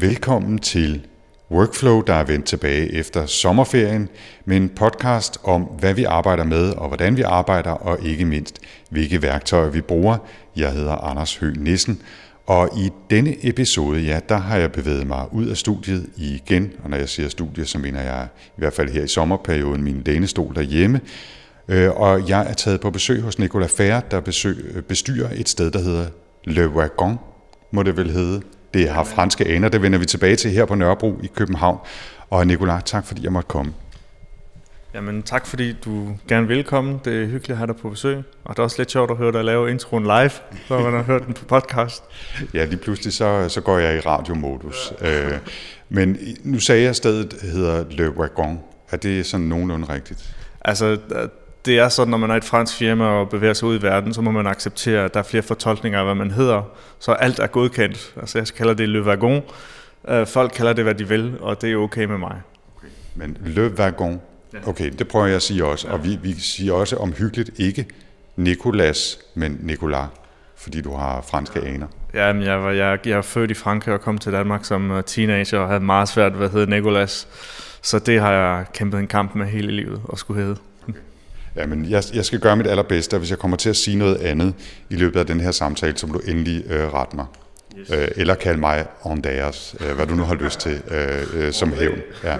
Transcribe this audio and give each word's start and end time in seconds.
Velkommen 0.00 0.58
til 0.58 1.06
Workflow, 1.50 2.02
der 2.02 2.14
er 2.14 2.24
vendt 2.24 2.46
tilbage 2.46 2.92
efter 2.92 3.26
sommerferien, 3.26 4.08
med 4.44 4.56
en 4.56 4.68
podcast 4.68 5.38
om, 5.44 5.62
hvad 5.62 5.94
vi 5.94 6.04
arbejder 6.04 6.44
med 6.44 6.70
og 6.70 6.88
hvordan 6.88 7.16
vi 7.16 7.22
arbejder, 7.22 7.70
og 7.70 8.02
ikke 8.02 8.24
mindst, 8.24 8.58
hvilke 8.90 9.22
værktøjer 9.22 9.70
vi 9.70 9.80
bruger. 9.80 10.16
Jeg 10.56 10.72
hedder 10.72 10.92
Anders 10.92 11.36
Høgh 11.36 11.60
Nissen, 11.60 12.02
og 12.46 12.70
i 12.76 12.90
denne 13.10 13.48
episode, 13.48 14.00
ja, 14.00 14.20
der 14.28 14.36
har 14.36 14.56
jeg 14.56 14.72
bevæget 14.72 15.06
mig 15.06 15.26
ud 15.32 15.46
af 15.46 15.56
studiet 15.56 16.06
igen, 16.16 16.72
og 16.84 16.90
når 16.90 16.96
jeg 16.96 17.08
siger 17.08 17.28
studie, 17.28 17.64
så 17.66 17.78
mener 17.78 18.02
jeg 18.02 18.28
i 18.46 18.58
hvert 18.58 18.72
fald 18.72 18.90
her 18.90 19.02
i 19.02 19.08
sommerperioden 19.08 19.82
min 19.82 20.02
lænestol 20.06 20.54
derhjemme, 20.54 21.00
øh, 21.68 21.90
og 21.90 22.28
jeg 22.28 22.46
er 22.50 22.54
taget 22.54 22.80
på 22.80 22.90
besøg 22.90 23.20
hos 23.20 23.38
Nicolas 23.38 23.72
Færre, 23.72 24.02
der 24.10 24.20
besøg, 24.20 24.84
bestyrer 24.88 25.28
et 25.34 25.48
sted, 25.48 25.70
der 25.70 25.82
hedder 25.82 26.06
Le 26.44 26.68
Wagon, 26.68 27.18
må 27.72 27.82
det 27.82 27.96
vel 27.96 28.10
hedde. 28.10 28.42
Det 28.78 28.88
har 28.88 29.04
franske 29.04 29.46
aner, 29.46 29.68
det 29.68 29.82
vender 29.82 29.98
vi 29.98 30.06
tilbage 30.06 30.36
til 30.36 30.50
her 30.50 30.64
på 30.64 30.74
Nørrebro 30.74 31.20
i 31.22 31.26
København. 31.34 31.78
Og 32.30 32.46
Nicolas, 32.46 32.82
tak 32.84 33.06
fordi 33.06 33.24
jeg 33.24 33.32
måtte 33.32 33.48
komme. 33.48 33.72
Jamen 34.94 35.22
tak 35.22 35.46
fordi 35.46 35.72
du 35.72 36.16
gerne 36.28 36.46
vil 36.48 36.64
komme. 36.64 37.00
Det 37.04 37.22
er 37.22 37.26
hyggeligt 37.26 37.50
at 37.50 37.56
have 37.56 37.66
dig 37.66 37.76
på 37.76 37.90
besøg. 37.90 38.22
Og 38.44 38.56
det 38.56 38.58
er 38.58 38.62
også 38.62 38.76
lidt 38.78 38.90
sjovt 38.90 39.10
at 39.10 39.16
høre 39.16 39.32
dig 39.32 39.44
lave 39.44 39.70
introen 39.70 40.02
live, 40.02 40.30
når 40.70 40.82
man 40.82 40.92
har 40.92 41.02
hørt 41.02 41.26
den 41.26 41.34
på 41.34 41.44
podcast. 41.44 42.02
Ja, 42.54 42.64
lige 42.64 42.76
pludselig 42.76 43.12
så, 43.12 43.48
så 43.48 43.60
går 43.60 43.78
jeg 43.78 43.96
i 43.96 44.00
radiomodus. 44.00 44.92
Øh, 45.00 45.32
men 45.88 46.18
nu 46.42 46.58
sagde 46.58 46.82
jeg, 46.82 46.90
at 46.90 46.96
stedet 46.96 47.34
hedder 47.42 47.84
Le 47.90 48.10
Wagon. 48.10 48.60
Er 48.90 48.96
det 48.96 49.26
sådan 49.26 49.46
nogenlunde 49.46 49.92
rigtigt? 49.92 50.36
Altså, 50.60 50.98
det 51.68 51.78
er 51.78 51.88
sådan, 51.88 52.10
når 52.10 52.18
man 52.18 52.30
er 52.30 52.34
et 52.34 52.44
fransk 52.44 52.76
firma 52.76 53.04
og 53.04 53.28
bevæger 53.28 53.54
sig 53.54 53.68
ud 53.68 53.78
i 53.78 53.82
verden, 53.82 54.14
så 54.14 54.20
må 54.20 54.30
man 54.30 54.46
acceptere, 54.46 55.04
at 55.04 55.14
der 55.14 55.20
er 55.20 55.24
flere 55.24 55.42
fortolkninger 55.42 55.98
af, 55.98 56.04
hvad 56.04 56.14
man 56.14 56.30
hedder. 56.30 56.62
Så 56.98 57.12
alt 57.12 57.38
er 57.38 57.46
godkendt. 57.46 58.14
Altså 58.20 58.38
jeg 58.38 58.46
kalder 58.46 58.74
det 58.74 58.88
Le 58.88 59.02
Wagon. 59.02 59.42
Øh, 60.08 60.26
folk 60.26 60.52
kalder 60.56 60.72
det, 60.72 60.84
hvad 60.84 60.94
de 60.94 61.08
vil, 61.08 61.34
og 61.40 61.62
det 61.62 61.72
er 61.72 61.76
okay 61.76 62.04
med 62.04 62.18
mig. 62.18 62.42
Okay. 62.76 62.88
Men 63.14 63.36
Le 63.44 63.72
Wagon, 63.78 64.20
okay, 64.66 64.90
det 64.98 65.08
prøver 65.08 65.26
jeg 65.26 65.36
at 65.36 65.42
sige 65.42 65.64
også. 65.64 65.88
Og 65.88 66.04
vi, 66.04 66.18
vi 66.22 66.32
siger 66.32 66.72
også 66.72 66.96
omhyggeligt 66.96 67.50
ikke 67.56 67.86
Nicolas, 68.36 69.18
men 69.34 69.58
Nicolas, 69.62 70.06
fordi 70.56 70.80
du 70.80 70.96
har 70.96 71.24
franske 71.30 71.60
aner. 71.60 71.86
Ja, 72.14 72.32
men 72.32 72.42
jeg, 72.42 72.62
var, 72.62 72.70
jeg, 72.70 72.98
jeg 73.06 73.18
er 73.18 73.22
født 73.22 73.50
i 73.50 73.54
Frankrig 73.54 73.94
og 73.94 74.00
kom 74.00 74.18
til 74.18 74.32
Danmark 74.32 74.64
som 74.64 74.90
øh, 74.90 75.02
teenager 75.04 75.58
og 75.58 75.68
havde 75.68 75.80
meget 75.80 76.08
svært 76.08 76.38
ved 76.38 76.46
at 76.46 76.52
hedde 76.52 76.70
Nicolas. 76.70 77.28
Så 77.82 77.98
det 77.98 78.20
har 78.20 78.32
jeg 78.32 78.64
kæmpet 78.74 79.00
en 79.00 79.06
kamp 79.06 79.34
med 79.34 79.46
hele 79.46 79.72
livet 79.72 80.00
at 80.12 80.18
skulle 80.18 80.42
hedde. 80.42 80.56
Jamen, 81.56 81.90
jeg, 81.90 82.02
jeg 82.14 82.24
skal 82.24 82.40
gøre 82.40 82.56
mit 82.56 82.66
allerbedste, 82.66 83.14
og 83.14 83.18
hvis 83.18 83.30
jeg 83.30 83.38
kommer 83.38 83.56
til 83.56 83.70
at 83.70 83.76
sige 83.76 83.96
noget 83.96 84.16
andet 84.16 84.54
i 84.90 84.96
løbet 84.96 85.20
af 85.20 85.26
den 85.26 85.40
her 85.40 85.50
samtale, 85.50 85.98
så 85.98 86.06
må 86.06 86.12
du 86.12 86.20
endelig 86.30 86.64
øh, 86.70 86.94
rette 86.94 87.16
mig. 87.16 87.26
Yes. 87.78 87.90
Øh, 87.90 88.08
eller 88.16 88.34
kalde 88.34 88.60
mig 88.60 88.86
Andreas, 89.04 89.76
øh, 89.80 89.96
hvad 89.96 90.06
du 90.06 90.14
nu 90.14 90.22
har 90.22 90.34
lyst 90.34 90.60
til 90.60 90.82
øh, 90.90 91.46
øh, 91.46 91.52
som 91.52 91.72
hævn. 91.72 91.98
Ja. 92.24 92.36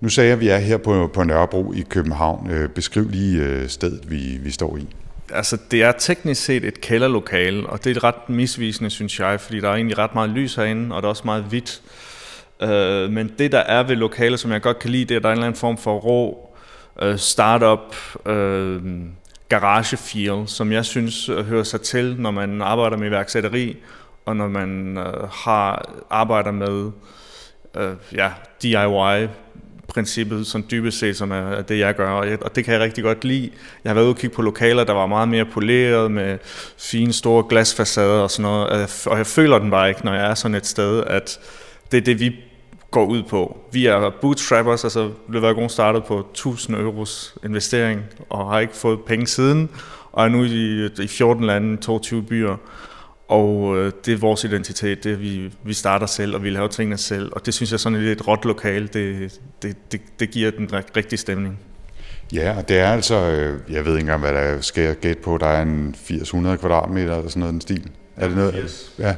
Nu 0.00 0.08
sagde 0.08 0.28
jeg, 0.28 0.34
at 0.34 0.40
vi 0.40 0.48
er 0.48 0.58
her 0.58 0.76
på, 0.76 1.10
på 1.14 1.24
Nørrebro 1.24 1.72
i 1.72 1.84
København. 1.88 2.50
Øh, 2.50 2.68
beskriv 2.68 3.08
lige 3.10 3.42
øh, 3.42 3.68
stedet, 3.68 4.10
vi, 4.10 4.38
vi 4.40 4.50
står 4.50 4.76
i. 4.76 4.86
Altså, 5.32 5.58
det 5.70 5.82
er 5.82 5.92
teknisk 5.92 6.44
set 6.44 6.64
et 6.64 6.80
kælderlokale, 6.80 7.66
og 7.66 7.84
det 7.84 7.96
er 7.96 8.04
ret 8.04 8.28
misvisende, 8.28 8.90
synes 8.90 9.20
jeg, 9.20 9.40
fordi 9.40 9.60
der 9.60 9.68
er 9.68 9.74
egentlig 9.74 9.98
ret 9.98 10.14
meget 10.14 10.30
lys 10.30 10.54
herinde, 10.54 10.94
og 10.94 11.02
der 11.02 11.08
er 11.08 11.10
også 11.10 11.22
meget 11.24 11.44
hvidt. 11.44 11.82
Øh, 12.62 13.10
men 13.10 13.32
det, 13.38 13.52
der 13.52 13.58
er 13.58 13.82
ved 13.82 13.96
lokalet, 13.96 14.40
som 14.40 14.52
jeg 14.52 14.62
godt 14.62 14.78
kan 14.78 14.90
lide, 14.90 15.04
det 15.04 15.14
er, 15.14 15.16
at 15.16 15.22
der 15.22 15.28
er 15.28 15.32
en 15.32 15.38
eller 15.38 15.46
anden 15.46 15.60
form 15.60 15.78
for 15.78 15.98
rå 15.98 16.50
øh, 17.02 17.18
startup 17.18 17.96
øh, 18.26 18.82
garage 19.48 19.96
feel, 19.96 20.48
som 20.48 20.72
jeg 20.72 20.84
synes 20.84 21.28
øh, 21.28 21.46
hører 21.46 21.62
sig 21.62 21.80
til, 21.80 22.16
når 22.18 22.30
man 22.30 22.62
arbejder 22.62 22.96
med 22.96 23.06
iværksætteri, 23.06 23.76
og 24.26 24.36
når 24.36 24.48
man 24.48 24.98
øh, 24.98 25.28
har 25.30 25.94
arbejder 26.10 26.50
med 26.50 26.90
øh, 27.76 27.94
ja, 28.14 28.30
DIY 28.62 29.28
princippet, 29.88 30.46
som 30.46 30.64
dybest 30.70 30.98
set 30.98 31.16
som 31.16 31.30
er 31.30 31.62
det, 31.62 31.78
jeg 31.78 31.94
gør, 31.94 32.10
og, 32.10 32.28
jeg, 32.30 32.42
og 32.42 32.56
det 32.56 32.64
kan 32.64 32.74
jeg 32.74 32.80
rigtig 32.80 33.04
godt 33.04 33.24
lide. 33.24 33.50
Jeg 33.84 33.90
har 33.90 33.94
været 33.94 34.04
ude 34.04 34.12
og 34.12 34.18
kigge 34.18 34.36
på 34.36 34.42
lokaler, 34.42 34.84
der 34.84 34.92
var 34.92 35.06
meget 35.06 35.28
mere 35.28 35.44
poleret, 35.44 36.10
med 36.10 36.38
fine, 36.78 37.12
store 37.12 37.44
glasfacader 37.48 38.20
og 38.22 38.30
sådan 38.30 38.42
noget, 38.42 39.06
og 39.06 39.18
jeg 39.18 39.26
føler 39.26 39.58
den 39.58 39.70
bare 39.70 39.88
ikke, 39.88 40.04
når 40.04 40.14
jeg 40.14 40.30
er 40.30 40.34
sådan 40.34 40.54
et 40.54 40.66
sted, 40.66 41.04
at 41.06 41.38
det 41.92 41.96
er 41.98 42.02
det, 42.02 42.20
vi 42.20 42.36
går 42.94 43.06
ud 43.06 43.22
på. 43.22 43.58
Vi 43.72 43.86
er 43.86 44.10
bootstrappers, 44.20 44.84
altså 44.84 45.10
Levergon 45.28 45.68
startet 45.68 46.04
på 46.04 46.18
1000 46.18 46.76
euros 46.76 47.34
investering 47.44 48.02
og 48.30 48.50
har 48.50 48.60
ikke 48.60 48.76
fået 48.76 49.00
penge 49.06 49.26
siden, 49.26 49.70
og 50.12 50.24
er 50.24 50.28
nu 50.28 50.44
i, 50.44 50.86
i 51.02 51.06
14 51.06 51.44
lande, 51.44 51.76
22 51.76 52.22
byer. 52.22 52.56
Og 53.28 53.76
øh, 53.78 53.92
det 54.04 54.14
er 54.14 54.18
vores 54.18 54.44
identitet, 54.44 55.04
det 55.04 55.12
er, 55.12 55.16
vi, 55.16 55.52
vi 55.64 55.72
starter 55.72 56.06
selv, 56.06 56.34
og 56.34 56.42
vi 56.42 56.50
laver 56.50 56.68
tingene 56.68 56.98
selv. 56.98 57.32
Og 57.32 57.46
det 57.46 57.54
synes 57.54 57.72
jeg 57.72 57.80
sådan 57.80 58.04
er 58.04 58.12
et 58.12 58.28
råt 58.28 58.44
lokal, 58.44 58.82
det, 58.92 59.40
det, 59.62 59.76
det, 59.92 60.00
det 60.20 60.30
giver 60.30 60.50
den 60.50 60.70
rigtige 60.96 61.18
stemning. 61.18 61.58
Ja, 62.32 62.56
og 62.56 62.68
det 62.68 62.78
er 62.78 62.88
altså, 62.88 63.14
øh, 63.14 63.60
jeg 63.74 63.84
ved 63.84 63.92
ikke 63.92 64.00
engang, 64.00 64.20
hvad 64.20 64.34
der 64.34 64.60
skal 64.60 64.94
gætte 64.94 65.22
på, 65.22 65.38
der 65.38 65.46
er 65.46 65.62
en 65.62 65.94
800 66.10 66.58
kvadratmeter 66.58 67.16
eller 67.16 67.28
sådan 67.28 67.40
noget 67.40 67.52
den 67.52 67.60
stil. 67.60 67.90
Er 68.16 68.28
det 68.28 68.36
noget? 68.36 68.54
Yes. 68.64 68.92
Ja, 68.98 69.14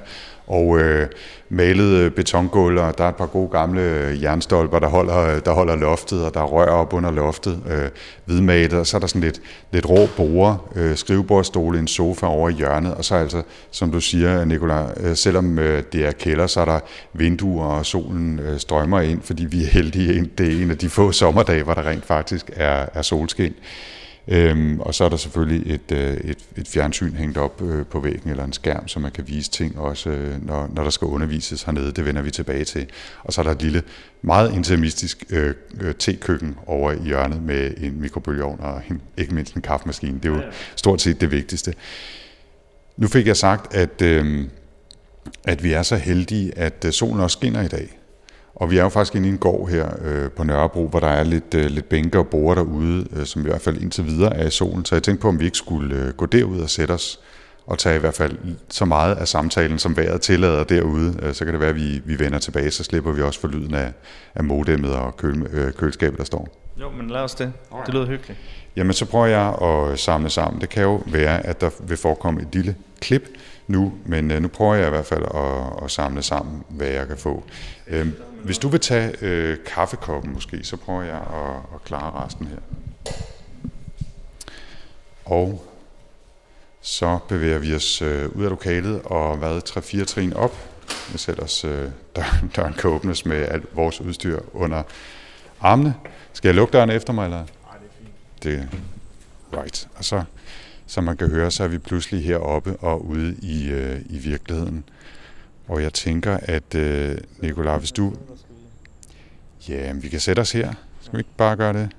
og 0.46 0.78
øh, 0.78 1.06
malede 1.48 2.04
øh, 2.04 2.10
betongulv, 2.10 2.78
og 2.78 2.98
der 2.98 3.04
er 3.04 3.08
et 3.08 3.16
par 3.16 3.26
gode 3.26 3.48
gamle 3.48 3.80
øh, 3.80 4.22
jernstolper, 4.22 4.78
der 4.78 4.88
holder, 4.88 5.40
der 5.40 5.52
holder 5.52 5.76
loftet, 5.76 6.24
og 6.24 6.34
der 6.34 6.40
er 6.40 6.44
rør 6.44 6.66
op 6.66 6.92
under 6.92 7.10
loftet, 7.10 7.62
øh, 7.70 7.88
hvidmalet, 8.24 8.72
og 8.72 8.86
så 8.86 8.96
er 8.96 8.98
der 8.98 9.06
sådan 9.06 9.20
lidt, 9.20 9.40
lidt 9.72 9.88
rå 9.88 10.08
borer, 10.16 10.70
øh, 10.76 10.96
skrivebordstole, 10.96 11.78
en 11.78 11.88
sofa 11.88 12.26
over 12.26 12.48
i 12.48 12.52
hjørnet, 12.52 12.94
og 12.94 13.04
så 13.04 13.14
altså, 13.14 13.42
som 13.70 13.90
du 13.90 14.00
siger, 14.00 14.44
Nicolai, 14.44 14.86
øh, 15.00 15.16
selvom 15.16 15.58
øh, 15.58 15.82
det 15.92 16.06
er 16.06 16.12
kælder, 16.12 16.46
så 16.46 16.60
er 16.60 16.64
der 16.64 16.80
vinduer, 17.12 17.66
og 17.66 17.86
solen 17.86 18.38
øh, 18.38 18.58
strømmer 18.58 19.00
ind, 19.00 19.22
fordi 19.22 19.44
vi 19.44 19.62
er 19.62 19.68
heldige, 19.68 20.30
det 20.38 20.52
er 20.52 20.62
en 20.62 20.70
af 20.70 20.78
de 20.78 20.88
få 20.88 21.12
sommerdage, 21.12 21.62
hvor 21.62 21.74
der 21.74 21.86
rent 21.86 22.06
faktisk 22.06 22.50
er, 22.56 22.86
er 22.94 23.02
solskin. 23.02 23.54
Øhm, 24.28 24.80
og 24.80 24.94
så 24.94 25.04
er 25.04 25.08
der 25.08 25.16
selvfølgelig 25.16 25.74
et, 25.74 25.92
øh, 25.92 26.16
et, 26.16 26.38
et 26.56 26.68
fjernsyn 26.68 27.14
hængt 27.14 27.38
op 27.38 27.62
øh, 27.62 27.86
på 27.86 28.00
væggen, 28.00 28.30
eller 28.30 28.44
en 28.44 28.52
skærm, 28.52 28.88
så 28.88 29.00
man 29.00 29.10
kan 29.12 29.28
vise 29.28 29.50
ting 29.50 29.78
også, 29.78 30.10
øh, 30.10 30.46
når, 30.46 30.70
når 30.74 30.82
der 30.82 30.90
skal 30.90 31.06
undervises 31.06 31.62
hernede. 31.62 31.92
Det 31.92 32.04
vender 32.04 32.22
vi 32.22 32.30
tilbage 32.30 32.64
til. 32.64 32.86
Og 33.24 33.32
så 33.32 33.40
er 33.40 33.42
der 33.42 33.50
et 33.50 33.62
lille, 33.62 33.82
meget 34.22 34.54
intimistisk 34.54 35.24
øh, 35.30 35.54
øh, 35.80 35.94
tekøkken 35.94 36.56
over 36.66 36.92
i 36.92 37.02
hjørnet 37.04 37.42
med 37.42 37.74
en 37.76 38.00
mikrobølgeovn 38.00 38.60
og 38.60 38.82
en, 38.90 39.02
ikke 39.16 39.34
mindst 39.34 39.54
en 39.54 39.62
kaffemaskine. 39.62 40.18
Det 40.22 40.24
er 40.24 40.34
jo 40.34 40.42
stort 40.76 41.00
set 41.02 41.20
det 41.20 41.30
vigtigste. 41.30 41.74
Nu 42.96 43.08
fik 43.08 43.26
jeg 43.26 43.36
sagt, 43.36 43.74
at, 43.74 44.02
øh, 44.02 44.44
at 45.44 45.64
vi 45.64 45.72
er 45.72 45.82
så 45.82 45.96
heldige, 45.96 46.58
at 46.58 46.84
øh, 46.86 46.92
solen 46.92 47.20
også 47.20 47.38
skinner 47.38 47.62
i 47.62 47.68
dag. 47.68 47.98
Og 48.56 48.70
vi 48.70 48.78
er 48.78 48.82
jo 48.82 48.88
faktisk 48.88 49.14
inde 49.14 49.28
i 49.28 49.32
en 49.32 49.38
gård 49.38 49.70
her 49.70 49.88
øh, 50.04 50.30
på 50.30 50.44
Nørrebro, 50.44 50.88
hvor 50.88 51.00
der 51.00 51.06
er 51.06 51.24
lidt, 51.24 51.54
øh, 51.54 51.64
lidt 51.64 51.88
bænker 51.88 52.18
og 52.18 52.26
borer 52.26 52.54
derude, 52.54 53.06
øh, 53.16 53.26
som 53.26 53.42
i 53.42 53.44
hvert 53.44 53.60
fald 53.60 53.82
indtil 53.82 54.06
videre 54.06 54.36
er 54.36 54.46
i 54.46 54.50
solen. 54.50 54.84
Så 54.84 54.94
jeg 54.94 55.02
tænkte 55.02 55.22
på, 55.22 55.28
om 55.28 55.40
vi 55.40 55.44
ikke 55.44 55.58
skulle 55.58 55.96
øh, 55.96 56.12
gå 56.12 56.26
derud 56.26 56.60
og 56.60 56.70
sætte 56.70 56.92
os 56.92 57.20
og 57.66 57.78
tage 57.78 57.96
i 57.96 57.98
hvert 57.98 58.14
fald 58.14 58.38
så 58.70 58.84
meget 58.84 59.14
af 59.14 59.28
samtalen, 59.28 59.78
som 59.78 59.96
vejret 59.96 60.20
tillader 60.20 60.64
derude. 60.64 61.18
Øh, 61.22 61.34
så 61.34 61.44
kan 61.44 61.54
det 61.54 61.60
være, 61.60 61.70
at 61.70 61.76
vi, 61.76 62.02
vi 62.04 62.18
vender 62.18 62.38
tilbage, 62.38 62.70
så 62.70 62.84
slipper 62.84 63.12
vi 63.12 63.22
også 63.22 63.40
for 63.40 63.48
lyden 63.48 63.74
af, 63.74 63.92
af 64.34 64.44
modemmet 64.44 64.94
og 64.94 65.16
køl, 65.16 65.46
øh, 65.52 65.72
køleskabet, 65.72 66.18
der 66.18 66.24
står. 66.24 66.48
Jo, 66.80 66.90
men 66.90 67.10
lad 67.10 67.20
os 67.20 67.34
det. 67.34 67.52
Det 67.86 67.94
lyder 67.94 68.06
hyggeligt. 68.06 68.38
Jamen, 68.76 68.92
så 68.92 69.06
prøver 69.06 69.26
jeg 69.26 69.54
at 69.62 69.98
samle 69.98 70.30
sammen. 70.30 70.60
Det 70.60 70.68
kan 70.68 70.82
jo 70.82 71.02
være, 71.06 71.46
at 71.46 71.60
der 71.60 71.70
vil 71.80 71.96
forekomme 71.96 72.42
et 72.42 72.48
lille 72.52 72.76
klip 73.00 73.28
nu, 73.66 73.92
men 74.06 74.30
øh, 74.30 74.42
nu 74.42 74.48
prøver 74.48 74.74
jeg 74.74 74.86
i 74.86 74.90
hvert 74.90 75.06
fald 75.06 75.24
at, 75.34 75.84
at 75.84 75.90
samle 75.90 76.22
sammen, 76.22 76.62
hvad 76.68 76.88
jeg 76.88 77.08
kan 77.08 77.16
få. 77.16 77.44
Øh, 77.86 78.06
hvis 78.46 78.58
du 78.58 78.68
vil 78.68 78.80
tage 78.80 79.14
øh, 79.20 79.58
kaffekoppen 79.66 80.32
måske, 80.32 80.64
så 80.64 80.76
prøver 80.76 81.02
jeg 81.02 81.16
at, 81.16 81.56
at 81.74 81.84
klare 81.84 82.24
resten 82.24 82.46
her. 82.46 82.58
Og 85.24 85.66
så 86.80 87.18
bevæger 87.28 87.58
vi 87.58 87.74
os 87.74 88.02
øh, 88.02 88.28
ud 88.28 88.44
af 88.44 88.50
lokalet 88.50 89.02
og 89.04 89.36
hvad, 89.36 89.60
3-4 89.68 90.04
trin 90.04 90.32
op. 90.32 90.56
Vi 91.12 91.18
sætter 91.18 91.42
os, 91.42 91.64
øh, 91.64 91.90
døren, 92.16 92.48
døren 92.56 92.72
kan 92.72 92.90
åbnes 92.90 93.26
med 93.26 93.36
alt 93.36 93.76
vores 93.76 94.00
udstyr 94.00 94.40
under 94.52 94.82
armene. 95.60 95.94
Skal 96.32 96.48
jeg 96.48 96.54
lukke 96.54 96.72
døren 96.72 96.90
efter 96.90 97.12
mig, 97.12 97.24
eller? 97.24 97.38
Nej, 97.38 97.76
det 98.42 98.54
er 98.54 98.58
fint. 98.58 98.70
Det, 98.72 98.80
right. 99.58 99.88
Og 99.96 100.04
så, 100.04 100.22
som 100.86 101.04
man 101.04 101.16
kan 101.16 101.30
høre, 101.30 101.50
så 101.50 101.64
er 101.64 101.68
vi 101.68 101.78
pludselig 101.78 102.24
heroppe 102.24 102.76
og 102.76 103.06
ude 103.06 103.36
i, 103.42 103.70
øh, 103.70 104.00
i 104.08 104.18
virkeligheden. 104.18 104.84
Og 105.68 105.82
jeg 105.82 105.92
tænker, 105.92 106.38
at 106.42 106.74
øh, 106.74 107.18
Nicolai, 107.38 107.78
hvis 107.78 107.92
du... 107.92 108.14
Ja, 109.68 109.92
vi 109.92 110.08
kan 110.08 110.20
sætte 110.20 110.40
os 110.40 110.52
her. 110.52 110.72
Skal 111.00 111.12
vi 111.12 111.18
ikke 111.18 111.36
bare 111.36 111.56
gøre 111.56 111.72
det? 111.72 111.90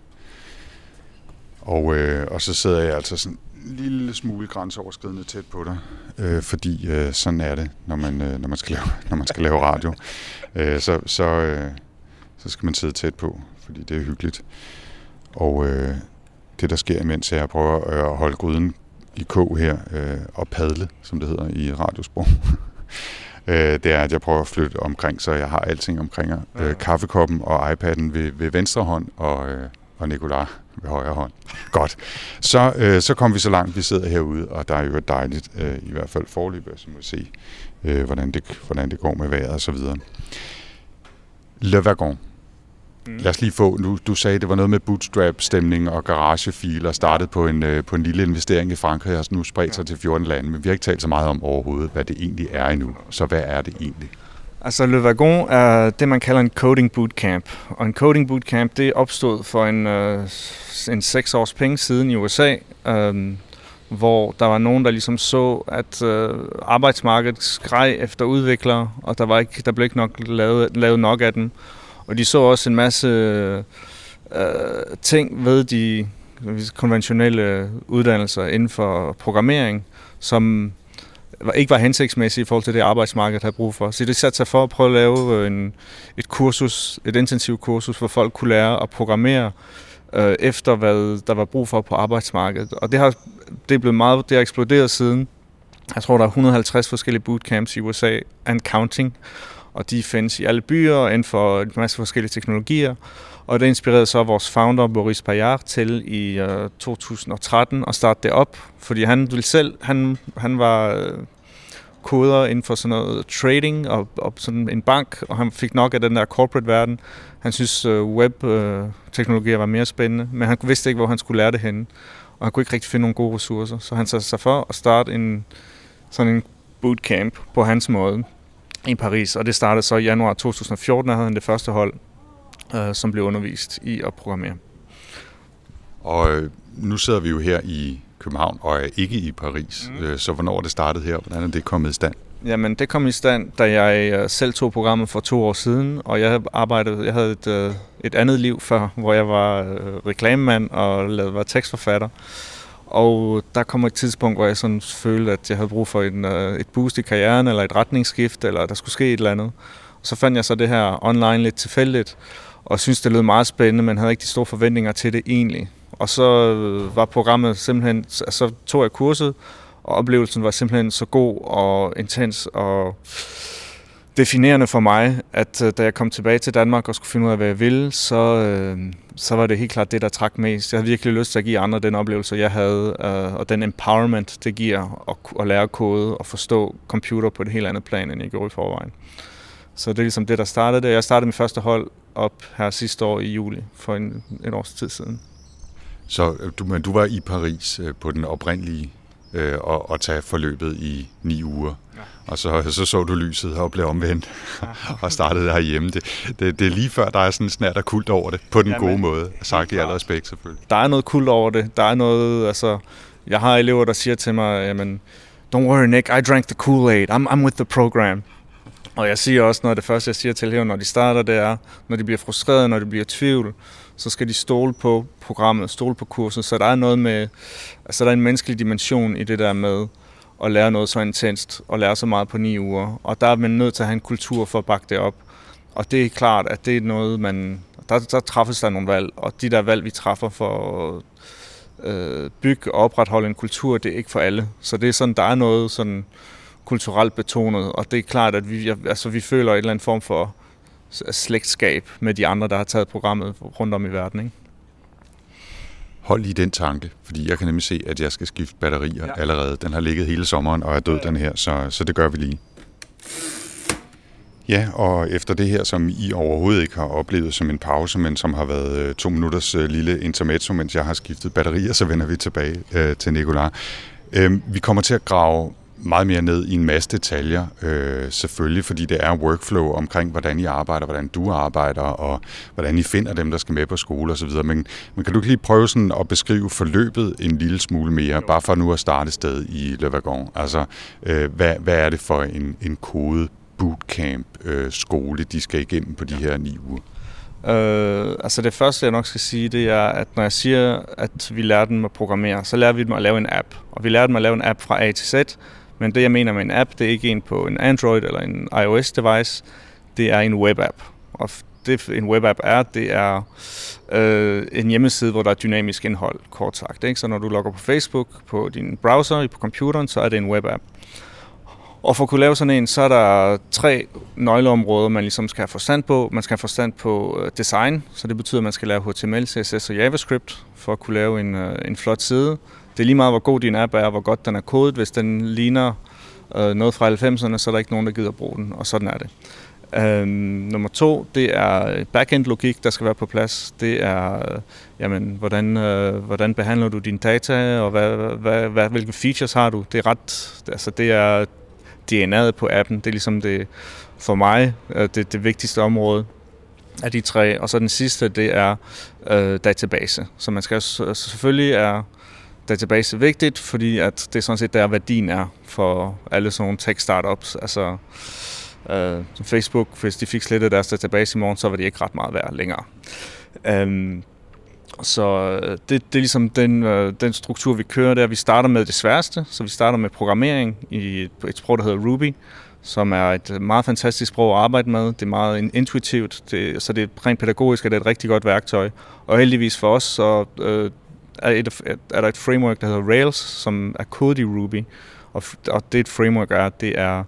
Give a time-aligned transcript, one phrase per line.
[1.62, 5.78] Og, øh, og så sidder jeg altså sådan en lille smule grænseoverskridende tæt på dig,
[6.18, 9.28] øh, fordi øh, sådan er det, når man, øh, når man, skal, lave, når man
[9.28, 9.94] skal lave radio.
[10.56, 11.72] Øh, så, så, øh,
[12.38, 14.42] så skal man sidde tæt på, fordi det er hyggeligt.
[15.36, 15.96] Og øh,
[16.60, 18.76] det, der sker imens, er, at jeg prøver øh, at holde gryden
[19.16, 22.28] i kog her, øh, og padle, som det hedder i radiosprog.
[23.48, 26.48] øh, det er, at jeg prøver at flytte omkring, så jeg har alting omkring.
[26.60, 30.46] Øh, kaffekoppen og iPad'en ved, ved venstre hånd, og, øh, og Nikolaj
[30.76, 31.32] ved højre hånd.
[31.72, 31.96] Godt.
[32.42, 35.50] Så, øh, så kom vi så langt, vi sidder herude, og der er jo dejligt,
[35.60, 37.32] øh, i hvert fald forløbet, så må vi se,
[37.84, 39.96] øh, hvordan, det, hvordan det går med vejret og så videre.
[41.60, 42.18] Le Wagon.
[43.08, 43.18] Mm.
[43.18, 46.96] Lad os lige få, nu, du sagde, det var noget med bootstrap-stemning og garagefil og
[46.96, 49.98] startet på en, øh, på en lille investering i Frankrig og nu spredt sig til
[49.98, 52.70] 14 lande, men vi har ikke talt så meget om overhovedet, hvad det egentlig er
[52.70, 52.96] endnu.
[53.10, 54.10] Så hvad er det egentlig?
[54.62, 57.46] Altså Le Wagon er det, man kalder en coding bootcamp.
[57.70, 60.30] Og en coding bootcamp, det opstod for en, øh,
[60.92, 62.56] en seks års penge siden i USA,
[62.88, 63.34] øh,
[63.90, 66.30] hvor der var nogen, der ligesom så, at øh,
[66.62, 71.22] arbejdsmarkedet skreg efter udviklere, og der, var ikke, der blev ikke nok lavet, lavet nok
[71.22, 71.52] af dem.
[72.08, 73.64] Og de så også en masse øh,
[75.02, 76.08] ting ved de
[76.76, 79.86] konventionelle uddannelser inden for programmering,
[80.20, 80.72] som
[81.56, 83.92] ikke var hensigtsmæssige i forhold til det arbejdsmarked havde brug for.
[83.92, 85.74] Så det satte sig for at prøve at lave en,
[86.18, 89.52] et kursus, et intensivt kursus, hvor folk kunne lære at programmere
[90.14, 92.74] øh, efter, hvad der var brug for på arbejdsmarkedet.
[92.74, 93.14] Og det har,
[93.70, 95.28] det er blevet meget, det har eksploderet siden.
[95.96, 99.18] Jeg tror, der er 150 forskellige bootcamps i USA and counting,
[99.78, 102.96] og de findes i alle byer inden for en masse forskellige teknologier.
[103.48, 108.32] Og det inspirerede så vores founder, Boris Payard, til i øh, 2013 at starte det
[108.32, 111.18] op, fordi han ville selv, han, han var øh,
[112.04, 115.94] koder inden for sådan noget trading og, og sådan en bank, og han fik nok
[115.94, 117.00] af den der corporate verden.
[117.40, 121.38] Han synes øh, web-teknologier øh, var mere spændende, men han vidste ikke, hvor han skulle
[121.38, 121.86] lære det henne,
[122.40, 123.78] og han kunne ikke rigtig finde nogle gode ressourcer.
[123.78, 125.46] Så han satte sig for at starte en
[126.10, 126.44] sådan en
[126.82, 128.24] bootcamp på hans måde
[128.88, 131.94] i Paris, og det startede så i januar 2014, der havde han det første hold,
[132.76, 134.54] øh, som blev undervist i at programmere.
[136.02, 140.06] Og øh, nu sidder vi jo her i København og er ikke i Paris, mm.
[140.06, 141.18] øh, så hvornår er det startet her?
[141.18, 142.14] Hvordan er det kommet i stand?
[142.46, 146.02] Jamen, det kom i stand, da jeg øh, selv tog programmet for to år siden,
[146.06, 149.66] og jeg arbejdede, jeg havde et, et andet liv før, hvor jeg var
[150.08, 152.10] reklamemand og lavede, var tekstforfatter.
[152.88, 156.26] Og der kom et tidspunkt, hvor jeg sådan følte, at jeg havde brug for en,
[156.26, 159.52] øh, et boost i karrieren, eller et retningsskift, eller der skulle ske et eller andet.
[160.02, 162.18] Og så fandt jeg så det her online lidt tilfældigt,
[162.66, 165.70] og synes det lød meget spændende, men havde ikke de store forventninger til det egentlig.
[165.92, 169.34] Og så øh, var programmet simpelthen, så tog jeg kurset,
[169.84, 172.96] og oplevelsen var simpelthen så god og intens og
[174.18, 177.32] definerende for mig, at øh, da jeg kom tilbage til Danmark og skulle finde ud
[177.32, 180.74] af, hvad jeg ville, så, øh, så var det helt klart det, der trak mest.
[180.74, 183.64] Jeg havde virkelig lyst til at give andre den oplevelse, jeg havde, øh, og den
[183.64, 188.12] empowerment, det giver at, at lære kode og forstå computer på et helt andet plan,
[188.12, 188.92] end jeg gjorde i forvejen.
[189.76, 190.94] Så det er ligesom det, der startede det.
[190.94, 194.74] Jeg startede mit første hold op her sidste år i juli, for en, en års
[194.74, 195.22] tid siden.
[196.08, 198.92] Så øh, du, men du var i Paris på den oprindelige
[199.34, 201.74] øh, og, og tage forløbet i ni uger.
[201.96, 202.02] Ja.
[202.28, 204.30] Og så, så så du lyset og blev omvendt
[204.62, 204.68] ja.
[205.02, 205.90] og startede der hjemme.
[205.90, 206.04] Det,
[206.40, 208.72] det, det er lige før, der er sådan snart af kult over det, på den
[208.72, 209.32] ja, gode måde.
[209.42, 210.66] Sagt i al respekt selvfølgelig.
[210.70, 211.78] Der er noget kult over det.
[211.78, 212.80] Der er noget, altså...
[213.28, 215.02] Jeg har elever, der siger til mig, jamen,
[215.56, 217.10] don't worry Nick, I drank the Kool-Aid.
[217.12, 218.24] I'm, I'm with the program.
[218.96, 221.22] Og jeg siger også, noget af det første, jeg siger til eleverne, når de starter,
[221.22, 221.58] det er,
[221.88, 223.54] når de bliver frustrerede, når de bliver i tvivl,
[223.98, 226.46] så skal de stole på programmet, stole på kurset.
[226.46, 227.28] Så der er noget med,
[227.86, 229.88] altså der er en menneskelig dimension i det der med
[230.44, 233.00] at lære noget så intenst, og lære så meget på ni uger.
[233.04, 235.16] Og der er man nødt til at have en kultur for at bakke det op.
[235.76, 237.62] Og det er klart, at det er noget, man...
[237.90, 241.04] Der, der træffes der nogle valg, og de der valg, vi træffer for at
[241.92, 244.48] øh, bygge og opretholde en kultur, det er ikke for alle.
[244.62, 246.06] Så det er sådan, der er noget sådan
[246.66, 250.02] kulturelt betonet, og det er klart, at vi, altså, vi føler et eller andet form
[250.02, 250.36] for
[250.90, 254.20] slægtskab med de andre, der har taget programmet rundt om i verden.
[254.20, 254.32] Ikke?
[256.02, 259.22] Hold lige den tanke, fordi jeg kan nemlig se, at jeg skal skifte batterier ja.
[259.22, 259.58] allerede.
[259.62, 261.08] Den har ligget hele sommeren og er død, ja.
[261.08, 262.40] den her, så, så det gør vi lige.
[264.50, 268.18] Ja, og efter det her, som I overhovedet ikke har oplevet som en pause, men
[268.18, 271.86] som har været øh, to minutters øh, lille intermezzo, mens jeg har skiftet batterier, så
[271.86, 273.50] vender vi tilbage øh, til Nikolaj.
[274.14, 278.66] Øh, vi kommer til at grave meget mere ned i en masse detaljer, øh, selvfølgelig,
[278.66, 282.22] fordi det er workflow omkring, hvordan I arbejder, hvordan du arbejder, og
[282.54, 284.30] hvordan I finder dem, der skal med på skole osv.
[284.30, 284.66] Men,
[284.96, 288.42] men kan du ikke lige prøve sådan at beskrive forløbet en lille smule mere, bare
[288.42, 290.30] for nu at starte sted i Le Wagon?
[290.36, 290.66] Altså,
[291.04, 295.96] øh, hvad, hvad er det for en, en kode bootcamp øh, skole, de skal igennem
[295.96, 296.82] på de her ni uger?
[297.46, 301.32] Øh, altså det første, jeg nok skal sige, det er, at når jeg siger, at
[301.36, 303.48] vi lærer dem at programmere, så lærer vi dem at lave en app.
[303.72, 305.38] Og vi lærer dem at lave en app fra A til Z,
[305.80, 308.20] men det, jeg mener med en app, det er ikke en på en Android eller
[308.20, 309.44] en iOS-device.
[309.98, 310.82] Det er en webapp.
[311.14, 311.30] Og
[311.66, 313.22] det en webapp er, det er
[313.92, 316.84] øh, en hjemmeside, hvor der er dynamisk indhold, kort sagt.
[316.84, 317.00] Ikke?
[317.00, 320.30] Så når du logger på Facebook på din browser på computeren, så er det en
[320.30, 320.64] webapp.
[321.84, 325.42] Og for at kunne lave sådan en, så er der tre nøgleområder, man ligesom skal
[325.42, 326.10] have forstand på.
[326.12, 329.28] Man skal have forstand på øh, design, så det betyder, at man skal lære HTML,
[329.28, 332.38] CSS og JavaScript for at kunne lave en, øh, en flot side.
[332.78, 334.76] Det er lige meget, hvor god din app er, hvor godt den er kodet.
[334.76, 335.74] Hvis den ligner
[336.36, 338.88] øh, noget fra 90'erne, så er der ikke nogen, der gider bruge den, og sådan
[338.88, 339.10] er det.
[339.76, 340.10] Øhm,
[340.52, 343.54] nummer to, det er øh, backend-logik, der skal være på plads.
[343.60, 344.42] Det er, øh,
[344.80, 349.50] jamen, hvordan, øh, hvordan behandler du dine data, og hvad, hvad, hvad, hvilke features har
[349.50, 349.66] du?
[349.72, 351.26] Det er ret, altså det er
[351.92, 352.78] DNA'et på appen.
[352.78, 353.48] Det er ligesom det,
[353.98, 356.06] for mig, øh, det, det vigtigste område
[356.84, 357.42] af de tre.
[357.42, 358.56] Og så den sidste, det er
[359.08, 360.06] øh, database.
[360.18, 361.84] Så man skal selvfølgelig er
[362.50, 366.58] database vigtigt, fordi at det er sådan set der værdien er for alle sådan nogle
[366.58, 367.36] tech startups.
[367.36, 367.78] Altså
[368.70, 371.96] øh, Facebook, hvis de fik slettet deres database i morgen, så var de ikke ret
[371.96, 372.64] meget værd længere.
[373.64, 374.04] Um,
[374.82, 378.08] så øh, det, det er ligesom den, øh, den struktur, vi kører der.
[378.08, 381.64] Vi starter med det sværeste, så vi starter med programmering i et, et sprog, der
[381.64, 382.16] hedder Ruby,
[382.62, 384.86] som er et meget fantastisk sprog at arbejde med.
[384.86, 388.10] Det er meget intuitivt, det, så det er rent pædagogisk, og det er et rigtig
[388.10, 388.70] godt værktøj.
[389.08, 390.72] Og heldigvis for os, så øh,
[391.24, 391.62] er, et,
[391.94, 394.64] er der et framework, der hedder Rails, som er kodet i Ruby.
[395.14, 397.04] Og, og det et framework er, det er...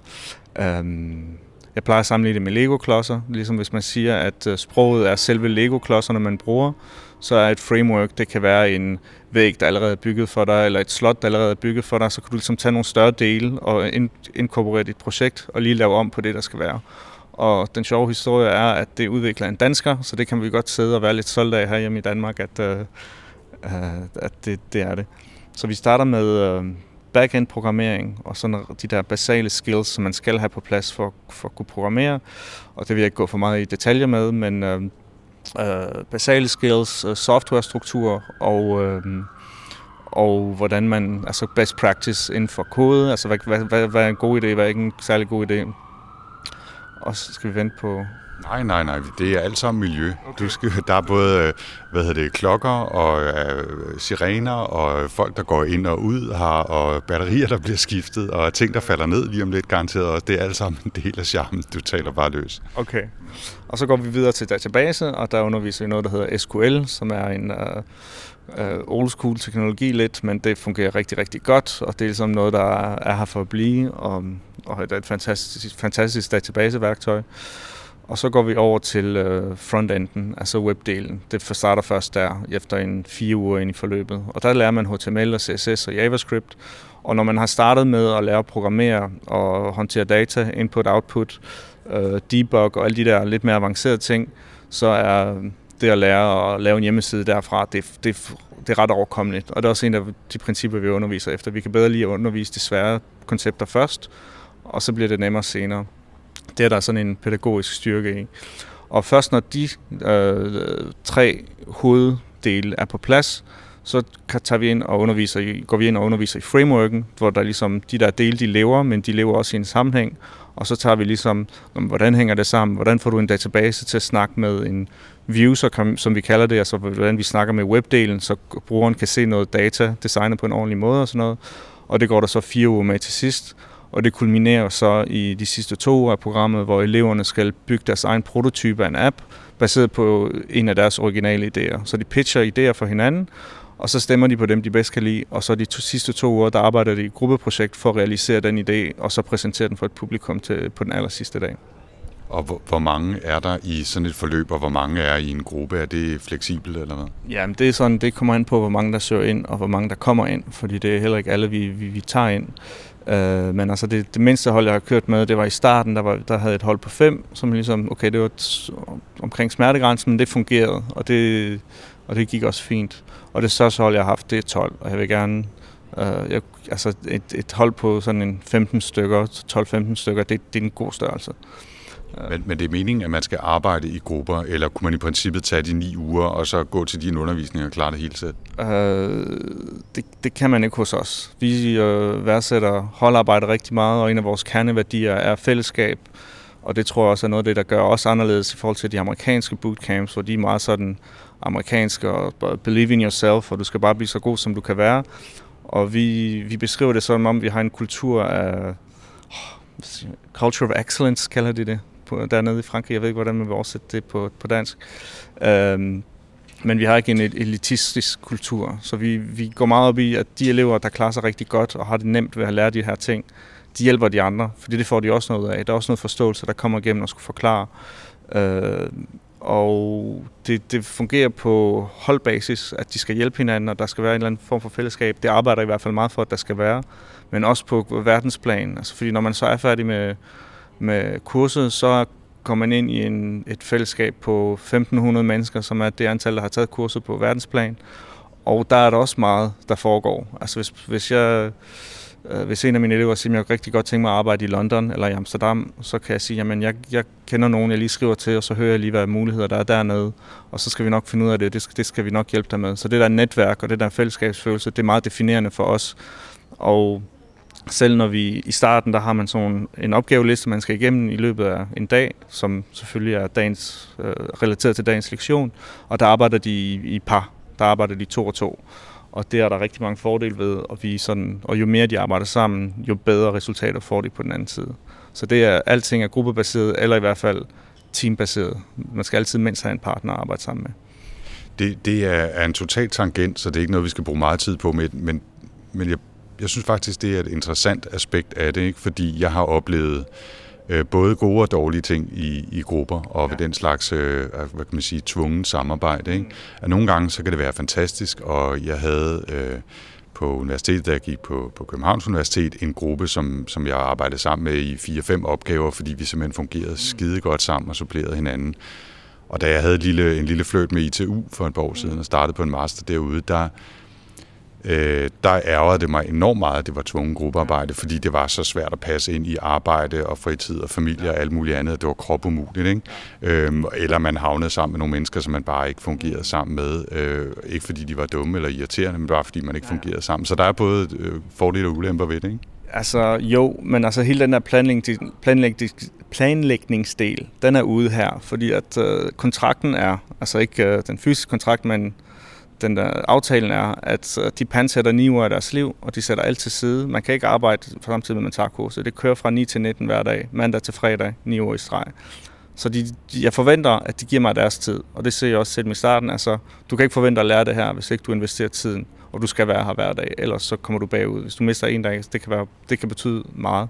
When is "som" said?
29.87-30.03, 66.85-67.09, 125.95-126.15, 167.33-167.51, 204.37-204.55, 207.03-207.25, 245.61-245.81, 272.27-272.63, 313.07-313.47, 313.47-313.67, 335.19-335.31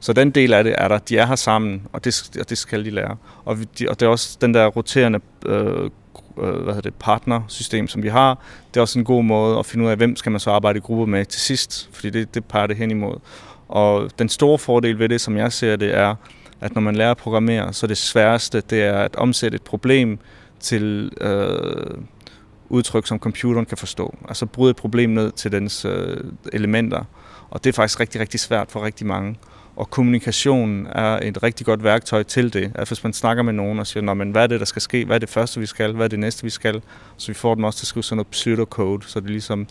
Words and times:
Så 0.00 0.12
den 0.12 0.30
del 0.30 0.52
af 0.52 0.64
det 0.64 0.74
er 0.78 0.88
der. 0.88 0.98
De 0.98 1.18
er 1.18 1.26
her 1.26 1.34
sammen, 1.34 1.82
og 1.92 2.04
det, 2.04 2.30
og 2.40 2.50
det 2.50 2.58
skal 2.58 2.84
de 2.84 2.90
lære. 2.90 3.16
Og, 3.44 3.58
de, 3.78 3.88
og 3.88 4.00
det 4.00 4.06
er 4.06 4.10
også 4.10 4.38
den 4.40 4.54
der 4.54 4.66
roterende 4.66 5.20
øh, 5.46 5.90
Øh, 6.38 6.54
hvad 6.54 6.74
hedder 6.74 6.90
det, 6.90 6.94
partnersystem, 6.94 7.88
som 7.88 8.02
vi 8.02 8.08
har. 8.08 8.38
Det 8.68 8.76
er 8.76 8.80
også 8.80 8.98
en 8.98 9.04
god 9.04 9.24
måde 9.24 9.58
at 9.58 9.66
finde 9.66 9.84
ud 9.84 9.90
af, 9.90 9.96
hvem 9.96 10.16
skal 10.16 10.32
man 10.32 10.40
så 10.40 10.50
arbejde 10.50 10.76
i 10.76 10.80
grupper 10.80 11.06
med 11.06 11.24
til 11.24 11.40
sidst, 11.40 11.90
fordi 11.92 12.10
det, 12.10 12.34
det 12.34 12.44
peger 12.44 12.66
det 12.66 12.76
hen 12.76 12.90
imod. 12.90 13.14
Og 13.68 14.10
den 14.18 14.28
store 14.28 14.58
fordel 14.58 14.98
ved 14.98 15.08
det, 15.08 15.20
som 15.20 15.36
jeg 15.36 15.52
ser 15.52 15.76
det, 15.76 15.94
er, 15.94 16.14
at 16.60 16.74
når 16.74 16.82
man 16.82 16.96
lærer 16.96 17.10
at 17.10 17.16
programmere, 17.16 17.72
så 17.72 17.86
det 17.86 17.96
sværeste, 17.96 18.60
det 18.60 18.82
er 18.82 18.98
at 18.98 19.16
omsætte 19.16 19.56
et 19.56 19.62
problem 19.62 20.18
til 20.60 21.12
øh, 21.20 21.96
udtryk, 22.68 23.06
som 23.06 23.18
computeren 23.18 23.66
kan 23.66 23.78
forstå. 23.78 24.16
Altså 24.28 24.46
bryde 24.46 24.70
et 24.70 24.76
problem 24.76 25.10
ned 25.10 25.32
til 25.32 25.52
dens 25.52 25.84
øh, 25.84 26.16
elementer. 26.52 27.04
Og 27.50 27.64
det 27.64 27.70
er 27.70 27.74
faktisk 27.74 28.00
rigtig, 28.00 28.20
rigtig 28.20 28.40
svært 28.40 28.70
for 28.70 28.84
rigtig 28.84 29.06
mange. 29.06 29.36
Og 29.82 29.90
kommunikation 29.90 30.86
er 30.86 31.18
et 31.22 31.42
rigtig 31.42 31.66
godt 31.66 31.84
værktøj 31.84 32.22
til 32.22 32.52
det. 32.52 32.72
At 32.74 32.88
hvis 32.88 33.04
man 33.04 33.12
snakker 33.12 33.42
med 33.42 33.52
nogen 33.52 33.78
og 33.78 33.86
siger, 33.86 34.02
Nå, 34.02 34.14
men 34.14 34.30
hvad 34.30 34.42
er 34.42 34.46
det, 34.46 34.60
der 34.60 34.66
skal 34.66 34.82
ske? 34.82 35.04
Hvad 35.04 35.16
er 35.16 35.18
det 35.18 35.28
første, 35.28 35.60
vi 35.60 35.66
skal? 35.66 35.92
Hvad 35.92 36.04
er 36.04 36.08
det 36.08 36.18
næste, 36.18 36.44
vi 36.44 36.50
skal? 36.50 36.82
Så 37.16 37.28
vi 37.28 37.34
får 37.34 37.54
dem 37.54 37.64
også 37.64 37.78
til 37.78 37.84
at 37.84 37.88
skrive 37.88 38.02
sådan 38.02 38.16
noget 38.16 38.26
pseudocode, 38.26 39.02
så 39.06 39.20
det 39.20 39.30
ligesom 39.30 39.66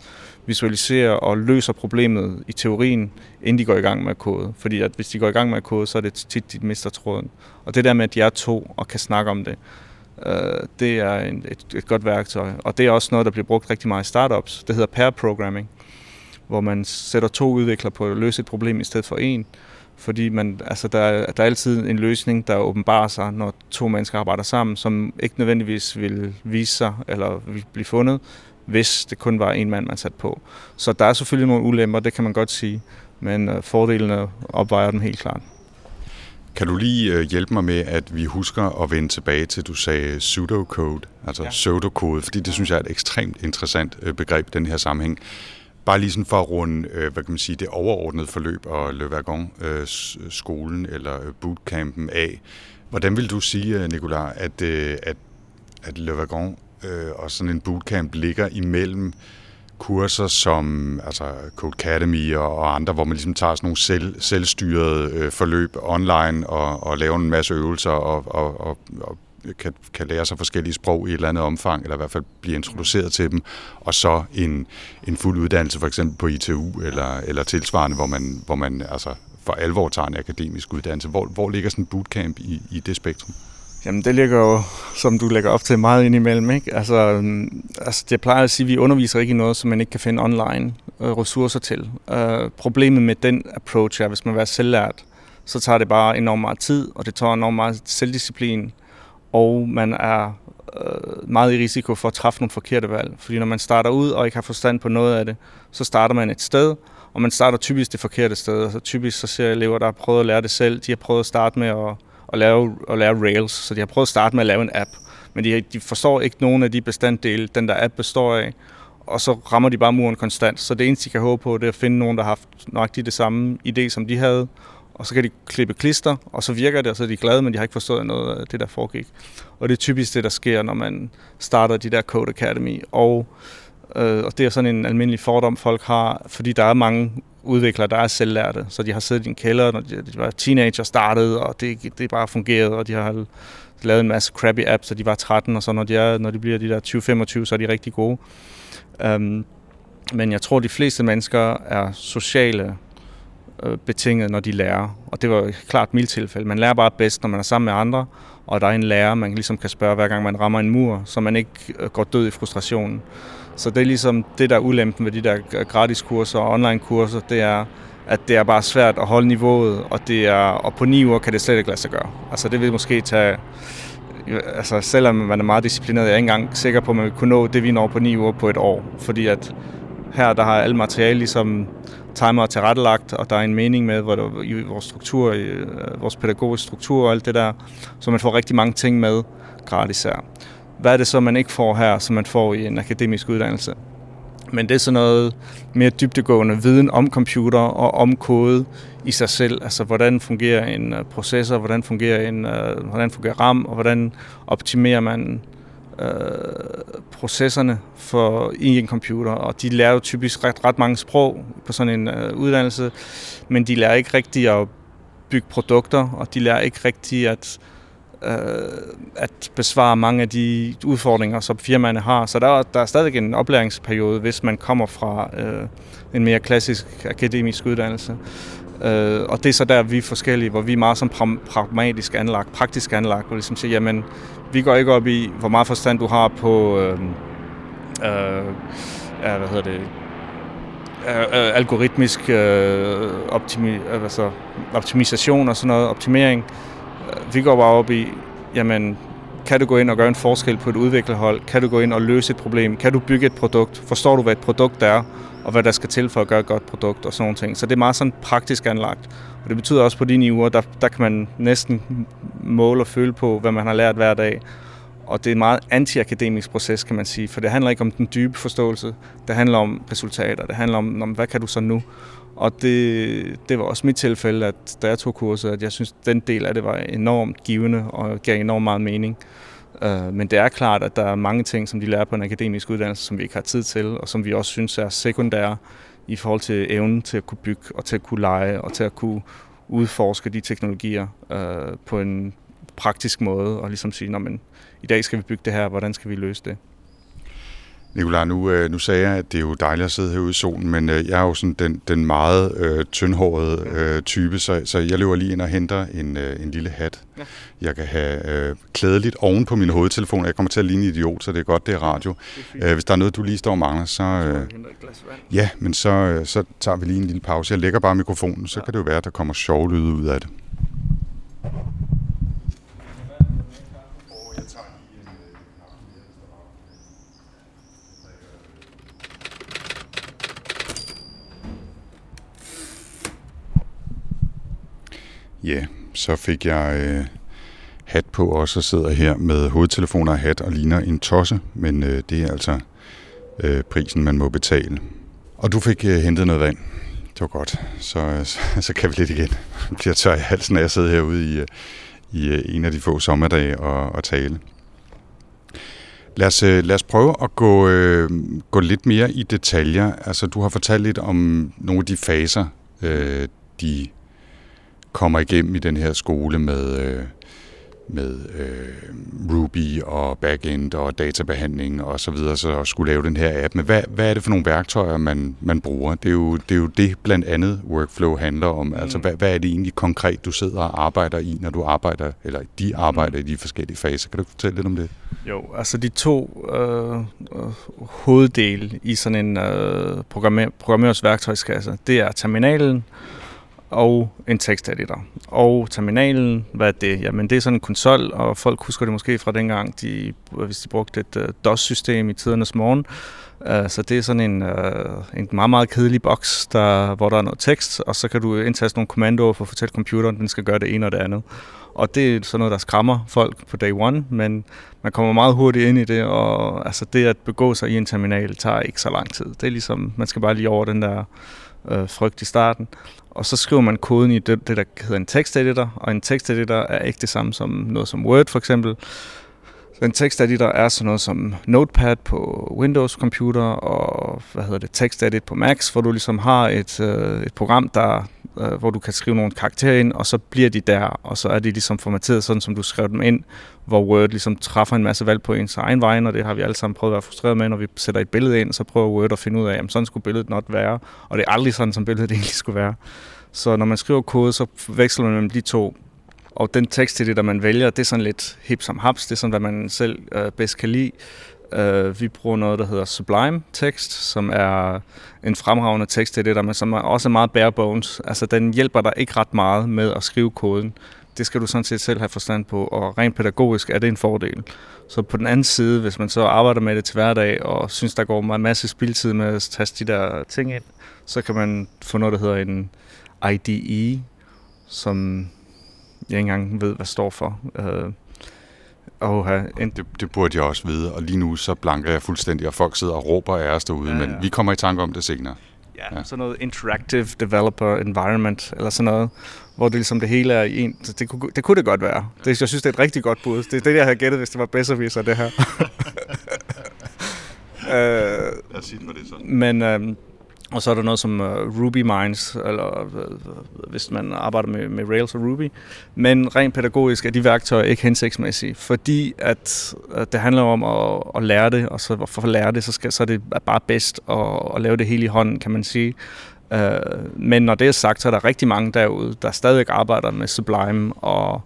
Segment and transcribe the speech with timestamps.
[0.46, 4.52] visualiserer og løser problemet i teorien, inden de går i gang med at kode.
[4.58, 6.66] Fordi at hvis de går i gang med at kode, så er det tit, de
[6.66, 7.30] mister tråden.
[7.64, 9.58] Og det der med, at de er to og kan snakke om det,
[10.26, 10.34] øh,
[10.78, 12.50] det er en, et, et godt værktøj.
[12.64, 14.64] Og det er også noget, der bliver brugt rigtig meget i startups.
[14.64, 15.68] Det hedder pair programming,
[16.48, 19.46] hvor man sætter to udviklere på at løse et problem i stedet for en
[19.96, 23.88] fordi man, altså der, er, der er altid en løsning, der åbenbarer sig, når to
[23.88, 28.20] mennesker arbejder sammen, som ikke nødvendigvis vil vise sig eller vil blive fundet,
[28.66, 30.40] hvis det kun var en mand, man sat på.
[30.76, 32.82] Så der er selvfølgelig nogle ulemper, det kan man godt sige,
[33.20, 35.40] men uh, fordelene opvejer dem helt klart.
[36.54, 39.74] Kan du lige uh, hjælpe mig med, at vi husker at vende tilbage til, du
[39.74, 41.50] sagde pseudocode, altså ja.
[41.50, 45.18] pseudokode, fordi det synes jeg er et ekstremt interessant uh, begreb i den her sammenhæng.
[45.84, 48.94] Bare lige sådan for at runde, øh, hvad kan man sige, det overordnede forløb og
[48.94, 49.86] Le Wagon øh,
[50.30, 52.40] skolen eller øh, bootcampen af.
[52.90, 55.16] Hvordan vil du sige, øh, Nicolas, at, øh, at,
[55.82, 59.12] at Le Wagon øh, og sådan en bootcamp ligger imellem
[59.78, 61.24] kurser som altså
[61.56, 65.76] Code Academy og, og andre, hvor man ligesom tager sådan nogle selv, selvstyrede øh, forløb
[65.82, 69.18] online og, og laver en masse øvelser og, og, og, og
[69.58, 72.24] kan, kan lære sig forskellige sprog i et eller andet omfang, eller i hvert fald
[72.40, 73.42] blive introduceret til dem,
[73.80, 74.66] og så en,
[75.08, 79.14] en fuld uddannelse for eksempel på ITU eller, eller tilsvarende, hvor man, hvor man altså
[79.44, 81.08] for alvor tager en akademisk uddannelse.
[81.08, 83.34] Hvor, hvor ligger sådan en bootcamp i, i det spektrum?
[83.86, 84.60] Jamen det ligger jo,
[84.96, 86.50] som du lægger op til, meget indimellem.
[86.50, 86.74] Ikke?
[86.74, 89.80] Altså, mm, altså, jeg plejer at sige, at vi underviser ikke i noget, som man
[89.80, 91.90] ikke kan finde online øh, ressourcer til.
[92.10, 95.04] Øh, problemet med den approach er, hvis man er selvlært,
[95.44, 98.72] så tager det bare enormt meget tid, og det tager enormt meget selvdisciplin,
[99.32, 100.32] og man er
[100.80, 103.14] øh, meget i risiko for at træffe nogle forkerte valg.
[103.18, 105.36] Fordi når man starter ud og ikke har forstand på noget af det,
[105.70, 106.74] så starter man et sted,
[107.14, 108.62] og man starter typisk det forkerte sted.
[108.62, 110.80] Altså typisk så ser jeg elever, der har prøvet at lære det selv.
[110.80, 111.96] De har prøvet at starte med at,
[112.32, 114.70] at, lave, at lære Rails, så de har prøvet at starte med at lave en
[114.74, 114.90] app.
[115.34, 118.52] Men de, de forstår ikke nogen af de bestanddele, den der app består af.
[119.06, 120.60] Og så rammer de bare muren konstant.
[120.60, 122.48] Så det eneste, de kan håbe på, det er at finde nogen, der har haft
[122.66, 124.48] nøjagtigt det samme idé, som de havde.
[124.94, 127.42] Og så kan de klippe klister, og så virker det, og så er de glade,
[127.42, 129.06] men de har ikke forstået noget af det, der foregik.
[129.58, 132.82] Og det er typisk det, der sker, når man starter de der Code Academy.
[132.92, 133.26] Og
[133.96, 137.86] Øh, og det er sådan en almindelig fordom, folk har, fordi der er mange udviklere,
[137.86, 140.84] der er selvlærte, så de har siddet i en kælder, når de, de var teenager
[140.84, 143.24] startet, og det, det bare fungerede, og de har
[143.82, 146.30] lavet en masse crappy apps, så de var 13, og så når de, er, når
[146.30, 146.80] de bliver de der
[147.40, 148.18] 20-25, så er de rigtig gode.
[149.04, 149.44] Um,
[150.12, 152.76] men jeg tror, de fleste mennesker er sociale
[153.62, 154.98] Øh, betinget, når de lærer.
[155.06, 156.48] Og det var klart mildt tilfælde.
[156.48, 158.06] Man lærer bare bedst, når man er sammen med andre,
[158.46, 161.02] og der er en lærer, man ligesom kan spørge, hver gang man rammer en mur,
[161.04, 163.02] så man ikke øh, går død i frustrationen.
[163.56, 166.52] Så det er ligesom det, der er ulempen ved de der øh, gratis kurser og
[166.52, 167.64] online kurser, det er,
[168.06, 171.18] at det er bare svært at holde niveauet, og, det er, og på ni uger
[171.18, 172.10] kan det slet ikke lade sig gøre.
[172.30, 173.36] Altså det vil måske tage,
[174.54, 177.12] altså selvom man er meget disciplineret, jeg er ikke engang sikker på, at man vil
[177.12, 178.84] kunne nå det, vi når på ni uger på et år.
[178.98, 179.54] Fordi at
[180.14, 181.66] her, der har alle materiale ligesom
[182.14, 186.00] timer tilrettelagt, og der er en mening med, hvor der, i vores struktur, i, øh,
[186.00, 187.52] vores pædagogiske struktur og alt det der,
[188.00, 189.22] så man får rigtig mange ting med
[189.66, 190.24] gratis her.
[190.78, 193.74] Hvad er det så, man ikke får her, som man får i en akademisk uddannelse?
[194.52, 195.36] Men det er sådan noget
[195.74, 198.64] mere dybdegående viden om computer og om kode
[199.04, 199.62] i sig selv.
[199.62, 204.12] Altså, hvordan fungerer en øh, processor, hvordan fungerer, en, øh, hvordan fungerer RAM, og hvordan
[204.46, 205.40] optimerer man
[206.02, 209.32] Øh, processerne for i en computer.
[209.32, 212.90] Og de lærer jo typisk ret, ret mange sprog på sådan en øh, uddannelse,
[213.48, 214.68] men de lærer ikke rigtigt at
[215.28, 217.58] bygge produkter, og de lærer ikke rigtigt at
[218.24, 218.38] øh,
[219.16, 222.26] at besvare mange af de udfordringer, som firmaerne har.
[222.26, 225.66] Så der, der er stadig en oplæringsperiode, hvis man kommer fra øh,
[226.14, 228.16] en mere klassisk akademisk uddannelse.
[228.84, 231.10] Øh, og det er så der, vi er forskellige, hvor vi er meget som
[231.50, 234.04] pragmatisk anlagt, praktisk anlagt, hvor ligesom siger, jamen,
[234.52, 236.98] vi går ikke op i, hvor meget forstand du har på, øh,
[238.04, 238.44] øh,
[239.20, 239.80] hvad hedder det,
[241.08, 244.30] øh, øh, algoritmisk øh, optimi, altså,
[244.74, 246.44] optimisation og sådan noget, optimering.
[247.32, 248.08] Vi går bare op i,
[248.54, 248.98] jamen,
[249.46, 251.40] kan du gå ind og gøre en forskel på et udviklerhold?
[251.46, 252.76] Kan du gå ind og løse et problem?
[252.76, 253.82] Kan du bygge et produkt?
[253.86, 255.02] Forstår du, hvad et produkt er,
[255.44, 257.56] og hvad der skal til for at gøre et godt produkt og sådan nogle ting?
[257.56, 259.10] Så det er meget sådan praktisk anlagt.
[259.42, 262.06] Og det betyder også på de uger, der, der kan man næsten
[262.42, 264.40] måle og føle på, hvad man har lært hver dag.
[265.06, 267.90] Og det er en meget antiakademisk proces, kan man sige, for det handler ikke om
[267.90, 268.94] den dybe forståelse.
[269.28, 270.46] Det handler om resultater.
[270.46, 271.82] Det handler om, om hvad kan du så nu?
[272.42, 275.94] Og det, det var også mit tilfælde, at da jeg tog kurset, at jeg synes,
[276.00, 279.16] at den del af det var enormt givende og gav enormt meget mening.
[279.82, 282.22] Øh, men det er klart, at der er mange ting, som de lærer på en
[282.22, 285.56] akademisk uddannelse, som vi ikke har tid til, og som vi også synes er sekundære
[286.06, 288.84] i forhold til evnen til at kunne bygge og til at kunne lege og til
[288.84, 289.22] at kunne
[289.68, 292.34] udforske de teknologier uh, på en
[292.76, 294.40] praktisk måde og ligesom sige, men
[294.82, 296.56] i dag skal vi bygge det her, hvordan skal vi løse det?
[297.94, 300.32] Nicolaj, nu, øh, nu sagde jeg, at det er jo dejligt at sidde herude i
[300.32, 304.62] solen, men øh, jeg er jo sådan den, den meget øh, tyndhårede øh, type, så,
[304.64, 307.00] så jeg løber lige ind og henter en, øh, en lille hat.
[307.18, 307.22] Ja.
[307.60, 310.26] Jeg kan have øh, klædeligt oven på min hovedtelefon.
[310.26, 312.14] Jeg kommer til at ligne idiot, så det er godt, det er radio.
[312.52, 314.02] Det er øh, hvis der er noget, du lige står og mangler, så...
[314.02, 314.46] Øh,
[315.32, 317.52] ja, men så, øh, så tager vi lige en lille pause.
[317.52, 318.64] Jeg lægger bare mikrofonen, så ja.
[318.64, 320.28] kan det jo være, at der kommer sjove lyde ud af det.
[335.44, 337.06] Ja, så fik jeg øh,
[337.84, 341.82] hat på også og sidder her med hovedtelefoner og hat og ligner en tosse, men
[341.82, 342.60] øh, det er altså
[343.40, 344.78] øh, prisen, man må betale.
[345.36, 346.56] Og du fik øh, hentet noget vand.
[347.14, 347.60] Det var godt.
[347.78, 349.28] Så, øh, så, så kan vi lidt igen.
[349.70, 351.46] Jeg bliver tør i halsen, af jeg sidde herude i, øh,
[352.12, 354.38] i øh, en af de få sommerdage og, og tale.
[356.16, 358.10] Lad os, øh, lad os prøve at gå, øh,
[358.50, 359.92] gå lidt mere i detaljer.
[359.92, 362.46] Altså, du har fortalt lidt om nogle af de faser,
[362.82, 363.28] øh,
[363.60, 363.86] de
[364.92, 367.02] kommer igennem i den her skole med, øh,
[367.88, 373.44] med øh, Ruby og backend og databehandling og så videre, så skulle lave den her
[373.44, 373.54] app.
[373.54, 375.94] Men hvad, hvad er det for nogle værktøjer, man, man bruger?
[375.94, 378.66] Det er, jo, det er jo det blandt andet workflow handler om.
[378.66, 378.74] Mm.
[378.74, 382.12] Altså, hvad, hvad er det egentlig konkret, du sidder og arbejder i, når du arbejder,
[382.24, 383.26] eller de arbejder mm.
[383.26, 384.08] i de forskellige faser?
[384.08, 384.90] Kan du fortælle lidt om det?
[385.28, 392.00] Jo, altså de to øh, øh, hoveddele i sådan en øh, programmer, programmørs værktøjskasse, det
[392.00, 392.84] er terminalen,
[393.72, 395.04] og en teksteditor.
[395.26, 397.00] Og terminalen, hvad er det?
[397.00, 400.58] Jamen det er sådan en konsol, og folk husker det måske fra dengang, de, hvis
[400.58, 402.86] de brugte et uh, DOS-system i tidernes morgen.
[403.40, 404.48] Uh, så det er sådan en, uh,
[405.16, 408.36] en meget, meget kedelig boks, der, hvor der er noget tekst, og så kan du
[408.36, 411.22] indtaste nogle kommandoer for at fortælle computeren, den skal gøre det ene og det andet.
[411.74, 414.44] Og det er sådan noget, der skræmmer folk på day one, men
[414.82, 417.86] man kommer meget hurtigt ind i det, og altså det at begå sig i en
[417.86, 419.26] terminal tager ikke så lang tid.
[419.26, 421.04] Det er ligesom, man skal bare lige over den der
[421.70, 422.68] øh, frygt i starten.
[423.10, 426.54] Og så skriver man koden i det, det, der hedder en teksteditor, og en teksteditor
[426.54, 428.76] er ikke det samme som noget som Word for eksempel
[429.82, 435.24] den teksteditor er sådan noget som Notepad på Windows computer og hvad hedder det, TextEdit
[435.24, 438.08] på Macs, hvor du ligesom har et, øh, et program, der
[438.40, 441.28] øh, hvor du kan skrive nogle karakterer ind, og så bliver de der, og så
[441.28, 443.20] er de ligesom formateret sådan, som du skrev dem ind,
[443.64, 446.42] hvor Word ligesom træffer en masse valg på ens egen vej, og det har vi
[446.42, 448.88] alle sammen prøvet at være frustreret med, når vi sætter et billede ind, så prøver
[448.88, 451.54] Word at finde ud af, jamen sådan skulle billedet not være, og det er aldrig
[451.54, 452.74] sådan, som billedet egentlig skulle være.
[453.32, 455.76] Så når man skriver kode, så veksler man mellem de to
[456.34, 459.06] og den tekst til det, der man vælger, det er sådan lidt hip som haps.
[459.06, 460.90] Det er sådan, hvad man selv øh, bedst kan lide.
[461.52, 464.80] Øh, vi bruger noget, der hedder Sublime Text, som er
[465.24, 468.00] en fremragende tekst til det der, men som er også meget bare bones.
[468.04, 470.72] Altså, den hjælper dig ikke ret meget med at skrive koden.
[471.18, 473.96] Det skal du sådan set selv have forstand på, og rent pædagogisk er det en
[473.96, 474.42] fordel.
[474.88, 477.94] Så på den anden side, hvis man så arbejder med det til hverdag, og synes,
[477.94, 480.62] der går en masse spildtid med at taste de der ting ind,
[481.06, 482.70] så kan man få noget, der hedder en
[483.32, 484.02] IDE,
[484.68, 485.26] som
[486.10, 487.40] jeg ikke engang ved, hvad står for.
[487.58, 487.92] Uh,
[489.00, 489.26] Oh,
[489.60, 489.70] en...
[489.70, 492.76] det, det burde jeg også vide, og lige nu så blanker jeg fuldstændig, og folk
[492.76, 494.06] sidder og råber af os derude, ja, ja.
[494.06, 495.34] men vi kommer i tanke om det senere.
[495.76, 499.10] Ja, ja, sådan noget interactive developer environment, eller sådan noget,
[499.56, 500.76] hvor det ligesom det hele er i en.
[500.98, 502.08] Det kunne det, kunne det godt være.
[502.24, 503.42] Det, jeg synes, det er et rigtig godt bud.
[503.42, 505.26] Det er det, jeg havde gættet, hvis det var bedre det her.
[507.62, 507.72] uh,
[508.52, 509.34] Lad os sige det sådan.
[509.36, 509.96] Men, um,
[510.52, 514.68] og så er der noget som uh, Ruby Mines, eller uh, hvis man arbejder med,
[514.68, 515.52] med Rails og Ruby.
[515.94, 521.02] Men rent pædagogisk er de værktøjer ikke hensigtsmæssige, fordi at, at det handler om at,
[521.16, 523.60] at lære det, og så for at lære det, så, skal, så er det bare
[523.66, 524.16] bedst at,
[524.54, 525.94] at lave det hele i hånden, kan man sige.
[526.50, 526.58] Uh,
[527.14, 530.26] men når det er sagt, så er der rigtig mange derude, der stadig arbejder med
[530.26, 531.40] Sublime og,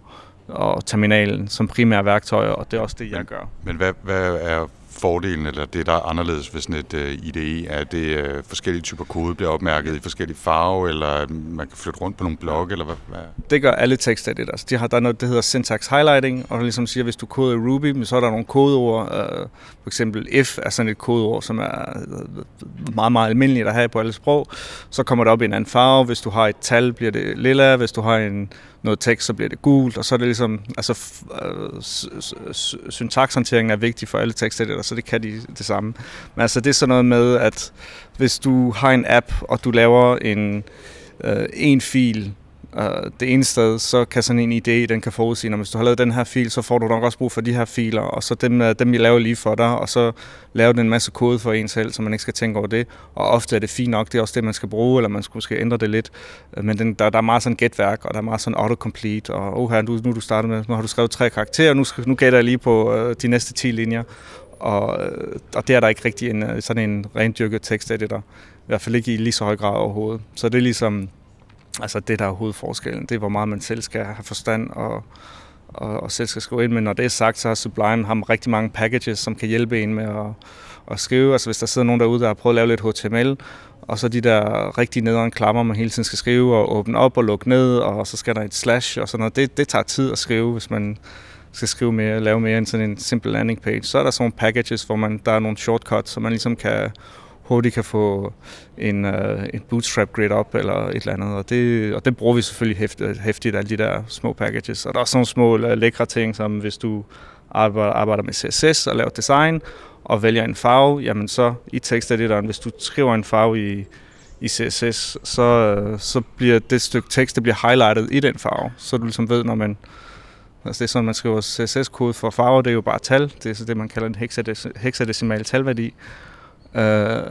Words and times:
og 0.47 0.85
terminalen 0.85 1.47
som 1.47 1.67
primære 1.67 2.05
værktøjer, 2.05 2.49
og 2.49 2.71
det 2.71 2.77
er 2.77 2.81
også 2.81 2.95
det, 2.99 3.11
jeg 3.11 3.25
gør. 3.25 3.49
Men 3.63 3.75
hvad, 3.75 3.93
hvad 4.03 4.37
er 4.41 4.67
fordelen, 5.01 5.45
eller 5.45 5.65
det, 5.65 5.85
der 5.85 5.93
er 5.93 6.09
anderledes 6.09 6.53
ved 6.53 6.61
sådan 6.61 6.75
et 6.75 6.93
øh, 6.93 7.11
IDE, 7.23 7.67
er, 7.67 7.79
at 7.79 7.91
det 7.91 7.97
øh, 7.97 8.43
forskellige 8.47 8.81
typer 8.81 9.03
kode 9.03 9.35
bliver 9.35 9.51
opmærket 9.51 9.95
i 9.95 9.99
forskellige 9.99 10.37
farver, 10.37 10.87
eller 10.87 11.27
man 11.29 11.67
kan 11.67 11.77
flytte 11.77 11.99
rundt 11.99 12.17
på 12.17 12.23
nogle 12.23 12.37
blokke, 12.37 12.71
eller 12.71 12.85
hvad? 12.85 12.95
hvad? 13.07 13.19
Det 13.49 13.61
gør 13.61 13.71
alle 13.71 13.97
teksteditors. 13.97 14.49
Altså, 14.49 14.65
de 14.69 14.77
har, 14.77 14.87
der 14.87 14.97
er 14.97 15.01
noget, 15.01 15.21
der 15.21 15.27
hedder 15.27 15.41
syntax 15.41 15.87
highlighting, 15.87 16.45
og 16.49 16.61
ligesom 16.61 16.87
siger, 16.87 17.03
hvis 17.03 17.15
du 17.15 17.25
koder 17.25 17.53
i 17.53 17.57
Ruby, 17.57 18.03
så 18.03 18.15
er 18.15 18.19
der 18.19 18.29
nogle 18.29 18.45
kodeord. 18.45 19.13
Øh, 19.13 19.47
for 19.83 19.89
eksempel 19.89 20.27
if 20.31 20.59
er 20.63 20.69
sådan 20.69 20.89
et 20.89 20.97
kodeord, 20.97 21.41
som 21.41 21.59
er 21.59 21.97
øh, 21.97 22.95
meget, 22.95 23.11
meget 23.11 23.29
almindeligt 23.29 23.67
at 23.67 23.73
have 23.73 23.89
på 23.89 23.99
alle 23.99 24.13
sprog. 24.13 24.47
Så 24.89 25.03
kommer 25.03 25.23
det 25.23 25.31
op 25.31 25.41
i 25.41 25.45
en 25.45 25.53
anden 25.53 25.69
farve. 25.69 26.05
Hvis 26.05 26.21
du 26.21 26.29
har 26.29 26.47
et 26.47 26.57
tal, 26.61 26.93
bliver 26.93 27.11
det 27.11 27.37
lilla. 27.37 27.75
Hvis 27.75 27.91
du 27.91 28.01
har 28.01 28.17
en 28.17 28.49
noget 28.87 28.99
tekst, 28.99 29.27
så 29.27 29.33
bliver 29.33 29.49
det 29.49 29.61
gult, 29.61 29.97
og 29.97 30.05
så 30.05 30.15
er 30.15 30.17
det 30.17 30.27
ligesom, 30.27 30.59
altså 30.77 31.23
øh, 31.41 31.81
syntakshåndteringen 32.89 33.71
er 33.71 33.75
vigtig 33.75 34.07
for 34.07 34.17
alle 34.17 34.33
teksteditor, 34.33 34.81
så 34.81 34.95
det 34.95 35.05
kan 35.05 35.23
de 35.23 35.41
det 35.57 35.65
samme. 35.65 35.93
Men 36.35 36.41
altså 36.41 36.61
det 36.61 36.69
er 36.69 36.73
sådan 36.73 36.89
noget 36.89 37.05
med, 37.05 37.35
at 37.35 37.73
hvis 38.17 38.39
du 38.39 38.71
har 38.71 38.91
en 38.91 39.05
app, 39.07 39.31
og 39.41 39.63
du 39.63 39.71
laver 39.71 40.17
en, 40.17 40.63
øh, 41.23 41.45
en 41.53 41.81
fil, 41.81 42.33
uh, 42.73 43.11
det 43.19 43.33
ene 43.33 43.43
sted, 43.43 43.79
så 43.79 44.05
kan 44.05 44.23
sådan 44.23 44.39
en 44.39 44.51
idé, 44.51 44.85
den 44.85 45.01
kan 45.01 45.11
forudsige, 45.11 45.51
når 45.51 45.57
hvis 45.57 45.69
du 45.69 45.77
har 45.77 45.85
lavet 45.85 45.97
den 45.97 46.11
her 46.11 46.23
fil, 46.23 46.51
så 46.51 46.61
får 46.61 46.77
du 46.77 46.87
nok 46.87 47.03
også 47.03 47.17
brug 47.17 47.31
for 47.31 47.41
de 47.41 47.53
her 47.53 47.65
filer, 47.65 48.01
og 48.01 48.23
så 48.23 48.35
dem, 48.35 48.61
øh, 48.61 48.75
dem 48.79 48.91
vi 48.91 48.97
laver 48.97 49.19
lige 49.19 49.35
for 49.35 49.55
dig, 49.55 49.77
og 49.77 49.89
så 49.89 50.11
laver 50.53 50.71
den 50.71 50.81
en 50.81 50.89
masse 50.89 51.11
kode 51.11 51.39
for 51.39 51.53
en 51.53 51.67
selv, 51.67 51.91
så 51.91 52.01
man 52.01 52.13
ikke 52.13 52.21
skal 52.21 52.33
tænke 52.33 52.59
over 52.59 52.67
det. 52.67 52.87
Og 53.15 53.27
ofte 53.27 53.55
er 53.55 53.59
det 53.59 53.69
fint 53.69 53.89
nok, 53.89 54.11
det 54.11 54.17
er 54.17 54.21
også 54.21 54.33
det, 54.35 54.43
man 54.43 54.53
skal 54.53 54.69
bruge, 54.69 54.99
eller 54.99 55.09
man 55.09 55.23
skal 55.23 55.37
måske 55.37 55.61
ændre 55.61 55.77
det 55.77 55.89
lidt. 55.89 56.09
Øh, 56.57 56.63
men 56.63 56.77
den, 56.77 56.93
der, 56.93 57.09
der 57.09 57.17
er 57.17 57.21
meget 57.21 57.43
sådan 57.43 57.55
gætværk, 57.55 58.05
og 58.05 58.13
der 58.13 58.17
er 58.17 58.23
meget 58.23 58.41
sådan 58.41 58.57
autocomplete, 58.57 59.33
og 59.33 59.61
oh, 59.61 59.71
her, 59.71 59.81
nu, 59.81 59.99
nu 60.03 60.11
du 60.11 60.19
startet 60.19 60.49
med, 60.49 60.63
nu 60.67 60.75
har 60.75 60.81
du 60.81 60.87
skrevet 60.87 61.11
tre 61.11 61.29
karakterer, 61.29 61.73
nu, 61.73 61.85
nu 62.05 62.15
gætter 62.15 62.39
jeg 62.39 62.43
lige 62.45 62.57
på 62.57 63.07
uh, 63.07 63.13
de 63.21 63.27
næste 63.27 63.53
10 63.53 63.71
linjer. 63.71 64.03
Og, 64.59 64.99
og 65.55 65.67
det 65.67 65.75
er 65.75 65.79
der 65.79 65.87
ikke 65.87 66.01
rigtig 66.05 66.29
en, 66.29 66.61
sådan 66.61 66.89
en 66.89 67.05
rendyrket 67.15 67.69
der 68.09 68.17
I 68.17 68.67
hvert 68.67 68.81
fald 68.81 68.95
ikke 68.95 69.13
i 69.13 69.17
lige 69.17 69.31
så 69.31 69.43
høj 69.43 69.55
grad 69.55 69.75
overhovedet. 69.75 70.21
Så 70.35 70.49
det 70.49 70.57
er 70.57 70.61
ligesom, 70.61 71.09
Altså 71.81 71.99
det, 71.99 72.19
der 72.19 72.25
er 72.25 72.31
hovedforskellen, 72.31 73.01
det 73.01 73.15
er, 73.15 73.19
hvor 73.19 73.29
meget 73.29 73.47
man 73.49 73.61
selv 73.61 73.81
skal 73.81 74.05
have 74.05 74.23
forstand 74.23 74.69
og, 74.69 75.03
og, 75.67 75.99
og 75.99 76.11
selv 76.11 76.27
skal 76.27 76.41
skrive 76.41 76.63
ind. 76.63 76.73
Men 76.73 76.83
når 76.83 76.93
det 76.93 77.05
er 77.05 77.09
sagt, 77.09 77.39
så 77.39 77.47
har 77.47 77.55
Sublime 77.55 78.05
har 78.05 78.29
rigtig 78.29 78.51
mange 78.51 78.69
packages, 78.69 79.19
som 79.19 79.35
kan 79.35 79.49
hjælpe 79.49 79.83
en 79.83 79.93
med 79.93 80.03
at, 80.03 80.47
at 80.91 80.99
skrive. 80.99 81.31
Altså 81.31 81.47
hvis 81.47 81.57
der 81.57 81.65
sidder 81.65 81.85
nogen 81.85 81.99
derude, 81.99 82.19
der 82.19 82.27
har 82.27 82.33
prøvet 82.33 82.53
at 82.59 82.67
lave 82.67 82.67
lidt 82.67 82.81
HTML, 82.81 83.37
og 83.81 83.99
så 83.99 84.07
de 84.07 84.21
der 84.21 84.77
rigtig 84.77 85.03
nederen 85.03 85.31
klammer, 85.31 85.63
man 85.63 85.75
hele 85.75 85.89
tiden 85.89 86.03
skal 86.03 86.17
skrive 86.17 86.55
og 86.55 86.75
åbne 86.75 86.97
op 86.97 87.17
og 87.17 87.23
lukke 87.23 87.49
ned, 87.49 87.77
og 87.77 88.07
så 88.07 88.17
skal 88.17 88.35
der 88.35 88.41
et 88.41 88.53
slash 88.53 89.01
og 89.01 89.09
sådan 89.09 89.19
noget. 89.19 89.35
Det, 89.35 89.57
det 89.57 89.67
tager 89.67 89.83
tid 89.83 90.11
at 90.11 90.17
skrive, 90.17 90.51
hvis 90.51 90.69
man 90.69 90.97
skal 91.51 91.67
skrive 91.67 91.91
mere, 91.91 92.19
lave 92.19 92.39
mere 92.39 92.57
end 92.57 92.65
sådan 92.65 92.89
en 92.89 92.97
simpel 92.97 93.31
landing 93.31 93.61
page. 93.61 93.83
Så 93.83 93.99
er 93.99 94.03
der 94.03 94.11
sådan 94.11 94.23
nogle 94.23 94.33
packages, 94.37 94.83
hvor 94.83 94.95
man, 94.95 95.21
der 95.25 95.31
er 95.31 95.39
nogle 95.39 95.57
shortcuts, 95.57 96.11
så 96.11 96.19
man 96.19 96.31
ligesom 96.31 96.55
kan 96.55 96.91
hurtigt 97.47 97.73
kan 97.73 97.83
få 97.83 98.33
en, 98.77 99.05
øh, 99.05 99.39
uh, 99.39 99.45
en 99.53 99.63
bootstrap 99.69 100.13
grid 100.13 100.31
op 100.31 100.55
eller 100.55 100.87
et 100.87 100.95
eller 100.95 101.13
andet. 101.13 101.35
Og 101.35 101.49
det, 101.49 101.93
og 101.95 102.05
det 102.05 102.17
bruger 102.17 102.35
vi 102.35 102.41
selvfølgelig 102.41 102.77
hæftigt, 102.77 103.09
øh, 103.09 103.17
hæftigt, 103.17 103.55
alle 103.55 103.69
de 103.69 103.77
der 103.77 104.03
små 104.07 104.33
packages. 104.33 104.85
Og 104.85 104.93
der 104.93 104.99
er 104.99 105.01
også 105.01 105.17
nogle 105.17 105.25
små 105.25 105.57
øh, 105.57 105.77
lækre 105.77 106.05
ting, 106.05 106.35
som 106.35 106.57
hvis 106.57 106.77
du 106.77 107.03
arbejder, 107.51 107.93
arbejder 107.93 108.23
med 108.23 108.33
CSS 108.33 108.87
og 108.87 108.95
laver 108.95 109.09
design, 109.09 109.61
og 110.03 110.23
vælger 110.23 110.43
en 110.43 110.55
farve, 110.55 110.99
jamen 110.99 111.27
så 111.27 111.53
i 111.67 111.79
teksteditoren, 111.79 112.45
hvis 112.45 112.59
du 112.59 112.69
skriver 112.79 113.15
en 113.15 113.23
farve 113.23 113.71
i, 113.71 113.85
i 114.41 114.47
CSS, 114.47 115.17
så, 115.23 115.77
så 115.97 116.21
bliver 116.35 116.59
det 116.59 116.81
stykke 116.81 117.09
tekst, 117.09 117.35
det 117.35 117.43
bliver 117.43 117.67
highlightet 117.67 118.07
i 118.11 118.19
den 118.19 118.35
farve, 118.37 118.71
så 118.77 118.97
du 118.97 119.03
ligesom 119.03 119.29
ved, 119.29 119.43
når 119.43 119.55
man 119.55 119.77
Altså 120.65 120.83
det 120.83 120.89
er 120.89 120.91
sådan, 120.91 121.05
man 121.05 121.13
skriver 121.13 121.41
CSS-kode 121.41 122.13
for 122.13 122.29
farver, 122.29 122.61
det 122.61 122.69
er 122.69 122.73
jo 122.73 122.81
bare 122.81 122.99
tal. 122.99 123.33
Det 123.43 123.45
er 123.45 123.53
så 123.53 123.65
det, 123.65 123.77
man 123.77 123.89
kalder 123.89 124.07
en 124.07 124.15
hexadecimal 124.75 125.43
talværdi. 125.43 125.93
Øh, 126.75 127.21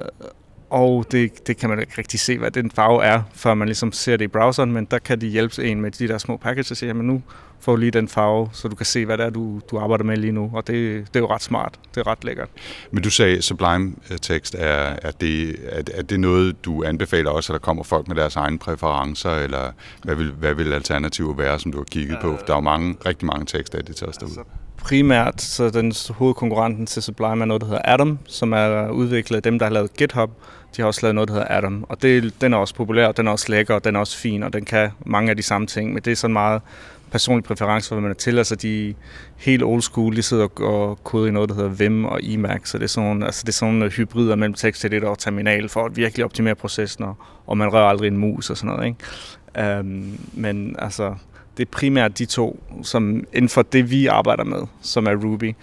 og 0.70 1.07
det, 1.11 1.46
det 1.46 1.57
kan 1.57 1.70
man 1.70 1.81
ikke 1.81 1.92
rigtig 1.99 2.20
se, 2.20 2.38
hvad 2.38 2.51
den 2.51 2.70
farve 2.70 3.05
er, 3.05 3.22
før 3.35 3.55
man 3.55 3.68
ligesom 3.68 3.92
ser 3.92 4.16
det 4.16 4.25
i 4.25 4.29
browseren, 4.29 4.72
men 4.72 4.85
der 4.85 4.99
kan 4.99 5.20
de 5.20 5.27
hjælpe 5.27 5.64
en 5.64 5.81
med 5.81 5.90
de 5.90 6.09
der 6.09 6.18
små 6.18 6.37
packages 6.37 6.70
og 6.70 6.77
sige, 6.77 6.87
jamen 6.87 7.07
nu 7.07 7.22
får 7.61 7.72
du 7.72 7.77
lige 7.81 7.90
den 7.90 8.09
farve, 8.09 8.49
så 8.53 8.68
du 8.68 8.77
kan 8.77 8.87
se, 8.87 9.07
hvad 9.07 9.18
det 9.18 9.27
er, 9.27 9.31
du, 9.31 9.61
du 9.70 9.79
arbejder 9.79 10.05
med 10.05 10.16
lige 10.16 10.33
nu, 10.33 10.51
og 10.55 10.66
det, 10.66 11.07
det 11.07 11.16
er 11.16 11.20
jo 11.20 11.27
ret 11.27 11.42
smart, 11.42 11.75
det 11.94 12.01
er 12.01 12.07
ret 12.07 12.25
lækkert. 12.25 12.49
Men 12.90 13.03
du 13.03 13.11
sagde, 13.11 13.42
Sublime 13.42 13.92
øh, 14.11 14.18
tekst, 14.18 14.55
er, 14.55 14.96
er, 15.03 15.11
det, 15.11 15.57
er, 15.68 15.83
er 15.94 16.03
det 16.03 16.20
noget, 16.20 16.64
du 16.64 16.85
anbefaler 16.85 17.31
også, 17.31 17.53
at 17.53 17.61
der 17.61 17.64
kommer 17.64 17.83
folk 17.83 18.09
med 18.09 18.16
deres 18.16 18.37
egne 18.37 18.59
præferencer, 18.59 19.31
eller 19.31 19.72
hvad 20.05 20.14
vil, 20.14 20.33
hvad 20.33 20.55
vil 20.55 20.72
alternativer 20.72 21.35
være, 21.35 21.59
som 21.59 21.72
du 21.72 21.79
har 21.79 21.85
kigget 21.85 22.16
øh, 22.16 22.22
på? 22.22 22.29
Der 22.46 22.53
er 22.53 22.57
jo 22.57 22.61
mange, 22.61 22.96
rigtig 23.07 23.27
mange 23.27 23.46
teksteditors 23.46 24.16
derude. 24.16 24.38
Altså, 24.38 24.65
primært, 24.87 25.42
så 25.42 25.70
den 25.70 25.92
hovedkonkurrenten 26.11 26.87
til 26.87 27.03
Sublime 27.03 27.42
er 27.42 27.44
noget, 27.44 27.61
der 27.61 27.66
hedder 27.66 27.83
Atom, 27.85 28.18
som 28.27 28.53
er 28.53 28.88
udviklet 28.88 29.37
af 29.37 29.42
dem, 29.42 29.59
der 29.59 29.66
har 29.66 29.72
lavet 29.72 29.96
GitHub. 29.96 30.31
De 30.77 30.83
har 30.83 30.87
også 30.87 31.01
lavet 31.03 31.14
noget, 31.14 31.29
der 31.29 31.35
hedder 31.35 31.49
Atom, 31.49 31.85
og 31.88 32.03
det, 32.03 32.40
den 32.40 32.53
er 32.53 32.57
også 32.57 32.75
populær, 32.75 33.12
den 33.12 33.27
er 33.27 33.31
også 33.31 33.46
lækker, 33.49 33.75
og 33.75 33.85
den 33.85 33.96
er 33.96 34.01
også 34.01 34.18
fin, 34.18 34.42
og 34.42 34.53
den 34.53 34.64
kan 34.64 34.90
mange 35.07 35.31
af 35.31 35.37
de 35.37 35.42
samme 35.42 35.66
ting, 35.66 35.92
men 35.92 36.03
det 36.03 36.11
er 36.11 36.16
sådan 36.16 36.33
meget 36.33 36.62
personlig 37.11 37.44
præference 37.44 37.88
for, 37.88 37.94
hvad 37.94 38.03
man 38.03 38.11
er 38.11 38.14
til. 38.14 38.38
Altså 38.38 38.55
de 38.55 38.94
helt 39.37 39.62
old 39.62 39.83
school, 39.83 40.16
de 40.16 40.22
sidder 40.22 40.49
og 40.61 41.05
koder 41.05 41.27
i 41.27 41.31
noget, 41.31 41.49
der 41.49 41.55
hedder 41.55 41.70
Vim 41.70 42.05
og 42.05 42.20
Emacs, 42.22 42.70
så 42.70 42.79
det 42.79 42.85
er 42.85 42.88
sådan, 42.88 43.22
altså 43.22 43.42
det 43.42 43.49
er 43.49 43.53
sådan 43.53 43.75
nogle 43.75 43.92
hybrider 43.92 44.37
mellem 44.37 44.55
teksteditor 44.55 45.09
og 45.09 45.18
terminal 45.18 45.68
for 45.68 45.85
at 45.85 45.96
virkelig 45.96 46.25
optimere 46.25 46.55
processen, 46.55 47.05
og, 47.05 47.14
og 47.46 47.59
man 47.59 47.72
rører 47.72 47.88
aldrig 47.88 48.09
en 48.09 48.18
mus 48.18 48.51
og 48.51 48.57
sådan 48.57 48.77
noget. 48.77 48.87
Ikke? 48.87 49.81
Um, 49.81 50.18
men 50.33 50.77
altså, 50.79 51.14
det 51.57 51.66
er 51.66 51.71
primært 51.71 52.19
de 52.19 52.25
to, 52.25 52.62
som 52.83 53.25
inden 53.33 53.49
for 53.49 53.62
det, 53.62 53.90
vi 53.90 54.07
arbejder 54.07 54.45
med, 54.45 54.62
som 54.83 55.07
er 55.07 55.14
Ruby, 55.14 55.55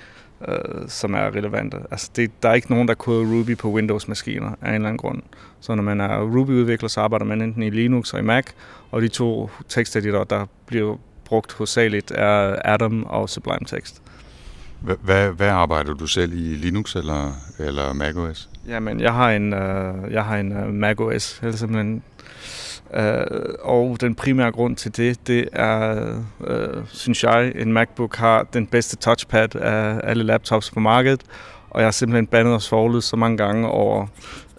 øh, 0.48 0.58
som 0.88 1.14
er 1.14 1.36
relevante. 1.36 1.78
Altså 1.92 2.10
det, 2.16 2.44
der 2.44 2.50
er 2.50 2.54
ikke 2.54 2.72
nogen, 2.72 2.88
der 2.88 2.94
koder 2.94 3.40
Ruby 3.40 3.58
på 3.58 3.72
Windows-maskiner 3.72 4.52
af 4.62 4.70
en 4.70 4.76
eller 4.76 4.88
anden 4.88 4.98
grund. 4.98 5.22
Så 5.60 5.76
når 5.76 5.84
man 5.84 6.02
er 6.02 6.22
Ruby-udvikler, 6.22 6.90
så 6.90 7.02
arbejder 7.02 7.26
man 7.26 7.42
enten 7.42 7.64
i 7.64 7.70
Linux 7.70 8.14
og 8.14 8.20
i 8.20 8.24
Mac, 8.24 8.46
og 8.92 9.02
de 9.02 9.08
to 9.08 9.50
teksteditorer, 9.70 10.24
der 10.24 10.46
bliver 10.66 10.98
brugt 11.26 11.54
hovedsageligt, 11.54 12.12
er 12.16 12.56
Atom 12.66 13.04
og 13.04 13.30
Sublime 13.30 13.66
Text. 13.66 14.02
Hvad, 14.80 15.30
hvad 15.30 15.48
arbejder 15.48 15.94
du 15.94 16.08
selv 16.08 16.34
i 16.34 16.56
Linux 16.56 16.96
eller, 16.96 17.32
eller 17.60 17.94
macOS? 17.94 18.50
Jamen, 18.68 19.00
jeg 19.00 19.14
har 19.14 19.32
en, 19.32 19.54
uh, 19.54 20.12
jeg 20.12 20.26
har 20.26 20.38
en 20.38 20.52
uh, 20.52 20.74
macOS, 20.74 21.40
eller 21.44 21.58
simpelthen 21.58 22.04
Uh, 23.00 23.54
og 23.60 23.98
den 24.02 24.16
primære 24.16 24.52
grund 24.52 24.76
til 24.76 24.98
det, 24.98 25.28
det 25.28 25.50
er, 25.54 26.14
uh, 26.40 26.84
synes 26.88 27.24
jeg, 27.24 27.52
en 27.56 27.74
MacBook 27.74 28.16
har 28.16 28.44
den 28.44 28.68
bedste 28.68 28.96
touchpad 28.96 29.56
af 29.56 30.00
alle 30.04 30.24
laptops 30.24 30.72
på 30.72 30.80
markedet, 30.80 31.22
og 31.70 31.80
jeg 31.80 31.88
har 31.88 31.92
simpelthen 31.92 32.28
bandet 32.28 32.54
og 32.54 32.62
svoglet 32.62 33.04
så 33.04 33.16
mange 33.16 33.38
gange 33.38 33.68
over 33.68 34.08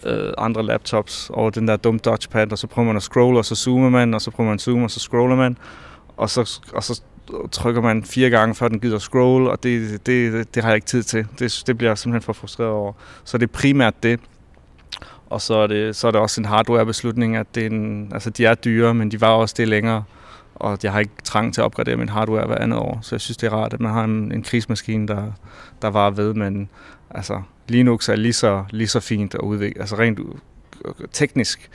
uh, 0.05 0.11
andre 0.37 0.63
laptops, 0.63 1.31
over 1.33 1.49
den 1.49 1.67
der 1.67 1.75
dumme 1.75 1.99
touchpad, 1.99 2.51
og 2.51 2.57
så 2.57 2.67
prøver 2.67 2.85
man 2.85 2.95
at 2.95 3.03
scrolle, 3.03 3.39
og 3.39 3.45
så 3.45 3.55
zoomer 3.55 3.89
man, 3.89 4.13
og 4.13 4.21
så 4.21 4.31
prøver 4.31 4.47
man 4.47 4.55
at 4.55 4.61
zoome, 4.61 4.83
og 4.83 4.91
så 4.91 4.99
scroller 4.99 5.35
man, 5.35 5.57
og 6.17 6.29
så, 6.29 6.59
og 6.73 6.83
så 6.83 7.01
trykker 7.51 7.81
man 7.81 8.03
fire 8.03 8.29
gange, 8.29 8.55
før 8.55 8.67
den 8.67 8.79
gider 8.79 8.99
scroll, 8.99 9.47
og 9.47 9.63
det, 9.63 10.05
det, 10.05 10.55
det 10.55 10.63
har 10.63 10.69
jeg 10.69 10.75
ikke 10.75 10.87
tid 10.87 11.03
til. 11.03 11.27
Det, 11.39 11.63
det 11.67 11.77
bliver 11.77 11.89
jeg 11.89 11.97
simpelthen 11.97 12.25
for 12.25 12.33
frustreret 12.33 12.71
over. 12.71 12.93
Så 13.23 13.37
det 13.37 13.43
er 13.43 13.53
primært 13.53 14.03
det. 14.03 14.19
Og 15.35 15.41
så 15.41 15.53
er 15.53 15.67
det, 15.67 15.95
så 15.95 16.07
er 16.07 16.11
det 16.11 16.21
også 16.21 16.41
en 16.41 16.45
hardware-beslutning, 16.45 17.35
at 17.35 17.47
det 17.55 17.63
er 17.63 17.69
en, 17.69 18.11
altså 18.13 18.29
de 18.29 18.45
er 18.45 18.53
dyre, 18.55 18.93
men 18.93 19.11
de 19.11 19.21
var 19.21 19.29
også 19.29 19.55
det 19.57 19.67
længere. 19.67 20.03
Og 20.55 20.77
jeg 20.83 20.91
har 20.91 20.99
ikke 20.99 21.11
trang 21.23 21.53
til 21.53 21.61
at 21.61 21.65
opgradere 21.65 21.97
min 21.97 22.09
hardware 22.09 22.47
hver 22.47 22.57
andet 22.57 22.79
år, 22.79 22.99
så 23.01 23.15
jeg 23.15 23.21
synes, 23.21 23.37
det 23.37 23.47
er 23.47 23.53
rart, 23.53 23.73
at 23.73 23.79
man 23.79 23.91
har 23.91 24.03
en, 24.03 24.31
en 24.31 24.43
krigsmaskine, 24.43 25.07
der, 25.07 25.31
der 25.81 25.87
var 25.87 26.09
ved, 26.09 26.33
men 26.33 26.69
altså, 27.09 27.41
Linux 27.67 28.09
er 28.09 28.15
lige 28.15 28.33
så, 28.33 28.63
lige 28.69 28.87
så 28.87 28.99
fint 28.99 29.33
at 29.35 29.41
udvikle, 29.41 29.81
altså 29.81 29.95
rent 29.95 30.19
teknisk 31.11 31.69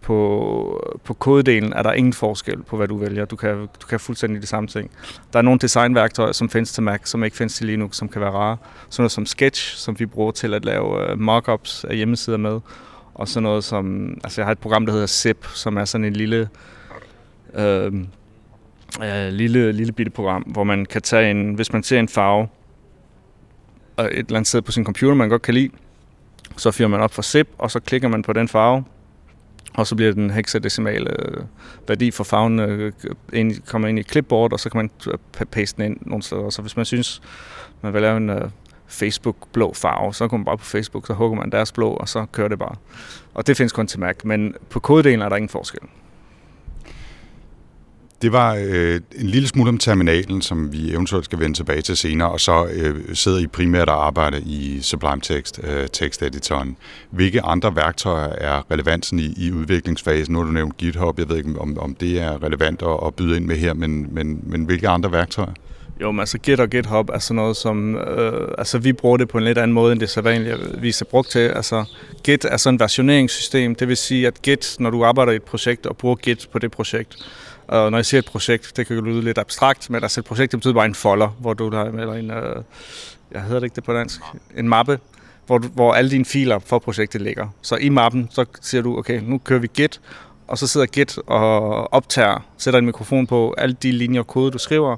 på, 0.00 0.98
på 1.04 1.14
kodedelen 1.14 1.72
er 1.72 1.82
der 1.82 1.92
ingen 1.92 2.12
forskel 2.12 2.62
på, 2.62 2.76
hvad 2.76 2.88
du 2.88 2.96
vælger. 2.96 3.24
Du 3.24 3.36
kan, 3.36 3.68
du 3.82 3.86
kan 3.86 4.00
fuldstændig 4.00 4.40
det 4.40 4.48
samme 4.48 4.66
ting. 4.66 4.90
Der 5.32 5.38
er 5.38 5.42
nogle 5.42 5.58
designværktøjer, 5.58 6.32
som 6.32 6.50
findes 6.50 6.72
til 6.72 6.82
Mac, 6.82 7.00
som 7.04 7.24
ikke 7.24 7.36
findes 7.36 7.54
til 7.54 7.66
Linux, 7.66 7.96
som 7.96 8.08
kan 8.08 8.20
være 8.20 8.30
rare. 8.30 8.56
Sådan 8.90 9.02
noget 9.02 9.12
som 9.12 9.26
Sketch, 9.26 9.76
som 9.76 9.98
vi 9.98 10.06
bruger 10.06 10.32
til 10.32 10.54
at 10.54 10.64
lave 10.64 11.10
øh, 11.10 11.18
mockups 11.18 11.84
af 11.84 11.96
hjemmesider 11.96 12.36
med. 12.36 12.60
Og 13.14 13.28
sådan 13.28 13.42
noget 13.42 13.64
som, 13.64 14.16
altså 14.24 14.40
jeg 14.40 14.46
har 14.46 14.52
et 14.52 14.58
program, 14.58 14.86
der 14.86 14.92
hedder 14.92 15.06
SIP, 15.06 15.46
som 15.54 15.76
er 15.76 15.84
sådan 15.84 16.04
en 16.04 16.12
lille, 16.12 16.48
øh, 17.54 17.92
øh, 19.02 19.28
lille, 19.28 19.72
lille 19.72 19.92
bitte 19.92 20.12
program, 20.12 20.42
hvor 20.42 20.64
man 20.64 20.86
kan 20.86 21.02
tage 21.02 21.30
en, 21.30 21.54
hvis 21.54 21.72
man 21.72 21.82
ser 21.82 22.00
en 22.00 22.08
farve, 22.08 22.48
og 23.96 24.04
et 24.04 24.18
eller 24.18 24.36
andet 24.36 24.46
sted 24.46 24.62
på 24.62 24.72
sin 24.72 24.84
computer, 24.84 25.14
man 25.14 25.28
godt 25.28 25.42
kan 25.42 25.54
lide, 25.54 25.70
så 26.56 26.70
fyrer 26.70 26.88
man 26.88 27.00
op 27.00 27.12
for 27.14 27.22
SIP, 27.22 27.48
og 27.58 27.70
så 27.70 27.80
klikker 27.80 28.08
man 28.08 28.22
på 28.22 28.32
den 28.32 28.48
farve, 28.48 28.84
og 29.74 29.86
så 29.86 29.96
bliver 29.96 30.12
den 30.12 30.30
hexadecimale 30.30 31.10
øh, 31.10 31.44
værdi 31.88 32.10
for 32.10 32.24
farven 32.24 32.58
øh, 32.58 32.92
øh, 33.04 33.14
ind, 33.32 33.62
kommer 33.66 33.88
ind 33.88 33.98
i 33.98 34.02
clipboard, 34.02 34.52
og 34.52 34.60
så 34.60 34.70
kan 34.70 34.78
man 34.78 35.16
paste 35.50 35.82
den 35.82 35.92
ind 35.92 35.98
nogle 36.00 36.22
steder. 36.22 36.50
Så 36.50 36.62
hvis 36.62 36.76
man 36.76 36.84
synes, 36.84 37.22
man 37.82 37.92
vil 37.92 38.02
lave 38.02 38.16
en 38.16 38.30
Facebook-blå 38.92 39.72
farve, 39.74 40.14
så 40.14 40.28
går 40.28 40.36
man 40.36 40.44
bare 40.44 40.58
på 40.58 40.64
Facebook, 40.64 41.06
så 41.06 41.12
hugger 41.12 41.38
man 41.38 41.50
deres 41.50 41.72
blå, 41.72 41.88
og 41.88 42.08
så 42.08 42.26
kører 42.32 42.48
det 42.48 42.58
bare. 42.58 42.74
Og 43.34 43.46
det 43.46 43.56
findes 43.56 43.72
kun 43.72 43.86
til 43.86 44.00
Mac, 44.00 44.16
men 44.24 44.54
på 44.70 44.80
kodedelen 44.80 45.22
er 45.22 45.28
der 45.28 45.36
ingen 45.36 45.48
forskel. 45.48 45.80
Det 48.22 48.32
var 48.32 48.54
øh, 48.54 49.00
en 49.16 49.26
lille 49.26 49.48
smule 49.48 49.68
om 49.68 49.78
terminalen, 49.78 50.42
som 50.42 50.72
vi 50.72 50.90
eventuelt 50.90 51.24
skal 51.24 51.38
vende 51.38 51.56
tilbage 51.56 51.82
til 51.82 51.96
senere, 51.96 52.30
og 52.30 52.40
så 52.40 52.66
øh, 52.66 53.14
sidder 53.14 53.38
I 53.38 53.46
primært 53.46 53.88
og 53.88 54.06
arbejder 54.06 54.38
i 54.46 54.78
Sublime 54.82 55.20
Text, 55.20 55.60
øh, 55.64 55.88
teksteditoren. 55.92 56.76
Hvilke 57.10 57.42
andre 57.42 57.76
værktøjer 57.76 58.28
er 58.28 58.70
relevansen 58.70 59.18
i, 59.18 59.34
i 59.36 59.52
udviklingsfasen? 59.52 60.32
Nu 60.32 60.38
har 60.38 60.46
du 60.46 60.52
nævnt 60.52 60.76
GitHub, 60.76 61.18
jeg 61.18 61.28
ved 61.28 61.36
ikke, 61.36 61.60
om, 61.60 61.78
om 61.78 61.94
det 61.94 62.20
er 62.20 62.42
relevant 62.42 62.82
at, 62.82 62.98
at 63.06 63.14
byde 63.14 63.36
ind 63.36 63.44
med 63.44 63.56
her, 63.56 63.74
men, 63.74 64.14
men, 64.14 64.40
men 64.46 64.64
hvilke 64.64 64.88
andre 64.88 65.12
værktøjer? 65.12 65.52
Jo, 66.00 66.12
men 66.12 66.20
altså 66.20 66.38
Git 66.38 66.60
og 66.60 66.68
GitHub 66.70 67.10
er 67.10 67.18
sådan 67.18 67.36
noget, 67.36 67.56
som... 67.56 67.96
Øh, 67.96 68.48
altså 68.58 68.78
vi 68.78 68.92
bruger 68.92 69.16
det 69.16 69.28
på 69.28 69.38
en 69.38 69.44
lidt 69.44 69.58
anden 69.58 69.72
måde, 69.72 69.92
end 69.92 70.00
det 70.00 70.10
så 70.10 70.20
vanligt 70.20 71.00
er 71.00 71.04
brugt 71.10 71.30
til. 71.30 71.38
Altså 71.38 71.84
Git 72.24 72.44
er 72.44 72.56
sådan 72.56 72.74
et 72.74 72.80
versioneringssystem, 72.80 73.74
det 73.74 73.88
vil 73.88 73.96
sige, 73.96 74.26
at 74.26 74.42
Git, 74.42 74.76
når 74.78 74.90
du 74.90 75.04
arbejder 75.04 75.32
i 75.32 75.36
et 75.36 75.42
projekt 75.42 75.86
og 75.86 75.96
bruger 75.96 76.16
Git 76.16 76.48
på 76.52 76.58
det 76.58 76.70
projekt, 76.70 77.16
og 77.66 77.90
når 77.90 77.98
jeg 77.98 78.06
siger 78.06 78.18
et 78.18 78.24
projekt, 78.24 78.72
det 78.76 78.86
kan 78.86 78.96
jo 78.96 79.02
lyde 79.02 79.22
lidt 79.22 79.38
abstrakt, 79.38 79.90
men 79.90 80.02
altså 80.02 80.20
et 80.20 80.24
projekt, 80.24 80.52
det 80.52 80.60
betyder 80.60 80.74
bare 80.74 80.86
en 80.86 80.94
folder, 80.94 81.28
hvor 81.28 81.54
du 81.54 81.68
der, 81.68 81.84
eller 81.84 82.14
en, 82.14 82.30
øh, 82.30 82.56
jeg 83.32 83.42
hedder 83.42 83.60
det 83.60 83.64
ikke 83.64 83.76
det 83.76 83.84
på 83.84 83.92
dansk, 83.92 84.20
en 84.56 84.68
mappe, 84.68 84.98
hvor, 85.46 85.58
du, 85.58 85.68
hvor 85.68 85.92
alle 85.92 86.10
dine 86.10 86.24
filer 86.24 86.58
for 86.58 86.78
projektet 86.78 87.20
ligger. 87.20 87.48
Så 87.62 87.76
i 87.76 87.88
mappen, 87.88 88.28
så 88.30 88.44
siger 88.60 88.82
du, 88.82 88.98
okay, 88.98 89.20
nu 89.22 89.38
kører 89.38 89.60
vi 89.60 89.68
Git, 89.74 90.00
og 90.48 90.58
så 90.58 90.66
sidder 90.66 90.86
Git 90.86 91.18
og 91.26 91.92
optager, 91.92 92.46
sætter 92.58 92.78
en 92.78 92.86
mikrofon 92.86 93.26
på 93.26 93.54
alle 93.58 93.76
de 93.82 93.92
linjer 93.92 94.22
kode, 94.22 94.50
du 94.50 94.58
skriver, 94.58 94.96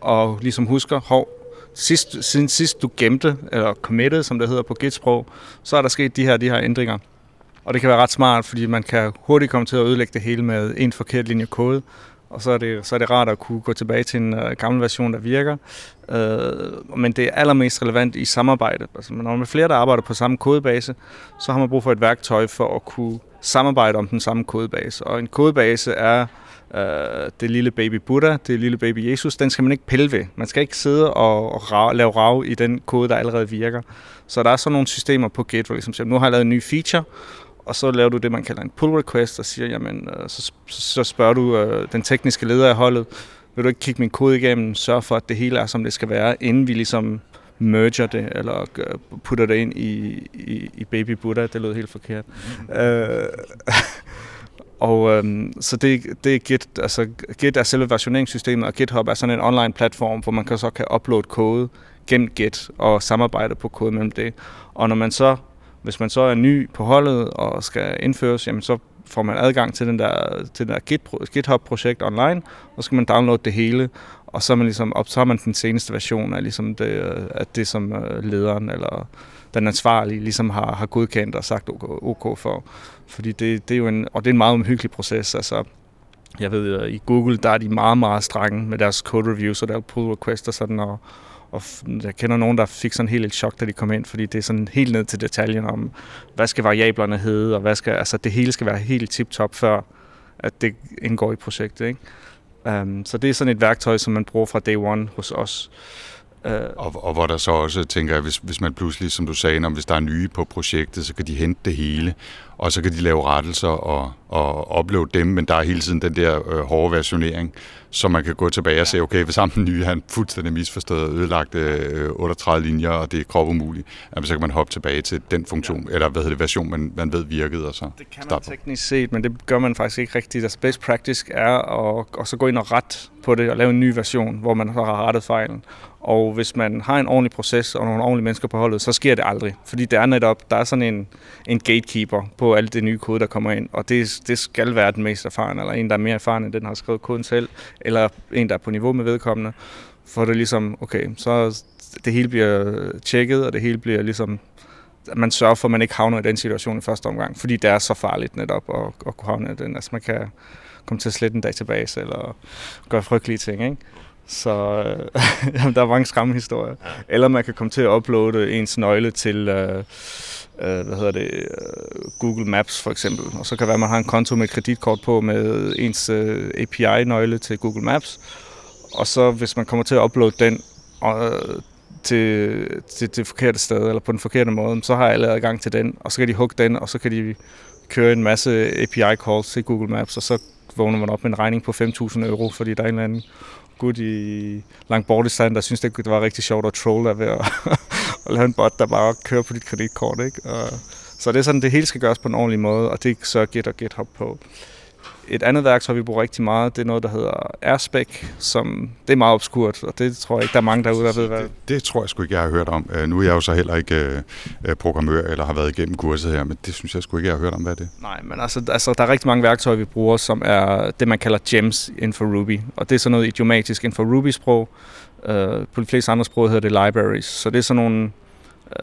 og 0.00 0.38
ligesom 0.42 0.66
husker, 0.66 1.00
hov, 1.00 1.28
sidst, 1.74 2.24
siden 2.24 2.48
sidst 2.48 2.82
du 2.82 2.90
gemte, 2.96 3.36
eller 3.52 3.74
committed, 3.74 4.22
som 4.22 4.38
det 4.38 4.48
hedder 4.48 4.62
på 4.62 4.74
Git-sprog, 4.74 5.26
så 5.62 5.76
er 5.76 5.82
der 5.82 5.88
sket 5.88 6.16
de 6.16 6.24
her, 6.24 6.36
de 6.36 6.50
her 6.50 6.60
ændringer. 6.60 6.98
Og 7.64 7.74
det 7.74 7.80
kan 7.80 7.90
være 7.90 7.98
ret 7.98 8.10
smart, 8.10 8.44
fordi 8.44 8.66
man 8.66 8.82
kan 8.82 9.12
hurtigt 9.20 9.50
komme 9.50 9.66
til 9.66 9.76
at 9.76 9.82
ødelægge 9.82 10.10
det 10.12 10.22
hele 10.22 10.44
med 10.44 10.74
en 10.76 10.92
forkert 10.92 11.28
linje 11.28 11.46
kode, 11.46 11.82
og 12.30 12.42
så 12.42 12.50
er 12.50 12.58
det, 12.58 12.86
så 12.86 12.94
er 12.94 12.98
det 12.98 13.10
rart 13.10 13.28
at 13.28 13.38
kunne 13.38 13.60
gå 13.60 13.72
tilbage 13.72 14.04
til 14.04 14.20
en 14.20 14.34
uh, 14.34 14.50
gammel 14.58 14.80
version, 14.80 15.12
der 15.12 15.18
virker. 15.18 15.56
Uh, 16.08 16.98
men 16.98 17.12
det 17.12 17.24
er 17.24 17.30
allermest 17.30 17.82
relevant 17.82 18.16
i 18.16 18.24
samarbejde. 18.24 18.86
Altså, 18.94 19.14
når 19.14 19.30
man 19.30 19.40
er 19.40 19.46
flere, 19.46 19.68
der 19.68 19.74
arbejder 19.74 20.02
på 20.02 20.14
samme 20.14 20.36
kodebase, 20.36 20.94
så 21.40 21.52
har 21.52 21.58
man 21.58 21.68
brug 21.68 21.82
for 21.82 21.92
et 21.92 22.00
værktøj 22.00 22.46
for 22.46 22.76
at 22.76 22.84
kunne 22.84 23.18
samarbejde 23.40 23.98
om 23.98 24.08
den 24.08 24.20
samme 24.20 24.44
kodebase. 24.44 25.04
Og 25.06 25.18
en 25.18 25.26
kodebase 25.26 25.92
er 25.92 26.26
uh, 26.74 26.80
det 27.40 27.50
lille 27.50 27.70
baby 27.70 27.94
Buddha, 27.94 28.36
det 28.46 28.60
lille 28.60 28.78
baby 28.78 29.10
Jesus, 29.10 29.36
den 29.36 29.50
skal 29.50 29.62
man 29.62 29.72
ikke 29.72 29.86
pille 29.86 30.12
ved. 30.12 30.24
Man 30.36 30.46
skal 30.46 30.60
ikke 30.60 30.76
sidde 30.76 31.14
og, 31.14 31.52
og 31.70 31.94
lave 31.94 32.10
rav 32.10 32.44
i 32.46 32.54
den 32.54 32.80
kode, 32.86 33.08
der 33.08 33.16
allerede 33.16 33.50
virker. 33.50 33.82
Så 34.26 34.42
der 34.42 34.50
er 34.50 34.56
sådan 34.56 34.72
nogle 34.72 34.86
systemer 34.86 35.28
på 35.28 35.42
Git, 35.42 35.66
hvor 35.66 35.74
ligesom 35.74 35.92
siger, 35.92 36.06
nu 36.06 36.18
har 36.18 36.26
jeg 36.26 36.32
lavet 36.32 36.42
en 36.42 36.48
ny 36.48 36.62
feature, 36.62 37.02
og 37.58 37.76
så 37.76 37.90
laver 37.90 38.08
du 38.08 38.16
det, 38.16 38.32
man 38.32 38.44
kalder 38.44 38.62
en 38.62 38.70
pull 38.76 38.92
request, 38.92 39.38
og 39.38 39.44
siger, 39.44 39.68
jamen, 39.68 40.08
øh, 40.08 40.28
så, 40.28 40.52
så 40.66 41.04
spørger 41.04 41.34
du 41.34 41.56
øh, 41.56 41.88
den 41.92 42.02
tekniske 42.02 42.46
leder 42.46 42.68
af 42.68 42.74
holdet, 42.74 43.06
vil 43.54 43.64
du 43.64 43.68
ikke 43.68 43.80
kigge 43.80 44.02
min 44.02 44.10
kode 44.10 44.36
igennem, 44.36 44.74
sørge 44.74 45.02
for, 45.02 45.16
at 45.16 45.28
det 45.28 45.36
hele 45.36 45.58
er, 45.58 45.66
som 45.66 45.84
det 45.84 45.92
skal 45.92 46.08
være, 46.08 46.42
inden 46.42 46.68
vi 46.68 46.72
ligesom 46.72 47.20
merger 47.58 48.06
det, 48.06 48.28
eller 48.34 48.66
putter 49.24 49.46
det 49.46 49.54
ind 49.54 49.72
i, 49.76 49.88
i, 50.34 50.70
i 50.74 50.84
Baby 50.84 51.10
Buddha. 51.10 51.46
Det 51.46 51.60
lød 51.60 51.74
helt 51.74 51.90
forkert. 51.90 52.24
øh, 52.74 53.24
og 54.80 55.10
øhm, 55.10 55.52
så 55.60 55.76
det, 55.76 56.02
det 56.24 56.34
er 56.34 56.38
Git, 56.38 56.68
altså 56.82 57.06
Git 57.38 57.56
er 57.56 57.62
selve 57.62 57.90
versioneringssystemet, 57.90 58.66
og 58.66 58.74
GitHub 58.74 59.08
er 59.08 59.14
sådan 59.14 59.34
en 59.34 59.40
online 59.40 59.72
platform, 59.72 60.20
hvor 60.20 60.32
man 60.32 60.44
kan 60.44 60.58
så 60.58 60.70
kan 60.70 60.84
uploade 60.94 61.22
kode 61.22 61.68
gennem 62.06 62.28
Git 62.28 62.70
og 62.78 63.02
samarbejde 63.02 63.54
på 63.54 63.68
kode 63.68 63.92
mellem 63.92 64.10
det. 64.10 64.34
Og 64.74 64.88
når 64.88 64.96
man 64.96 65.10
så 65.10 65.36
hvis 65.82 66.00
man 66.00 66.10
så 66.10 66.20
er 66.20 66.34
ny 66.34 66.70
på 66.70 66.84
holdet 66.84 67.30
og 67.30 67.64
skal 67.64 67.96
indføres, 68.00 68.46
jamen 68.46 68.62
så 68.62 68.78
får 69.06 69.22
man 69.22 69.36
adgang 69.38 69.74
til 69.74 69.86
den 69.86 69.98
der, 69.98 70.44
til 70.54 70.66
den 70.66 70.74
der 70.74 70.80
Git, 70.80 71.00
GitHub-projekt 71.32 72.02
online, 72.02 72.42
og 72.76 72.82
så 72.82 72.82
skal 72.82 72.96
man 72.96 73.04
downloade 73.04 73.42
det 73.44 73.52
hele, 73.52 73.88
og 74.26 74.42
så, 74.42 74.52
er 74.52 74.54
man 74.56 74.66
ligesom, 74.66 74.92
op, 74.92 75.08
så 75.08 75.20
har 75.20 75.24
man 75.24 75.38
den 75.44 75.54
seneste 75.54 75.92
version 75.92 76.34
af, 76.34 76.42
ligesom 76.42 76.74
det, 76.74 76.86
af 77.34 77.46
det, 77.46 77.68
som 77.68 77.92
øh, 77.92 78.24
lederen 78.24 78.70
eller 78.70 79.06
den 79.54 79.66
ansvarlige 79.66 80.20
ligesom 80.20 80.50
har, 80.50 80.74
har 80.74 80.86
godkendt 80.86 81.34
og 81.34 81.44
sagt 81.44 81.68
OK, 81.68 82.02
OK 82.02 82.38
for. 82.38 82.64
Fordi 83.10 83.32
det, 83.32 83.68
det 83.68 83.74
er 83.74 83.78
jo 83.78 83.88
en, 83.88 84.08
og 84.12 84.24
det 84.24 84.30
er 84.30 84.32
en 84.32 84.38
meget 84.38 84.54
omhyggelig 84.54 84.90
proces. 84.90 85.34
Altså, 85.34 85.64
jeg 86.40 86.52
ved, 86.52 86.82
øh, 86.82 86.90
i 86.90 87.00
Google, 87.06 87.36
der 87.36 87.50
er 87.50 87.58
de 87.58 87.68
meget, 87.68 87.98
meget 87.98 88.24
strenge 88.24 88.66
med 88.66 88.78
deres 88.78 88.96
code 88.96 89.30
reviews 89.30 89.62
og 89.62 89.68
der 89.68 89.80
pull 89.80 90.10
requests 90.10 90.48
og 90.48 90.54
sådan, 90.54 90.80
og, 90.80 90.98
og 91.50 91.62
jeg 92.02 92.16
kender 92.16 92.36
nogen, 92.36 92.58
der 92.58 92.66
fik 92.66 92.92
sådan 92.92 93.08
helt 93.08 93.24
et 93.24 93.34
chok, 93.34 93.60
da 93.60 93.64
de 93.64 93.72
kom 93.72 93.92
ind, 93.92 94.04
fordi 94.04 94.26
det 94.26 94.38
er 94.38 94.42
sådan 94.42 94.68
helt 94.72 94.92
ned 94.92 95.04
til 95.04 95.20
detaljen 95.20 95.64
om, 95.64 95.90
hvad 96.34 96.46
skal 96.46 96.64
variablerne 96.64 97.18
hedde, 97.18 97.54
og 97.54 97.60
hvad 97.60 97.74
skal, 97.74 97.92
altså 97.92 98.16
det 98.16 98.32
hele 98.32 98.52
skal 98.52 98.66
være 98.66 98.78
helt 98.78 99.10
tip-top, 99.10 99.54
før 99.54 99.80
at 100.38 100.60
det 100.60 100.74
indgår 101.02 101.32
i 101.32 101.36
projektet. 101.36 101.86
Ikke? 101.86 102.00
Um, 102.82 103.04
så 103.04 103.18
det 103.18 103.30
er 103.30 103.34
sådan 103.34 103.56
et 103.56 103.60
værktøj, 103.60 103.98
som 103.98 104.12
man 104.12 104.24
bruger 104.24 104.46
fra 104.46 104.58
day 104.58 104.76
one 104.76 105.08
hos 105.16 105.30
os. 105.30 105.70
Uh, 106.44 106.52
og, 106.76 107.04
og 107.04 107.12
hvor 107.12 107.26
der 107.26 107.36
så 107.36 107.50
også, 107.50 107.84
tænker 107.84 108.14
jeg, 108.14 108.22
hvis, 108.22 108.36
hvis 108.36 108.60
man 108.60 108.74
pludselig, 108.74 109.12
som 109.12 109.26
du 109.26 109.34
sagde, 109.34 109.60
når 109.60 109.70
hvis 109.70 109.86
der 109.86 109.94
er 109.94 110.00
nye 110.00 110.28
på 110.28 110.44
projektet, 110.44 111.06
så 111.06 111.14
kan 111.14 111.26
de 111.26 111.34
hente 111.34 111.60
det 111.64 111.76
hele, 111.76 112.14
og 112.58 112.72
så 112.72 112.82
kan 112.82 112.92
de 112.92 113.00
lave 113.00 113.24
rettelser 113.24 113.68
og, 113.68 114.12
og 114.28 114.78
uploade 114.78 115.18
dem, 115.18 115.26
men 115.26 115.44
der 115.44 115.54
er 115.54 115.62
hele 115.62 115.80
tiden 115.80 116.02
den 116.02 116.16
der 116.16 116.48
øh, 116.48 116.60
hårde 116.60 116.92
versionering, 116.92 117.52
så 117.90 118.08
man 118.08 118.24
kan 118.24 118.34
gå 118.34 118.50
tilbage 118.50 118.80
og 118.80 118.86
se, 118.86 119.00
okay, 119.00 119.24
hvis 119.24 119.34
sammen 119.34 119.54
den 119.54 119.74
nye 119.74 119.84
han 119.84 120.02
fuldstændig 120.08 120.52
misforstået 120.52 121.02
og 121.02 121.10
ødelagt 121.10 121.54
øh, 121.54 122.10
38 122.10 122.66
linjer, 122.66 122.90
og 122.90 123.12
det 123.12 123.20
er 123.20 123.24
krop 123.24 123.48
umuligt, 123.48 123.86
jamen, 124.16 124.26
så 124.26 124.34
kan 124.34 124.40
man 124.40 124.50
hoppe 124.50 124.72
tilbage 124.72 125.02
til 125.02 125.22
den 125.30 125.46
funktion, 125.46 125.86
ja. 125.88 125.94
eller 125.94 126.08
hvad 126.08 126.22
hedder 126.22 126.36
det, 126.36 126.40
version, 126.40 126.70
man, 126.70 126.92
man 126.96 127.12
ved 127.12 127.24
virkede, 127.24 127.68
og 127.68 127.74
så 127.74 127.90
Det 127.98 128.10
kan 128.10 128.22
man 128.30 128.40
teknisk 128.40 128.88
set, 128.88 129.12
men 129.12 129.24
det 129.24 129.46
gør 129.46 129.58
man 129.58 129.74
faktisk 129.74 129.98
ikke 129.98 130.14
rigtigt. 130.14 130.44
Altså 130.44 130.58
best 130.58 130.80
practice 130.80 131.24
er 131.30 131.58
at 131.58 132.06
og 132.12 132.28
så 132.28 132.36
gå 132.36 132.46
ind 132.46 132.58
og 132.58 132.72
ret 132.72 133.10
på 133.22 133.34
det 133.34 133.50
og 133.50 133.56
lave 133.56 133.70
en 133.70 133.80
ny 133.80 133.94
version, 133.94 134.38
hvor 134.38 134.54
man 134.54 134.68
har 134.68 135.06
rettet 135.06 135.22
fejlen. 135.22 135.64
Og 136.00 136.32
hvis 136.32 136.56
man 136.56 136.80
har 136.80 136.98
en 136.98 137.08
ordentlig 137.08 137.30
proces 137.30 137.74
og 137.74 137.84
nogle 137.84 138.02
ordentlige 138.02 138.24
mennesker 138.24 138.48
på 138.48 138.58
holdet, 138.58 138.80
så 138.80 138.92
sker 138.92 139.14
det 139.14 139.24
aldrig. 139.26 139.54
Fordi 139.64 139.84
det 139.84 139.98
er 139.98 140.06
netop, 140.06 140.50
der 140.50 140.56
er 140.56 140.64
sådan 140.64 140.82
en, 140.82 141.08
en 141.46 141.58
gatekeeper 141.58 142.22
på 142.36 142.54
alt 142.54 142.72
det 142.72 142.84
nye 142.84 142.98
kode, 142.98 143.20
der 143.20 143.26
kommer 143.26 143.50
ind. 143.50 143.68
Og 143.72 143.88
det, 143.88 144.20
det 144.26 144.38
skal 144.38 144.74
være 144.74 144.92
den 144.92 145.02
mest 145.02 145.26
erfarne, 145.26 145.60
eller 145.60 145.72
en, 145.72 145.90
der 145.90 145.94
er 145.94 145.98
mere 145.98 146.14
erfaren 146.14 146.44
end 146.44 146.52
den, 146.52 146.62
der 146.62 146.68
har 146.68 146.74
skrevet 146.74 147.02
koden 147.02 147.24
selv, 147.24 147.48
eller 147.80 148.08
en, 148.32 148.48
der 148.48 148.54
er 148.54 148.58
på 148.58 148.70
niveau 148.70 148.92
med 148.92 149.04
vedkommende. 149.04 149.52
For 150.06 150.24
det 150.24 150.30
er 150.30 150.36
ligesom, 150.36 150.76
okay, 150.80 151.08
så 151.16 151.62
det 152.04 152.12
hele 152.12 152.28
bliver 152.28 152.90
tjekket, 153.04 153.46
og 153.46 153.52
det 153.52 153.60
hele 153.60 153.78
bliver 153.78 154.02
ligesom 154.02 154.40
man 155.16 155.30
sørger 155.30 155.54
for, 155.54 155.68
at 155.68 155.72
man 155.72 155.82
ikke 155.82 155.94
havner 155.94 156.18
i 156.18 156.22
den 156.22 156.36
situation 156.36 156.78
i 156.78 156.80
første 156.80 157.06
omgang, 157.06 157.38
fordi 157.38 157.56
det 157.56 157.70
er 157.70 157.78
så 157.78 157.94
farligt 157.94 158.36
netop 158.36 158.64
at, 158.74 158.92
at 159.06 159.16
kunne 159.16 159.26
havne 159.26 159.52
i 159.52 159.54
den. 159.54 159.74
Altså 159.74 159.88
man 159.92 160.00
kan 160.00 160.26
komme 160.86 161.00
til 161.00 161.08
at 161.08 161.12
slette 161.12 161.34
en 161.34 161.40
database, 161.40 162.00
eller 162.00 162.36
gøre 162.88 163.02
frygtelige 163.02 163.38
ting, 163.38 163.64
ikke? 163.64 163.76
Så 164.30 164.82
øh, 164.86 165.22
jamen, 165.54 165.74
der 165.74 165.82
er 165.82 165.86
mange 165.86 166.06
skræmme 166.06 166.34
historier. 166.34 166.74
Ja. 166.84 166.90
Eller 167.08 167.28
man 167.28 167.44
kan 167.44 167.54
komme 167.54 167.70
til 167.70 167.82
at 167.82 167.88
uploade 167.88 168.52
ens 168.52 168.78
nøgle 168.78 169.10
til 169.10 169.48
øh, 169.48 169.84
øh, 170.60 170.86
hvad 170.86 170.96
hedder 170.96 171.10
det, 171.10 171.30
øh, 171.32 172.10
Google 172.18 172.44
Maps 172.44 172.82
for 172.82 172.90
eksempel. 172.90 173.24
Og 173.38 173.46
så 173.46 173.56
kan 173.56 173.58
det 173.58 173.66
være, 173.66 173.74
at 173.74 173.80
man 173.80 173.88
har 173.88 173.98
en 173.98 174.04
konto 174.04 174.36
med 174.36 174.44
et 174.44 174.50
kreditkort 174.50 175.00
på 175.04 175.20
med 175.20 175.72
ens 175.78 176.08
øh, 176.08 176.50
API-nøgle 176.58 177.38
til 177.38 177.58
Google 177.58 177.82
Maps. 177.82 178.20
Og 178.94 179.06
så 179.06 179.30
hvis 179.30 179.56
man 179.56 179.66
kommer 179.66 179.84
til 179.84 179.94
at 179.94 180.00
uploade 180.00 180.34
den 180.38 180.62
og, 181.00 181.26
øh, 181.26 181.62
til, 182.02 182.66
til 182.96 183.16
det 183.16 183.26
forkerte 183.26 183.58
sted, 183.58 183.88
eller 183.88 184.00
på 184.00 184.12
den 184.12 184.20
forkerte 184.20 184.50
måde, 184.50 184.82
så 184.82 184.96
har 184.96 185.08
alle 185.08 185.28
adgang 185.28 185.60
til 185.60 185.72
den, 185.72 185.96
og 186.00 186.12
så 186.12 186.18
kan 186.18 186.28
de 186.28 186.34
hugge 186.34 186.54
den, 186.58 186.76
og 186.76 186.88
så 186.88 186.98
kan 186.98 187.12
de 187.12 187.34
køre 187.88 188.12
en 188.12 188.22
masse 188.22 188.70
API-calls 188.82 189.52
til 189.52 189.64
Google 189.64 189.88
Maps, 189.88 190.16
og 190.16 190.22
så 190.22 190.38
vågner 190.76 190.98
man 190.98 191.10
op 191.10 191.24
med 191.24 191.30
en 191.30 191.38
regning 191.38 191.62
på 191.62 191.70
5.000 191.70 192.26
euro, 192.26 192.50
fordi 192.50 192.74
der 192.74 192.82
er 192.82 192.88
en 192.88 192.94
eller 192.94 193.04
anden 193.04 193.22
gut 193.80 193.98
i 193.98 194.62
Langbortistan, 194.88 195.54
der 195.54 195.60
synes, 195.60 195.80
det 195.80 195.96
det 195.96 196.10
var 196.10 196.20
rigtig 196.20 196.44
sjovt 196.44 196.66
at 196.66 196.74
trolle 196.74 197.08
der 197.08 197.14
ved 197.14 197.26
at, 197.26 197.52
at 198.26 198.34
lave 198.34 198.44
en 198.44 198.54
bot, 198.54 198.78
der 198.78 198.86
bare 198.86 199.14
kører 199.24 199.42
på 199.42 199.52
dit 199.52 199.64
kreditkort. 199.64 200.20
Ikke? 200.20 200.42
Og, 200.44 200.68
så 201.18 201.32
det 201.32 201.38
er 201.38 201.42
sådan, 201.42 201.62
det 201.62 201.70
hele 201.70 201.86
skal 201.86 202.00
gøres 202.00 202.18
på 202.18 202.28
en 202.28 202.34
ordentlig 202.34 202.60
måde, 202.60 202.90
og 202.90 203.02
det 203.02 203.16
sørger 203.22 203.46
Git 203.46 203.66
og 203.66 203.76
GitHub 203.76 204.08
på. 204.18 204.38
Et 205.32 205.42
andet 205.42 205.64
værktøj, 205.64 205.94
vi 205.94 206.02
bruger 206.02 206.22
rigtig 206.22 206.44
meget, 206.44 206.76
det 206.76 206.82
er 206.82 206.86
noget, 206.86 207.02
der 207.02 207.08
hedder 207.08 207.50
Airspec, 207.62 208.08
som 208.38 208.90
det 209.06 209.12
er 209.12 209.16
meget 209.16 209.34
obskurt, 209.34 209.84
og 209.84 209.98
det 209.98 210.16
tror 210.16 210.36
jeg 210.36 210.42
ikke, 210.44 210.52
der 210.52 210.58
er 210.58 210.62
mange 210.62 210.84
derude, 210.84 211.06
der 211.06 211.12
ved, 211.12 211.28
hvad... 211.28 211.42
Det, 211.42 211.50
det 211.68 211.82
tror 211.82 212.02
jeg 212.02 212.08
sgu 212.08 212.22
ikke, 212.22 212.34
jeg 212.34 212.42
har 212.42 212.50
hørt 212.50 212.68
om. 212.68 212.90
Uh, 212.94 213.08
nu 213.08 213.18
er 213.18 213.22
jeg 213.22 213.32
jo 213.32 213.40
så 213.40 213.52
heller 213.52 213.74
ikke 213.74 214.22
uh, 214.68 214.74
programmør, 214.74 215.22
eller 215.22 215.44
har 215.44 215.52
været 215.52 215.78
igennem 215.78 215.94
kurset 215.94 216.32
her, 216.32 216.44
men 216.44 216.58
det 216.66 216.74
synes 216.74 216.94
jeg 216.94 217.02
sgu 217.02 217.16
ikke, 217.16 217.28
jeg 217.28 217.36
har 217.36 217.40
hørt 217.40 217.54
om, 217.54 217.62
hvad 217.62 217.76
det 217.76 217.82
er. 217.82 218.02
Nej, 218.02 218.20
men 218.22 218.40
altså, 218.40 218.62
altså, 218.68 218.94
der 218.98 219.04
er 219.04 219.08
rigtig 219.08 219.26
mange 219.26 219.42
værktøjer, 219.42 219.76
vi 219.76 219.84
bruger, 219.84 220.16
som 220.16 220.42
er 220.44 220.90
det, 220.90 221.08
man 221.08 221.18
kalder 221.18 221.38
gems 221.48 221.88
inden 221.88 222.12
for 222.12 222.24
Ruby, 222.24 222.60
og 222.76 222.88
det 222.88 222.94
er 222.94 222.98
sådan 222.98 223.12
noget 223.12 223.26
idiomatisk 223.26 223.84
inden 223.84 223.96
for 223.96 224.04
Ruby-sprog. 224.04 224.68
Uh, 225.18 225.34
på 225.74 225.80
de 225.80 225.86
fleste 225.86 226.12
andre 226.12 226.24
sprog 226.24 226.48
hedder 226.48 226.60
det 226.60 226.86
libraries, 226.86 227.24
så 227.24 227.50
det 227.50 227.58
er 227.58 227.62
sådan 227.62 227.82
nogle 227.82 228.10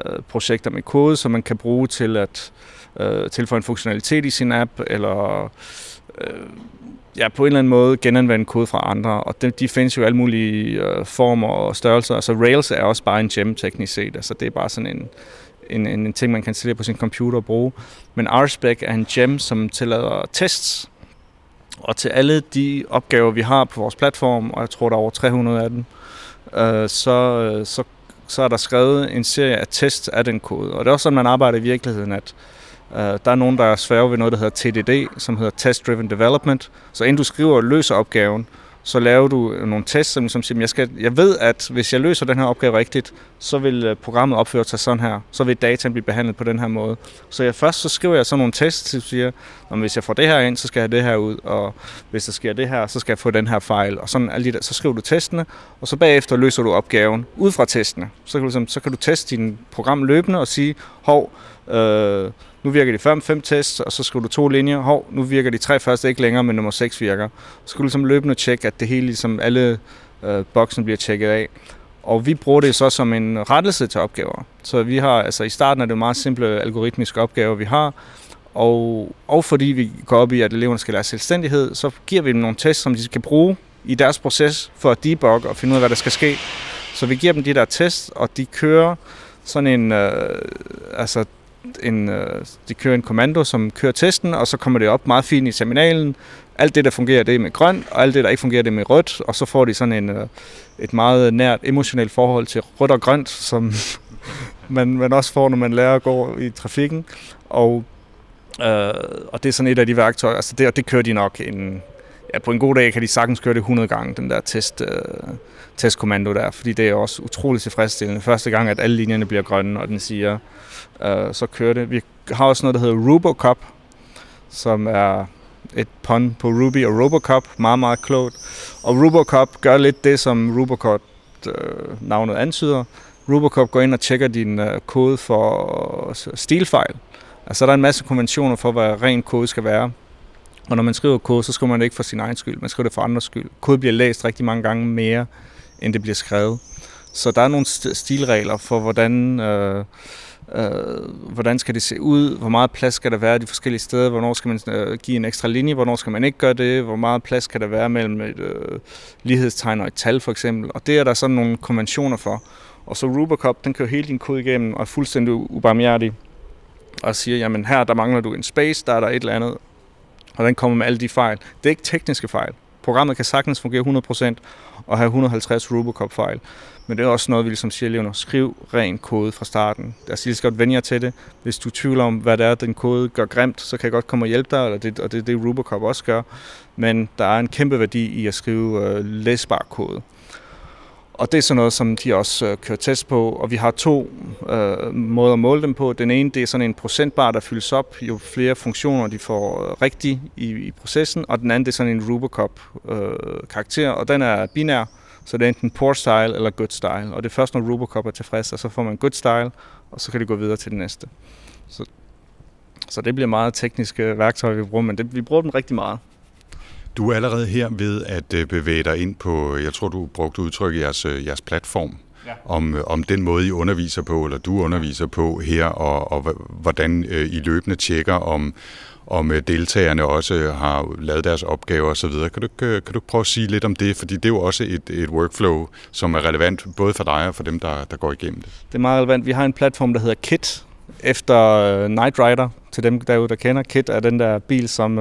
uh, 0.06 0.24
projekter 0.30 0.72
med 0.72 0.82
kode, 0.82 1.18
som 1.18 1.32
man 1.32 1.44
kan 1.44 1.58
bruge 1.58 1.88
til 1.88 2.18
at 2.18 2.52
tilføje 3.32 3.58
en 3.58 3.64
funktionalitet 3.64 4.26
i 4.26 4.30
sin 4.30 4.52
app, 4.52 4.72
eller 4.88 5.52
øh, 6.22 6.50
ja, 7.18 7.30
på 7.30 7.44
en 7.44 7.48
eller 7.48 7.60
anden 7.60 7.70
måde 7.70 7.98
genanvende 7.98 8.46
kode 8.46 8.68
fra 8.68 8.92
andre, 8.92 9.24
og 9.24 9.42
de, 9.42 9.52
de 9.52 9.68
findes 9.68 9.98
jo 9.98 10.04
alle 10.04 10.18
mulige 10.18 10.82
øh, 10.82 11.06
former 11.06 11.48
og 11.48 11.76
størrelser. 11.76 12.16
Altså 12.16 12.34
Rails 12.34 12.72
er 12.72 12.84
også 12.84 13.04
bare 13.04 13.20
en 13.20 13.30
gem 13.30 13.56
teknisk 13.56 13.94
set, 13.94 14.16
altså 14.16 14.34
det 14.34 14.46
er 14.46 14.50
bare 14.50 14.70
sådan 14.70 14.88
en, 14.88 15.10
en, 15.70 15.88
en, 15.88 16.06
en 16.06 16.14
ting, 16.14 16.32
man 16.32 16.42
kan 16.42 16.50
installere 16.50 16.76
på 16.76 16.84
sin 16.84 16.96
computer 16.96 17.38
og 17.38 17.46
bruge. 17.46 17.72
Men 18.16 18.28
RSpec 18.32 18.78
er 18.82 18.94
en 18.94 19.06
gem, 19.10 19.40
som 19.40 19.70
tillader 19.70 20.26
tests, 20.34 20.90
og 21.80 21.96
til 21.96 22.10
alle 22.10 22.40
de 22.40 22.84
opgaver, 22.90 23.32
vi 23.32 23.42
har 23.42 23.64
på 23.64 23.82
vores 23.82 23.96
platform, 23.96 24.50
og 24.50 24.62
jeg 24.62 24.70
tror, 24.70 24.90
der 24.90 24.96
er 24.96 25.00
over 25.00 25.10
300 25.10 25.64
af 25.64 25.70
dem, 25.70 25.86
øh, 26.54 26.90
så, 26.90 27.12
øh, 27.12 27.66
så, 27.66 27.84
så 28.28 28.42
er 28.42 28.48
der 28.48 28.58
skrevet 28.58 29.16
en 29.16 29.24
serie 29.24 29.56
af 29.56 29.68
tests 29.72 30.08
af 30.08 30.26
den 30.26 30.40
kode. 30.40 30.74
Og 30.74 30.86
det 30.86 30.90
er 30.90 30.94
også 30.94 31.04
sådan, 31.04 31.16
man 31.16 31.28
arbejder 31.28 31.58
i 31.58 31.62
virkeligheden, 31.62 32.12
at 32.12 32.36
øh, 32.38 32.57
Øh, 32.96 33.00
der 33.00 33.32
er 33.32 33.36
nogen, 33.36 33.58
der 33.58 33.64
er 33.64 33.76
svære 33.76 34.12
ved 34.12 34.18
noget, 34.18 34.32
der 34.32 34.38
hedder 34.38 34.72
TDD, 34.72 35.20
som 35.20 35.38
hedder 35.38 35.52
Test 35.58 35.88
Driven 35.88 36.10
Development. 36.10 36.72
Så 36.94 37.04
inden 37.04 37.18
du 37.18 37.24
skriver 37.24 37.56
og 37.56 37.64
løser 37.64 37.96
opgaven, 37.96 38.48
så 38.88 39.00
laver 39.00 39.28
du 39.28 39.54
øh, 39.54 39.68
nogle 39.68 39.86
tests, 39.86 40.14
som 40.14 40.24
ligesom 40.24 40.44
siger, 40.44 40.60
jeg, 40.60 40.70
skal, 40.70 40.90
jeg 41.00 41.18
ved, 41.18 41.38
at 41.38 41.68
hvis 41.72 41.94
jeg 41.94 42.02
løser 42.02 42.26
den 42.26 42.38
her 42.38 42.46
opgave 42.46 42.78
rigtigt, 42.78 43.14
så 43.40 43.58
vil 43.58 43.86
øh, 43.86 43.96
programmet 43.96 44.40
opføre 44.40 44.64
sig 44.64 44.80
sådan 44.80 45.00
her. 45.00 45.20
Så 45.32 45.44
vil 45.44 45.56
dataen 45.56 45.94
blive 45.94 46.04
behandlet 46.04 46.36
på 46.36 46.44
den 46.44 46.60
her 46.60 46.68
måde. 46.68 46.98
Så 47.30 47.44
jeg, 47.44 47.56
først 47.56 47.80
så 47.80 47.90
skriver 47.90 48.16
jeg 48.16 48.26
sådan 48.26 48.40
nogle 48.40 48.52
tests, 48.52 48.90
som 48.90 49.02
siger, 49.02 49.32
at 49.72 49.80
hvis 49.80 49.96
jeg 49.96 50.04
får 50.04 50.14
det 50.14 50.28
her 50.28 50.40
ind, 50.40 50.58
så 50.58 50.68
skal 50.68 50.80
jeg 50.80 50.84
have 50.84 50.98
det 50.98 51.04
her 51.04 51.16
ud, 51.16 51.38
og 51.44 51.74
hvis 52.12 52.26
der 52.26 52.32
sker 52.32 52.54
det 52.54 52.70
her, 52.70 52.88
så 52.88 53.00
skal 53.00 53.12
jeg 53.12 53.20
få 53.20 53.32
den 53.32 53.48
her 53.48 53.60
fejl. 53.60 54.00
Og 54.00 54.10
sådan, 54.10 54.30
alt 54.30 54.46
det 54.46 54.66
så 54.66 54.74
skriver 54.74 54.96
du 54.96 55.02
testene, 55.02 55.46
og 55.82 55.88
så 55.88 55.96
bagefter 55.96 56.36
løser 56.36 56.64
du 56.64 56.74
opgaven 56.74 57.26
ud 57.36 57.52
fra 57.52 57.66
testene. 57.66 58.10
Så 58.26 58.32
kan 58.32 58.42
du, 58.42 58.46
ligesom, 58.46 58.68
så 58.68 58.80
kan 58.80 58.92
du 58.92 58.98
teste 58.98 59.36
din 59.36 59.60
program 59.72 60.04
løbende 60.04 60.40
og 60.40 60.48
sige, 60.48 60.76
hov, 61.02 61.32
øh, 61.68 62.32
nu 62.68 62.72
virker 62.72 62.92
de 62.92 63.00
fem, 63.00 63.22
fem 63.22 63.42
tests, 63.42 63.80
og 63.80 63.92
så 63.92 64.04
skriver 64.04 64.22
du 64.22 64.30
to 64.30 64.48
linjer. 64.48 64.78
Hov, 64.78 65.06
nu 65.12 65.24
virker 65.24 65.50
de 65.50 65.58
tre 65.58 65.80
første 65.80 66.10
ikke 66.10 66.22
længere, 66.22 66.44
men 66.44 66.56
nummer 66.56 66.72
6 66.72 67.02
virker. 67.02 67.30
Så 67.66 67.72
skulle 67.72 67.84
du 67.84 67.86
ligesom 67.86 68.06
løbende 68.06 68.36
tjekke, 68.36 68.68
at 68.68 68.80
det 68.80 68.88
hele, 68.88 69.06
ligesom 69.06 69.40
alle 69.40 69.80
øh, 70.24 70.46
boksen 70.54 70.84
bliver 70.84 70.98
tjekket 70.98 71.28
af. 71.28 71.50
Og 72.04 72.26
vi 72.26 72.34
bruger 72.36 72.62
det 72.62 72.76
så 72.76 72.90
som 72.90 73.14
en 73.14 73.50
rettelse 73.50 73.88
til 73.88 74.02
opgaver. 74.02 74.46
Så 74.64 74.84
vi 74.84 74.98
har, 74.98 75.22
altså 75.22 75.44
i 75.44 75.50
starten 75.50 75.82
er 75.82 75.86
det 75.86 75.98
meget 75.98 76.18
simple 76.18 76.62
algoritmiske 76.62 77.22
opgaver, 77.22 77.56
vi 77.56 77.64
har, 77.64 77.94
og, 78.54 79.16
og 79.28 79.46
fordi 79.46 79.66
vi 79.66 79.92
går 80.06 80.18
op 80.18 80.32
i, 80.32 80.42
at 80.42 80.54
eleverne 80.54 80.80
skal 80.80 80.94
lære 80.94 81.04
selvstændighed, 81.04 81.76
så 81.76 81.92
giver 82.08 82.22
vi 82.22 82.30
dem 82.30 82.40
nogle 82.40 82.56
tests, 82.56 82.84
som 82.84 82.96
de 82.96 83.08
kan 83.08 83.22
bruge 83.22 83.58
i 83.86 83.96
deres 83.96 84.20
proces 84.20 84.72
for 84.78 84.92
at 84.92 85.04
debugge 85.04 85.50
og 85.50 85.56
finde 85.56 85.72
ud 85.72 85.76
af, 85.76 85.82
hvad 85.82 85.90
der 85.90 85.96
skal 85.96 86.12
ske. 86.12 86.36
Så 86.94 87.06
vi 87.06 87.16
giver 87.16 87.34
dem 87.34 87.44
de 87.44 87.54
der 87.54 87.66
tests, 87.66 88.12
og 88.16 88.30
de 88.38 88.46
kører 88.46 88.96
sådan 89.44 89.68
en, 89.68 89.92
øh, 89.92 90.42
altså 90.94 91.26
en, 91.84 92.10
øh, 92.10 92.46
de 92.68 92.74
kører 92.74 92.96
en 92.96 93.02
kommando, 93.02 93.44
som 93.44 93.72
kører 93.72 93.92
testen, 93.92 94.34
og 94.34 94.48
så 94.48 94.58
kommer 94.58 94.80
det 94.80 94.88
op 94.88 95.08
meget 95.08 95.26
fint 95.26 95.48
i 95.48 95.52
terminalen. 95.52 96.16
Alt 96.58 96.76
det, 96.76 96.86
der 96.86 96.92
fungerer, 96.92 97.24
det 97.24 97.36
er 97.36 97.40
med 97.40 97.52
grønt, 97.52 97.86
og 97.92 98.02
alt 98.02 98.14
det, 98.14 98.24
der 98.24 98.30
ikke 98.30 98.42
fungerer, 98.42 98.62
det 98.64 98.70
er 98.70 98.76
med 98.76 98.90
rødt, 98.90 99.22
og 99.22 99.36
så 99.36 99.46
får 99.46 99.66
de 99.66 99.74
sådan 99.74 99.94
en, 99.94 100.10
øh, 100.10 100.28
et 100.80 100.94
meget 100.94 101.34
nært 101.34 101.60
emotionelt 101.64 102.12
forhold 102.12 102.48
til 102.48 102.62
rødt 102.62 102.92
og 102.92 103.02
grønt, 103.02 103.30
som 103.30 103.74
man, 104.70 104.88
man 104.88 105.14
også 105.14 105.34
får, 105.34 105.50
når 105.50 105.58
man 105.58 105.74
lærer 105.74 105.96
at 105.96 106.04
gå 106.04 106.38
i 106.38 106.50
trafikken. 106.50 107.06
Og, 107.50 107.84
øh, 108.62 108.94
og 109.28 109.44
det 109.44 109.50
er 109.50 109.54
sådan 109.54 109.72
et 109.72 109.80
af 109.80 109.86
de 109.86 109.98
værktøjer, 109.98 110.36
altså 110.36 110.56
det, 110.58 110.68
og 110.68 110.76
det 110.76 110.86
kører 110.86 111.02
de 111.02 111.14
nok 111.14 111.42
en, 111.42 111.82
ja, 112.34 112.40
på 112.40 112.52
en 112.52 112.60
god 112.60 112.76
dag 112.76 112.94
kan 112.94 113.02
de 113.02 113.08
sagtens 113.08 113.40
køre 113.40 113.54
det 113.54 113.60
100 113.60 113.88
gange, 113.88 114.14
den 114.14 114.30
der 114.30 114.42
test, 114.42 114.82
øh, 114.82 114.88
testkommando 115.78 116.34
der, 116.34 116.52
fordi 116.52 116.74
det 116.74 116.90
er 116.90 116.94
også 116.94 117.22
utroligt 117.22 117.64
tilfredsstillende. 117.64 118.22
Første 118.22 118.50
gang, 118.50 118.70
at 118.70 118.80
alle 118.80 118.96
linjerne 118.96 119.26
bliver 119.26 119.44
grønne, 119.44 119.80
og 119.80 119.88
den 119.88 120.00
siger, 120.00 120.38
øh, 121.04 121.34
så 121.34 121.48
kører 121.48 121.74
det. 121.74 121.92
Vi 121.92 122.02
har 122.32 122.46
også 122.46 122.66
noget, 122.66 122.74
der 122.74 122.80
hedder 122.80 123.12
Rubocop, 123.12 123.58
som 124.50 124.88
er 124.88 125.26
et 125.76 125.88
pun 126.04 126.36
på 126.40 126.48
Ruby 126.48 126.86
og 126.86 127.04
Robocop, 127.04 127.60
meget, 127.60 127.80
meget 127.80 128.02
klogt. 128.02 128.36
Og 128.84 128.96
Robocop 129.06 129.62
gør 129.62 129.78
lidt 129.78 130.04
det, 130.04 130.20
som 130.20 130.60
Robocop 130.60 131.02
øh, 131.48 131.54
navnet 132.02 132.36
antyder. 132.36 132.84
Robocop 133.30 133.72
går 133.72 133.82
ind 133.82 133.94
og 133.94 134.00
tjekker 134.00 134.28
din 134.28 134.60
øh, 134.60 134.80
kode 134.86 135.18
for 135.18 136.12
stilfejl. 136.36 136.96
Altså 137.46 137.66
der 137.66 137.72
er 137.72 137.76
en 137.76 137.82
masse 137.82 138.04
konventioner 138.04 138.56
for, 138.56 138.72
hvad 138.72 139.02
ren 139.02 139.24
kode 139.24 139.48
skal 139.48 139.64
være. 139.64 139.92
Og 140.70 140.76
når 140.76 140.84
man 140.84 140.94
skriver 140.94 141.18
kode, 141.18 141.44
så 141.44 141.52
skriver 141.52 141.72
man 141.72 141.80
det 141.80 141.84
ikke 141.86 141.96
for 141.96 142.04
sin 142.04 142.20
egen 142.20 142.36
skyld, 142.36 142.58
man 142.62 142.70
skriver 142.70 142.90
det 142.90 142.94
for 142.94 143.02
andres 143.02 143.24
skyld. 143.24 143.50
Kode 143.62 143.78
bliver 143.78 143.94
læst 143.94 144.26
rigtig 144.26 144.46
mange 144.46 144.64
gange 144.64 144.86
mere, 144.86 145.26
end 145.82 145.94
det 145.94 146.02
bliver 146.02 146.16
skrevet. 146.16 146.60
Så 147.14 147.32
der 147.32 147.42
er 147.42 147.48
nogle 147.48 147.66
stilregler 147.96 148.58
for, 148.58 148.80
hvordan, 148.80 149.40
øh, 149.40 149.86
øh, 150.56 151.12
hvordan 151.30 151.60
skal 151.60 151.74
det 151.74 151.82
se 151.82 152.02
ud, 152.02 152.38
hvor 152.38 152.50
meget 152.50 152.72
plads 152.72 152.94
skal 152.94 153.12
der 153.12 153.18
være 153.18 153.38
de 153.38 153.48
forskellige 153.48 153.80
steder, 153.80 154.10
hvornår 154.10 154.34
skal 154.34 154.50
man 154.50 154.60
øh, 154.68 154.98
give 154.98 155.18
en 155.18 155.26
ekstra 155.26 155.48
linje, 155.48 155.74
hvornår 155.74 155.96
skal 155.96 156.12
man 156.12 156.24
ikke 156.24 156.38
gøre 156.38 156.54
det, 156.54 156.84
hvor 156.84 156.96
meget 156.96 157.24
plads 157.24 157.44
skal 157.44 157.62
der 157.62 157.68
være 157.68 157.90
mellem 157.90 158.22
et 158.22 158.40
øh, 158.40 158.80
lighedstegn 159.24 159.82
og 159.82 159.88
et 159.88 159.94
tal 159.94 160.20
for 160.20 160.32
eksempel. 160.32 160.72
Og 160.74 160.88
det 160.88 161.00
er 161.00 161.04
der 161.04 161.14
sådan 161.14 161.36
nogle 161.36 161.58
konventioner 161.58 162.18
for. 162.18 162.44
Og 162.86 162.98
så 162.98 163.08
Rubicop, 163.08 163.66
den 163.66 163.74
kører 163.74 163.90
hele 163.90 164.08
din 164.08 164.20
kode 164.20 164.42
igennem 164.42 164.74
og 164.74 164.82
er 164.82 164.86
fuldstændig 164.86 165.34
ubarmhjertig 165.34 166.14
og 167.04 167.16
siger, 167.16 167.38
jamen 167.38 167.66
her 167.66 167.84
der 167.84 167.94
mangler 167.94 168.22
du 168.22 168.34
en 168.34 168.44
space, 168.44 168.84
der 168.88 168.94
er 168.94 169.00
der 169.00 169.08
et 169.08 169.16
eller 169.16 169.34
andet, 169.34 169.58
og 170.36 170.46
den 170.46 170.56
kommer 170.56 170.78
med 170.78 170.86
alle 170.86 170.98
de 170.98 171.10
fejl. 171.10 171.38
Det 171.38 171.66
er 171.66 171.70
ikke 171.70 171.84
tekniske 171.84 172.28
fejl 172.28 172.54
programmet 172.88 173.16
kan 173.16 173.26
sagtens 173.26 173.62
fungere 173.62 174.02
100% 174.12 174.34
og 174.88 174.98
have 174.98 175.08
150 175.08 175.72
Robocop-fejl. 175.72 176.40
Men 176.88 176.98
det 176.98 177.04
er 177.04 177.08
også 177.08 177.32
noget, 177.32 177.46
vi 177.46 177.50
ligesom 177.50 177.72
siger 177.72 177.90
eleverne, 177.90 178.16
skriv 178.16 178.68
ren 178.74 178.98
kode 178.98 179.32
fra 179.32 179.46
starten. 179.46 179.96
Altså, 180.10 180.30
I 180.30 180.34
skal 180.34 180.52
godt 180.52 180.60
vende 180.60 180.74
jer 180.74 180.82
til 180.82 181.02
det. 181.02 181.14
Hvis 181.44 181.60
du 181.60 181.70
tvivler 181.70 182.04
om, 182.04 182.16
hvad 182.16 182.38
det 182.38 182.46
er, 182.46 182.56
den 182.56 182.74
kode 182.74 183.10
gør 183.10 183.26
grimt, 183.26 183.62
så 183.62 183.78
kan 183.78 183.84
jeg 183.84 183.92
godt 183.92 184.08
komme 184.08 184.26
og 184.26 184.28
hjælpe 184.28 184.56
dig, 184.56 184.66
eller 184.66 184.78
det, 184.78 185.00
og 185.00 185.12
det 185.12 185.18
er 185.18 185.22
det, 185.22 185.46
Robocop 185.46 185.84
også 185.84 186.04
gør. 186.04 186.22
Men 186.76 187.10
der 187.18 187.26
er 187.26 187.40
en 187.40 187.48
kæmpe 187.48 187.80
værdi 187.80 188.06
i 188.06 188.28
at 188.28 188.34
skrive 188.34 188.90
øh, 188.90 189.06
læsbar 189.06 189.66
kode. 189.70 190.02
Og 191.18 191.32
det 191.32 191.38
er 191.38 191.42
sådan 191.42 191.56
noget, 191.56 191.74
som 191.74 191.96
de 191.96 192.16
også 192.16 192.46
øh, 192.46 192.58
kører 192.58 192.78
test 192.78 193.08
på, 193.08 193.30
og 193.32 193.52
vi 193.52 193.56
har 193.56 193.72
to 193.72 194.12
øh, 194.50 194.96
måder 194.96 195.34
at 195.34 195.40
måle 195.40 195.62
dem 195.62 195.74
på. 195.74 195.94
Den 195.94 196.12
ene, 196.12 196.30
det 196.30 196.42
er 196.42 196.48
sådan 196.48 196.66
en 196.66 196.74
procentbar, 196.74 197.32
der 197.32 197.40
fyldes 197.40 197.74
op, 197.74 197.96
jo 198.02 198.18
flere 198.18 198.56
funktioner 198.56 199.08
de 199.08 199.20
får 199.20 199.64
øh, 199.64 199.72
rigtigt 199.82 200.20
i, 200.36 200.50
i 200.52 200.72
processen, 200.72 201.26
og 201.28 201.40
den 201.40 201.52
anden, 201.52 201.66
det 201.66 201.72
er 201.72 201.76
sådan 201.76 201.92
en 201.92 202.12
Robocop-karakter, 202.12 203.92
øh, 203.92 203.98
og 203.98 204.08
den 204.08 204.22
er 204.22 204.46
binær, 204.46 204.86
så 205.26 205.38
det 205.38 205.46
er 205.46 205.50
enten 205.50 205.72
poor 205.72 205.94
style 205.94 206.36
eller 206.36 206.50
good 206.50 206.70
style, 206.70 207.14
og 207.14 207.24
det 207.24 207.30
er 207.30 207.34
først, 207.34 207.54
når 207.54 207.72
Robocop 207.72 208.06
er 208.06 208.12
tilfreds, 208.12 208.54
og 208.54 208.60
så 208.60 208.70
får 208.70 208.84
man 208.84 208.98
good 208.98 209.12
style, 209.12 209.52
og 209.92 210.02
så 210.02 210.12
kan 210.12 210.20
det 210.20 210.28
gå 210.28 210.36
videre 210.36 210.58
til 210.58 210.72
det 210.72 210.78
næste. 210.78 211.08
Så, 211.68 211.86
så 212.90 213.02
det 213.02 213.16
bliver 213.16 213.28
meget 213.28 213.54
tekniske 213.54 214.18
værktøjer, 214.18 214.56
vi 214.56 214.64
bruger, 214.64 214.84
men 214.84 214.98
det, 214.98 215.16
vi 215.16 215.22
bruger 215.22 215.42
dem 215.42 215.50
rigtig 215.50 215.76
meget. 215.76 216.00
Du 216.98 217.10
er 217.10 217.16
allerede 217.16 217.46
her 217.46 217.70
ved 217.72 218.04
at 218.06 218.34
øh, 218.34 218.46
bevæge 218.46 218.84
dig 218.84 219.02
ind 219.02 219.16
på, 219.16 219.58
jeg 219.58 219.74
tror 219.74 219.88
du 219.88 220.06
brugte 220.06 220.42
udtryk 220.42 220.76
i 220.76 220.80
jeres, 220.80 221.06
øh, 221.06 221.26
jeres 221.26 221.42
platform, 221.42 221.98
ja. 222.26 222.32
om, 222.46 222.76
øh, 222.76 222.84
om 222.88 223.04
den 223.04 223.22
måde 223.22 223.48
I 223.48 223.52
underviser 223.52 224.02
på, 224.02 224.26
eller 224.26 224.38
du 224.38 224.62
underviser 224.62 225.06
på 225.06 225.40
her, 225.40 225.66
og, 225.66 226.12
og 226.12 226.36
hvordan 226.50 227.04
I 227.32 227.40
løbende 227.40 227.76
tjekker, 227.76 228.14
om, 228.14 228.54
om 229.08 229.32
deltagerne 229.48 230.06
også 230.06 230.52
har 230.52 230.96
lavet 231.00 231.24
deres 231.24 231.44
opgaver 231.44 231.92
osv. 231.92 232.12
Kan 232.34 232.42
du, 232.42 232.48
kan 232.58 232.94
du 232.94 233.00
prøve 233.00 233.20
at 233.20 233.28
sige 233.28 233.48
lidt 233.48 233.66
om 233.66 233.76
det? 233.76 233.96
Fordi 233.96 234.16
det 234.16 234.26
er 234.26 234.30
jo 234.30 234.40
også 234.40 234.64
et, 234.64 234.90
et 234.90 235.10
workflow, 235.10 235.68
som 235.92 236.14
er 236.14 236.26
relevant 236.26 236.66
både 236.78 236.94
for 236.94 237.04
dig 237.04 237.28
og 237.28 237.36
for 237.36 237.44
dem, 237.44 237.60
der, 237.60 237.84
der 237.92 237.98
går 237.98 238.12
igennem 238.12 238.42
det. 238.42 238.50
Det 238.68 238.76
er 238.76 238.80
meget 238.80 239.02
relevant. 239.02 239.26
Vi 239.26 239.32
har 239.32 239.46
en 239.46 239.54
platform, 239.54 239.94
der 239.94 240.00
hedder 240.00 240.16
KIT, 240.24 240.66
efter 241.04 241.88
Night 241.88 242.20
Rider, 242.20 242.50
til 242.72 242.84
dem 242.84 243.02
derude, 243.02 243.28
der 243.28 243.36
kender. 243.36 243.64
KIT 243.64 243.90
er 243.90 244.00
den 244.00 244.20
der 244.20 244.40
bil, 244.40 244.70
som 244.70 244.98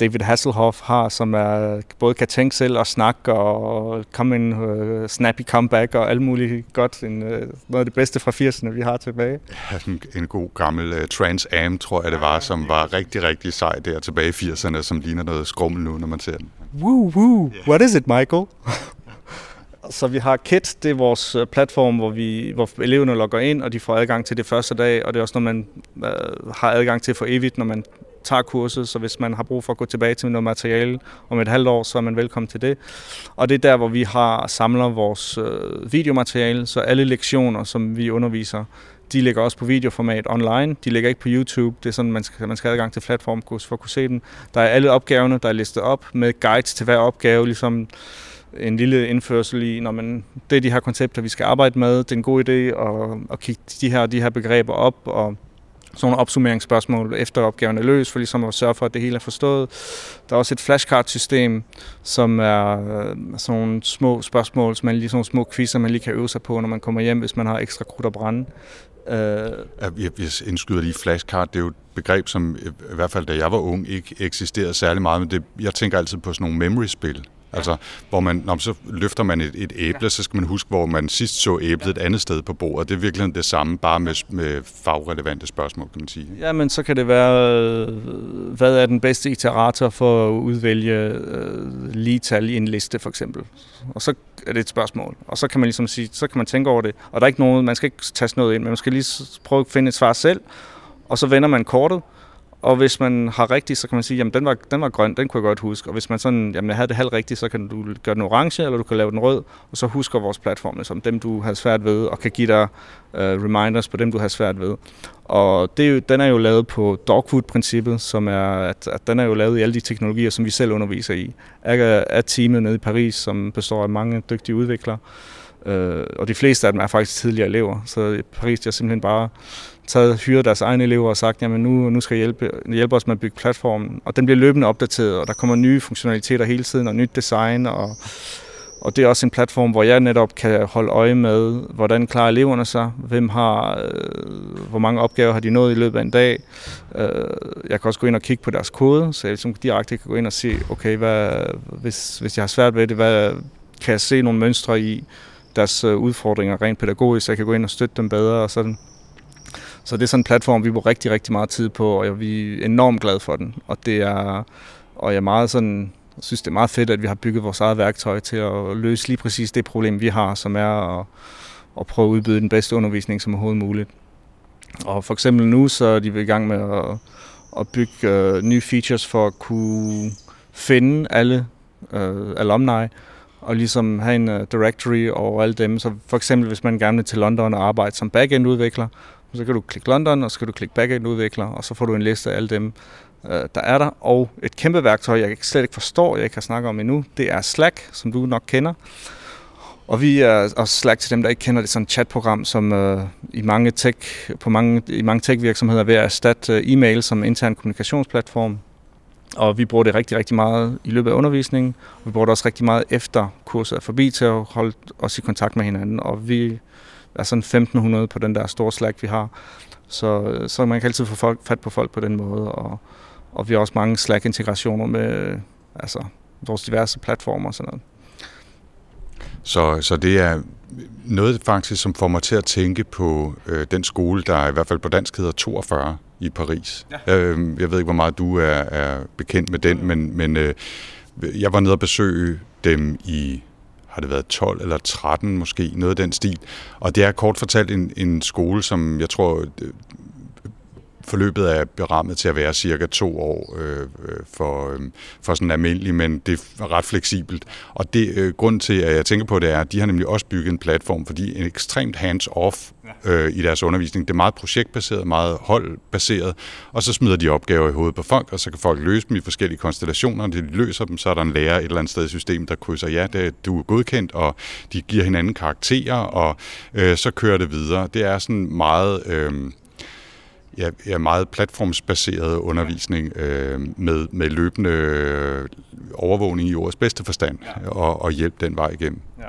David 0.00 0.20
Hasselhoff 0.20 0.80
har, 0.80 1.08
som 1.08 1.34
er, 1.34 1.80
både 1.98 2.14
kan 2.14 2.28
tænke 2.28 2.56
selv 2.56 2.78
og 2.78 2.86
snakke 2.86 3.32
og 3.32 4.04
komme 4.12 4.36
en 4.36 4.52
uh, 4.52 5.06
snappy 5.06 5.42
comeback 5.42 5.94
og 5.94 6.10
alt 6.10 6.22
muligt 6.22 6.72
godt. 6.72 7.02
En, 7.02 7.22
uh, 7.22 7.28
noget 7.28 7.80
af 7.80 7.84
det 7.84 7.94
bedste 7.94 8.20
fra 8.20 8.30
80'erne, 8.30 8.68
vi 8.68 8.80
har 8.80 8.96
tilbage. 8.96 9.38
Ja, 9.72 9.78
en, 9.86 10.02
en 10.14 10.26
god 10.26 10.48
gammel 10.54 10.92
uh, 10.92 11.08
Trans 11.10 11.46
Am, 11.52 11.78
tror 11.78 12.02
jeg 12.02 12.12
det 12.12 12.20
var, 12.20 12.40
som 12.40 12.68
var 12.68 12.92
rigtig, 12.92 13.22
rigtig 13.22 13.52
sej 13.52 13.74
der 13.74 14.00
tilbage 14.00 14.28
i 14.28 14.30
80'erne, 14.30 14.82
som 14.82 15.00
ligner 15.00 15.22
noget 15.22 15.46
skrummel 15.46 15.82
nu, 15.82 15.98
når 15.98 16.06
man 16.06 16.20
ser 16.20 16.36
den. 16.36 16.50
Woo, 16.80 17.12
woo. 17.16 17.50
Yeah. 17.54 17.68
What 17.68 17.82
is 17.82 17.94
it, 17.94 18.06
Michael? 18.06 18.46
Så 19.90 20.06
vi 20.06 20.18
har 20.18 20.36
KIT, 20.36 20.76
det 20.82 20.90
er 20.90 20.94
vores 20.94 21.36
platform, 21.52 21.96
hvor, 21.96 22.10
vi, 22.10 22.52
hvor 22.54 22.68
eleverne 22.82 23.14
logger 23.14 23.38
ind, 23.38 23.62
og 23.62 23.72
de 23.72 23.80
får 23.80 23.96
adgang 23.96 24.26
til 24.26 24.36
det 24.36 24.46
første 24.46 24.74
dag, 24.74 25.06
og 25.06 25.14
det 25.14 25.20
er 25.20 25.22
også 25.22 25.40
noget, 25.40 25.66
man 25.94 26.10
uh, 26.10 26.52
har 26.56 26.70
adgang 26.70 27.02
til 27.02 27.14
for 27.14 27.26
evigt, 27.28 27.58
når 27.58 27.64
man 27.64 27.84
tager 28.24 28.42
kurset, 28.42 28.88
så 28.88 28.98
hvis 28.98 29.20
man 29.20 29.34
har 29.34 29.42
brug 29.42 29.64
for 29.64 29.72
at 29.72 29.76
gå 29.76 29.84
tilbage 29.84 30.14
til 30.14 30.30
noget 30.30 30.44
materiale 30.44 30.98
om 31.28 31.40
et 31.40 31.48
halvt 31.48 31.68
år, 31.68 31.82
så 31.82 31.98
er 31.98 32.02
man 32.02 32.16
velkommen 32.16 32.48
til 32.48 32.62
det. 32.62 32.78
Og 33.36 33.48
det 33.48 33.54
er 33.54 33.58
der, 33.58 33.76
hvor 33.76 33.88
vi 33.88 34.02
har 34.02 34.46
samler 34.46 34.88
vores 34.88 35.38
øh, 35.38 35.92
videomateriale, 35.92 36.66
så 36.66 36.80
alle 36.80 37.04
lektioner, 37.04 37.64
som 37.64 37.96
vi 37.96 38.10
underviser, 38.10 38.64
de 39.12 39.20
ligger 39.20 39.42
også 39.42 39.56
på 39.56 39.64
videoformat 39.64 40.26
online. 40.28 40.76
De 40.84 40.90
ligger 40.90 41.08
ikke 41.08 41.20
på 41.20 41.28
YouTube. 41.28 41.76
Det 41.82 41.88
er 41.88 41.92
sådan, 41.92 42.12
man 42.12 42.22
skal, 42.22 42.48
man 42.48 42.56
skal 42.56 42.68
have 42.68 42.74
adgang 42.74 42.92
til 42.92 43.00
platformkurs 43.00 43.66
for 43.66 43.76
at 43.76 43.80
kunne 43.80 43.90
se 43.90 44.08
dem. 44.08 44.22
Der 44.54 44.60
er 44.60 44.68
alle 44.68 44.90
opgaverne, 44.90 45.38
der 45.42 45.48
er 45.48 45.52
listet 45.52 45.82
op 45.82 46.04
med 46.12 46.40
guides 46.40 46.74
til 46.74 46.84
hver 46.84 46.96
opgave, 46.96 47.46
ligesom 47.46 47.88
en 48.58 48.76
lille 48.76 49.08
indførsel 49.08 49.62
i, 49.62 49.80
når 49.80 49.90
man, 49.90 50.24
det 50.50 50.56
er 50.56 50.60
de 50.60 50.70
her 50.70 50.80
koncepter, 50.80 51.22
vi 51.22 51.28
skal 51.28 51.44
arbejde 51.44 51.78
med. 51.78 51.98
Det 51.98 52.12
er 52.12 52.16
en 52.16 52.22
god 52.22 52.48
idé 52.48 52.52
at, 52.52 53.18
at 53.32 53.40
kigge 53.40 53.62
de 53.80 53.90
her, 53.90 54.06
de 54.06 54.22
her 54.22 54.30
begreber 54.30 54.72
op 54.72 54.96
og 55.04 55.36
sådan 55.94 56.06
nogle 56.06 56.16
opsummeringsspørgsmål 56.16 57.14
efter 57.16 57.42
opgaven 57.42 57.78
er 57.78 57.82
løs, 57.82 58.10
for 58.10 58.18
ligesom 58.18 58.44
at 58.44 58.54
sørge 58.54 58.74
for, 58.74 58.86
at 58.86 58.94
det 58.94 59.02
hele 59.02 59.14
er 59.14 59.20
forstået. 59.20 59.68
Der 60.28 60.34
er 60.34 60.38
også 60.38 60.54
et 60.54 60.60
flashcard-system, 60.60 61.62
som 62.02 62.40
er 62.40 62.72
øh, 62.72 63.16
sådan 63.36 63.60
nogle 63.60 63.82
små 63.82 64.22
spørgsmål, 64.22 64.76
som 64.76 64.86
man 64.86 64.96
lige 64.96 65.08
sådan 65.08 65.24
små 65.24 65.48
quizzer, 65.54 65.78
man 65.78 65.90
lige 65.90 66.00
kan 66.00 66.12
øve 66.14 66.28
sig 66.28 66.42
på, 66.42 66.60
når 66.60 66.68
man 66.68 66.80
kommer 66.80 67.00
hjem, 67.00 67.18
hvis 67.18 67.36
man 67.36 67.46
har 67.46 67.58
ekstra 67.58 67.84
krudt 67.84 68.06
og 68.06 68.12
brænde. 68.12 68.46
Øh. 69.08 69.92
Uh, 69.96 70.02
jeg 70.02 70.10
indskyder 70.46 70.80
lige 70.80 70.94
flashcard, 70.94 71.48
det 71.48 71.56
er 71.56 71.60
jo 71.60 71.68
et 71.68 71.74
begreb, 71.94 72.28
som 72.28 72.56
i 72.92 72.94
hvert 72.94 73.10
fald 73.10 73.26
da 73.26 73.36
jeg 73.36 73.52
var 73.52 73.58
ung, 73.58 73.88
ikke 73.88 74.14
eksisterede 74.18 74.74
særlig 74.74 75.02
meget, 75.02 75.20
men 75.20 75.30
det, 75.30 75.42
jeg 75.60 75.74
tænker 75.74 75.98
altid 75.98 76.18
på 76.18 76.32
sådan 76.32 76.44
nogle 76.44 76.58
memory-spil. 76.58 77.24
Altså, 77.52 77.76
hvor 78.10 78.20
man, 78.20 78.36
når 78.36 78.54
man 78.54 78.60
så 78.60 78.74
løfter 78.86 79.22
man 79.22 79.40
et, 79.40 79.54
et 79.54 79.72
æble, 79.76 79.98
ja. 80.02 80.08
så 80.08 80.22
skal 80.22 80.36
man 80.36 80.48
huske, 80.48 80.68
hvor 80.68 80.86
man 80.86 81.08
sidst 81.08 81.34
så 81.34 81.58
æblet 81.62 81.88
et 81.88 81.98
andet 81.98 82.20
sted 82.20 82.42
på 82.42 82.54
bordet. 82.54 82.88
Det 82.88 82.94
er 82.94 82.98
virkelig 82.98 83.34
det 83.34 83.44
samme, 83.44 83.78
bare 83.78 84.00
med, 84.00 84.14
med 84.28 84.62
fagrelevante 84.84 85.46
spørgsmål, 85.46 85.88
kan 85.92 86.00
man 86.00 86.08
sige. 86.08 86.26
Ja, 86.38 86.52
men 86.52 86.70
så 86.70 86.82
kan 86.82 86.96
det 86.96 87.08
være, 87.08 87.90
hvad 88.56 88.76
er 88.76 88.86
den 88.86 89.00
bedste 89.00 89.30
iterator 89.30 89.88
for 89.88 90.28
at 90.28 90.40
udvælge 90.40 90.94
øh, 90.94 91.94
lige 91.94 92.18
tal 92.18 92.50
i 92.50 92.56
en 92.56 92.68
liste, 92.68 92.98
for 92.98 93.08
eksempel. 93.08 93.42
Og 93.94 94.02
så 94.02 94.14
er 94.46 94.52
det 94.52 94.60
et 94.60 94.68
spørgsmål. 94.68 95.16
Og 95.26 95.38
så 95.38 95.48
kan 95.48 95.60
man 95.60 95.66
ligesom 95.66 95.86
sige, 95.86 96.08
så 96.12 96.26
kan 96.26 96.38
man 96.38 96.46
tænke 96.46 96.70
over 96.70 96.82
det. 96.82 96.94
Og 97.12 97.20
der 97.20 97.24
er 97.24 97.28
ikke 97.28 97.40
nogen, 97.40 97.66
man 97.66 97.76
skal 97.76 97.86
ikke 97.86 97.96
tage 98.14 98.30
noget 98.36 98.54
ind, 98.54 98.62
men 98.62 98.70
man 98.70 98.76
skal 98.76 98.92
lige 98.92 99.24
prøve 99.44 99.60
at 99.60 99.66
finde 99.68 99.88
et 99.88 99.94
svar 99.94 100.12
selv, 100.12 100.40
og 101.08 101.18
så 101.18 101.26
vender 101.26 101.48
man 101.48 101.64
kortet, 101.64 102.02
og 102.62 102.76
hvis 102.76 103.00
man 103.00 103.28
har 103.28 103.50
rigtigt, 103.50 103.78
så 103.78 103.88
kan 103.88 103.96
man 103.96 104.02
sige, 104.02 104.18
jamen 104.18 104.34
den 104.34 104.44
var, 104.44 104.56
den 104.70 104.80
var 104.80 104.88
grøn, 104.88 105.14
den 105.14 105.28
kunne 105.28 105.38
jeg 105.38 105.42
godt 105.42 105.60
huske. 105.60 105.88
Og 105.88 105.92
hvis 105.92 106.10
man 106.10 106.18
sådan, 106.18 106.52
jamen 106.54 106.68
jeg 106.68 106.76
havde 106.76 106.88
det 106.88 106.96
halvt 106.96 107.12
rigtigt, 107.12 107.40
så 107.40 107.48
kan 107.48 107.68
du 107.68 107.84
gøre 108.02 108.14
den 108.14 108.22
orange, 108.22 108.62
eller 108.62 108.76
du 108.76 108.82
kan 108.82 108.96
lave 108.96 109.10
den 109.10 109.18
rød, 109.18 109.42
og 109.70 109.76
så 109.76 109.86
husker 109.86 110.20
vores 110.20 110.38
platforme 110.38 110.84
som 110.84 111.00
dem, 111.00 111.20
du 111.20 111.40
har 111.40 111.54
svært 111.54 111.84
ved, 111.84 112.04
og 112.04 112.18
kan 112.18 112.30
give 112.30 112.46
dig 112.46 112.62
uh, 113.12 113.20
reminders 113.20 113.88
på 113.88 113.96
dem, 113.96 114.12
du 114.12 114.18
har 114.18 114.28
svært 114.28 114.60
ved. 114.60 114.76
Og 115.24 115.76
det 115.76 115.86
er 115.86 115.90
jo, 115.90 115.98
den 115.98 116.20
er 116.20 116.26
jo 116.26 116.38
lavet 116.38 116.66
på 116.66 116.98
dogfood-princippet, 117.06 118.00
som 118.00 118.28
er, 118.28 118.50
at, 118.50 118.88
at 118.92 119.06
den 119.06 119.20
er 119.20 119.24
jo 119.24 119.34
lavet 119.34 119.58
i 119.58 119.62
alle 119.62 119.74
de 119.74 119.80
teknologier, 119.80 120.30
som 120.30 120.44
vi 120.44 120.50
selv 120.50 120.72
underviser 120.72 121.14
i. 121.14 121.34
Er, 121.62 122.04
er 122.10 122.20
teamet 122.20 122.62
nede 122.62 122.74
i 122.74 122.78
Paris, 122.78 123.14
som 123.14 123.52
består 123.52 123.82
af 123.82 123.88
mange 123.88 124.22
dygtige 124.30 124.56
udviklere, 124.56 124.98
uh, 125.66 125.72
og 126.18 126.28
de 126.28 126.34
fleste 126.34 126.66
af 126.66 126.72
dem 126.72 126.80
er 126.80 126.86
faktisk 126.86 127.16
tidligere 127.16 127.48
elever, 127.48 127.82
så 127.86 128.12
i 128.12 128.22
Paris 128.22 128.60
de 128.60 128.66
har 128.66 128.72
simpelthen 128.72 129.00
bare 129.00 129.28
taget, 129.90 130.20
hyret 130.20 130.44
deres 130.44 130.60
egne 130.60 130.84
elever 130.84 131.08
og 131.08 131.16
sagt, 131.16 131.42
jamen 131.42 131.62
nu, 131.62 131.90
nu 131.90 132.00
skal 132.00 132.16
I 132.16 132.18
hjælpe, 132.18 132.50
hjælpe 132.66 132.96
os 132.96 133.06
med 133.06 133.16
at 133.16 133.20
bygge 133.20 133.36
platformen. 133.36 134.00
Og 134.04 134.16
den 134.16 134.26
bliver 134.26 134.38
løbende 134.38 134.66
opdateret, 134.66 135.18
og 135.18 135.26
der 135.26 135.32
kommer 135.32 135.56
nye 135.56 135.80
funktionaliteter 135.80 136.44
hele 136.44 136.62
tiden, 136.62 136.88
og 136.88 136.94
nyt 136.94 137.16
design, 137.16 137.66
og, 137.66 137.96
og 138.80 138.96
det 138.96 139.04
er 139.04 139.08
også 139.08 139.26
en 139.26 139.30
platform, 139.30 139.70
hvor 139.70 139.82
jeg 139.82 140.00
netop 140.00 140.34
kan 140.34 140.66
holde 140.66 140.88
øje 140.88 141.14
med, 141.14 141.60
hvordan 141.70 142.06
klarer 142.06 142.28
eleverne 142.28 142.64
sig, 142.64 142.92
hvem 142.96 143.28
har, 143.28 143.78
øh, 143.78 144.68
hvor 144.70 144.78
mange 144.78 145.00
opgaver 145.00 145.32
har 145.32 145.40
de 145.40 145.50
nået 145.50 145.72
i 145.72 145.74
løbet 145.74 145.98
af 145.98 146.02
en 146.02 146.10
dag. 146.10 146.42
Øh, 146.94 147.08
jeg 147.70 147.80
kan 147.80 147.88
også 147.88 148.00
gå 148.00 148.06
ind 148.06 148.16
og 148.16 148.22
kigge 148.22 148.42
på 148.42 148.50
deres 148.50 148.70
kode, 148.70 149.12
så 149.12 149.26
jeg 149.26 149.32
ligesom 149.32 149.54
direkte 149.54 149.96
kan 149.96 150.08
gå 150.08 150.16
ind 150.16 150.26
og 150.26 150.32
se, 150.32 150.58
okay, 150.70 150.96
hvad, 150.96 151.30
hvis, 151.66 152.18
hvis 152.18 152.36
jeg 152.36 152.42
har 152.42 152.48
svært 152.48 152.74
ved 152.74 152.86
det, 152.86 152.96
hvad, 152.96 153.30
kan 153.80 153.92
jeg 153.92 154.00
se 154.00 154.22
nogle 154.22 154.38
mønstre 154.38 154.80
i 154.80 155.04
deres 155.56 155.84
øh, 155.84 155.96
udfordringer 155.96 156.62
rent 156.62 156.78
pædagogisk, 156.78 157.26
så 157.26 157.32
jeg 157.32 157.36
kan 157.36 157.46
gå 157.46 157.52
ind 157.52 157.64
og 157.64 157.70
støtte 157.70 157.94
dem 157.96 158.08
bedre, 158.08 158.42
og 158.42 158.50
sådan 158.50 158.78
så 159.84 159.96
det 159.96 160.02
er 160.02 160.06
sådan 160.06 160.20
en 160.20 160.24
platform, 160.24 160.64
vi 160.64 160.70
bruger 160.70 160.86
rigtig, 160.86 161.10
rigtig 161.10 161.32
meget 161.32 161.48
tid 161.48 161.68
på, 161.68 162.02
og 162.02 162.20
vi 162.20 162.60
er 162.60 162.64
enormt 162.64 163.00
glade 163.00 163.20
for 163.20 163.36
den. 163.36 163.54
Og 163.66 163.78
det 163.86 163.96
er, 163.96 164.42
og 164.96 165.12
jeg 165.12 165.16
er 165.16 165.20
meget 165.20 165.50
sådan, 165.50 165.92
jeg 166.16 166.24
synes, 166.24 166.42
det 166.42 166.48
er 166.48 166.52
meget 166.52 166.70
fedt, 166.70 166.90
at 166.90 167.02
vi 167.02 167.06
har 167.06 167.14
bygget 167.14 167.42
vores 167.42 167.60
eget 167.60 167.78
værktøj 167.78 168.20
til 168.20 168.36
at 168.36 168.76
løse 168.76 169.08
lige 169.08 169.16
præcis 169.16 169.52
det 169.52 169.64
problem, 169.64 170.00
vi 170.00 170.08
har, 170.08 170.34
som 170.34 170.56
er 170.56 170.98
at, 171.00 171.06
at 171.80 171.86
prøve 171.86 172.08
at 172.08 172.10
udbyde 172.10 172.40
den 172.40 172.48
bedste 172.48 172.76
undervisning 172.76 173.22
som 173.22 173.34
overhovedet 173.34 173.58
muligt. 173.58 173.90
Og 174.86 175.04
for 175.04 175.14
eksempel 175.14 175.46
nu, 175.46 175.68
så 175.68 175.84
er 175.84 175.98
de 175.98 176.08
i 176.08 176.24
gang 176.24 176.46
med 176.46 176.56
at, 176.56 176.96
at 177.60 177.68
bygge 177.68 178.36
uh, 178.36 178.42
nye 178.42 178.60
features 178.60 179.06
for 179.06 179.26
at 179.26 179.38
kunne 179.38 180.10
finde 180.52 181.06
alle 181.10 181.46
uh, 181.80 182.32
alumni, 182.36 182.86
og 183.40 183.56
ligesom 183.56 183.98
have 183.98 184.14
en 184.14 184.28
uh, 184.28 184.40
directory 184.52 185.10
over 185.12 185.42
alle 185.42 185.54
dem. 185.54 185.78
Så 185.78 185.92
for 186.06 186.16
eksempel, 186.16 186.48
hvis 186.48 186.64
man 186.64 186.78
gerne 186.78 186.96
vil 186.96 187.04
til 187.04 187.18
London 187.18 187.54
og 187.54 187.68
arbejde 187.68 187.96
som 187.96 188.10
backend-udvikler, 188.10 188.88
så 189.34 189.44
kan 189.44 189.54
du 189.54 189.60
klikke 189.60 189.88
London, 189.88 190.22
og 190.22 190.30
så 190.30 190.38
kan 190.38 190.46
du 190.46 190.52
klikke 190.52 190.74
backend-udvikler, 190.74 191.44
og 191.44 191.64
så 191.64 191.74
får 191.74 191.86
du 191.86 191.94
en 191.94 192.02
liste 192.02 192.32
af 192.32 192.36
alle 192.36 192.48
dem, 192.48 192.72
øh, 193.24 193.30
der 193.54 193.60
er 193.60 193.78
der. 193.78 193.90
Og 194.00 194.30
et 194.42 194.56
kæmpe 194.56 194.84
værktøj, 194.84 195.20
jeg 195.20 195.36
slet 195.40 195.62
ikke 195.62 195.74
forstår, 195.74 196.16
jeg 196.16 196.24
ikke 196.24 196.36
har 196.36 196.40
snakket 196.40 196.68
om 196.68 196.80
endnu, 196.80 197.04
det 197.16 197.32
er 197.32 197.40
Slack, 197.40 197.88
som 197.92 198.12
du 198.12 198.26
nok 198.26 198.42
kender. 198.46 198.72
Og 199.88 200.00
vi 200.00 200.20
er 200.20 200.52
også 200.56 200.76
Slack 200.76 201.00
til 201.00 201.10
dem, 201.10 201.22
der 201.22 201.28
ikke 201.28 201.40
kender 201.40 201.62
det, 201.62 201.70
sådan 201.70 201.82
et 201.82 201.90
chatprogram, 201.90 202.44
som 202.44 202.72
øh, 202.72 203.02
i 203.32 203.42
mange 203.42 203.70
tech, 203.70 204.30
på 204.40 204.50
mange, 204.50 204.82
i 204.86 205.02
mange 205.02 205.20
tech-virksomheder 205.20 205.80
er 205.80 205.84
ved 205.84 205.94
at 205.94 206.04
erstatte 206.04 206.52
øh, 206.52 206.62
e-mail 206.66 207.02
som 207.02 207.24
intern 207.24 207.54
kommunikationsplatform. 207.54 208.58
Og 209.36 209.58
vi 209.58 209.64
bruger 209.64 209.84
det 209.84 209.94
rigtig, 209.94 210.18
rigtig 210.18 210.34
meget 210.36 210.78
i 210.84 210.90
løbet 210.90 211.10
af 211.10 211.14
undervisningen. 211.14 211.74
Og 211.96 212.02
vi 212.04 212.10
bruger 212.10 212.26
det 212.26 212.30
også 212.30 212.46
rigtig 212.46 212.64
meget 212.64 212.84
efter 212.90 213.28
kurset 213.44 213.76
er 213.76 213.80
forbi 213.80 214.10
til 214.10 214.24
at 214.24 214.44
holde 214.44 214.72
os 214.98 215.18
i 215.18 215.20
kontakt 215.20 215.56
med 215.56 215.64
hinanden. 215.64 216.00
Og 216.00 216.28
vi 216.28 216.58
er 217.14 217.22
sådan 217.22 217.38
1500 217.38 218.06
på 218.06 218.18
den 218.18 218.34
der 218.34 218.46
store 218.46 218.72
Slack, 218.72 219.02
vi 219.02 219.08
har. 219.08 219.28
Så, 219.88 220.38
så 220.46 220.64
man 220.64 220.80
kan 220.80 220.86
altid 220.86 221.06
få 221.06 221.14
folk, 221.14 221.40
fat 221.44 221.60
på 221.60 221.70
folk 221.70 221.90
på 221.90 222.00
den 222.00 222.16
måde, 222.16 222.52
og, 222.52 222.78
og 223.32 223.48
vi 223.48 223.54
har 223.54 223.60
også 223.60 223.72
mange 223.76 223.96
Slack-integrationer 223.96 224.86
med, 224.86 225.38
altså, 225.74 226.04
vores 226.42 226.62
diverse 226.62 226.98
platformer 226.98 227.48
og 227.48 227.54
sådan 227.54 227.68
noget. 227.68 227.82
Så, 229.42 229.82
så 229.82 229.96
det 229.96 230.18
er 230.18 230.42
noget 231.04 231.40
faktisk, 231.44 231.82
som 231.82 231.94
får 231.94 232.08
mig 232.08 232.22
til 232.22 232.36
at 232.36 232.44
tænke 232.44 232.84
på 232.84 233.34
øh, 233.46 233.66
den 233.70 233.84
skole, 233.84 234.22
der 234.22 234.48
i 234.48 234.52
hvert 234.52 234.66
fald 234.66 234.78
på 234.78 234.88
dansk 234.88 235.16
hedder 235.16 235.32
42 235.32 235.96
i 236.20 236.30
Paris. 236.30 236.86
Ja. 237.06 237.16
Øh, 237.16 237.60
jeg 237.60 237.70
ved 237.70 237.78
ikke, 237.78 237.86
hvor 237.86 237.92
meget 237.92 238.18
du 238.18 238.38
er, 238.38 238.44
er 238.44 239.00
bekendt 239.16 239.50
med 239.50 239.58
den, 239.58 239.86
men, 239.86 240.16
men 240.16 240.36
øh, 240.36 240.54
jeg 241.22 241.52
var 241.52 241.60
nede 241.60 241.72
og 241.72 241.78
besøge 241.78 242.40
dem 242.64 242.98
i 243.04 243.42
har 243.90 244.00
det 244.00 244.10
været 244.10 244.26
12 244.26 244.62
eller 244.62 244.78
13 244.78 245.38
måske, 245.38 245.72
noget 245.74 245.90
af 245.90 245.96
den 245.96 246.12
stil. 246.12 246.38
Og 246.80 246.94
det 246.94 247.04
er 247.04 247.12
kort 247.12 247.38
fortalt 247.38 247.70
en, 247.70 247.92
en 247.96 248.22
skole, 248.22 248.62
som 248.62 249.00
jeg 249.00 249.10
tror 249.10 249.44
øh, 249.62 249.68
forløbet 251.04 251.56
er 251.56 251.64
berammet 251.64 252.18
til 252.18 252.28
at 252.28 252.36
være 252.36 252.54
cirka 252.54 252.86
to 252.86 253.20
år 253.20 253.56
øh, 253.58 253.86
for, 254.34 254.72
øh, 254.72 254.80
for 255.22 255.34
sådan 255.34 255.50
almindelig, 255.50 255.94
men 255.94 256.18
det 256.18 256.40
er 256.60 256.70
ret 256.70 256.84
fleksibelt. 256.84 257.44
Og 257.74 257.94
det 257.94 258.12
øh, 258.16 258.34
grund 258.34 258.60
til, 258.60 258.80
at 258.80 258.96
jeg 258.96 259.06
tænker 259.06 259.26
på 259.26 259.38
det, 259.38 259.50
er, 259.50 259.60
at 259.60 259.72
de 259.72 259.78
har 259.78 259.86
nemlig 259.86 260.06
også 260.06 260.26
bygget 260.26 260.52
en 260.52 260.58
platform, 260.58 261.06
fordi 261.06 261.38
en 261.38 261.46
ekstremt 261.46 261.96
hands-off 261.96 262.72
øh, 263.04 263.32
i 263.32 263.42
deres 263.42 263.62
undervisning. 263.62 264.08
Det 264.08 264.14
er 264.14 264.16
meget 264.16 264.34
projektbaseret, 264.34 265.06
meget 265.06 265.38
holdbaseret, 265.40 266.34
og 266.72 266.82
så 266.82 266.92
smider 266.92 267.16
de 267.16 267.28
opgaver 267.28 267.68
i 267.68 267.72
hovedet 267.72 267.94
på 267.94 268.02
folk, 268.02 268.32
og 268.32 268.40
så 268.40 268.50
kan 268.50 268.58
folk 268.58 268.80
løse 268.82 269.08
dem 269.08 269.16
i 269.16 269.20
forskellige 269.20 269.58
konstellationer. 269.58 270.26
Når 270.26 270.40
de 270.40 270.40
løser 270.40 270.84
dem, 270.84 270.98
så 270.98 271.10
er 271.10 271.14
der 271.14 271.22
en 271.22 271.32
lærer 271.32 271.58
et 271.58 271.64
eller 271.64 271.78
andet 271.78 271.90
sted 271.90 272.04
i 272.04 272.08
systemet, 272.08 272.48
der 272.48 272.54
krydser, 272.54 272.88
ja, 272.88 273.06
det, 273.12 273.46
du 273.46 273.58
er 273.58 273.62
godkendt, 273.62 274.12
og 274.12 274.36
de 274.72 274.82
giver 274.82 275.04
hinanden 275.04 275.34
karakterer, 275.34 275.94
og 275.94 276.36
øh, 276.74 276.96
så 276.96 277.10
kører 277.10 277.38
det 277.38 277.52
videre. 277.52 277.88
Det 277.94 278.02
er 278.02 278.18
sådan 278.18 278.56
meget... 278.56 279.02
Øh, 279.06 279.32
ja, 280.60 280.70
ja, 280.86 280.98
meget 280.98 281.28
platformsbaseret 281.28 282.36
undervisning 282.36 283.16
øh, 283.16 283.60
med, 283.76 284.06
med 284.12 284.30
løbende 284.30 284.70
øh, 284.70 285.48
overvågning 285.94 286.48
i 286.48 286.54
ordets 286.54 286.76
bedste 286.76 287.04
forstand 287.04 287.38
ja. 287.42 287.68
og, 287.68 288.02
og 288.02 288.10
hjælp 288.10 288.40
den 288.40 288.56
vej 288.56 288.68
igennem. 288.68 289.00
Ja. 289.18 289.28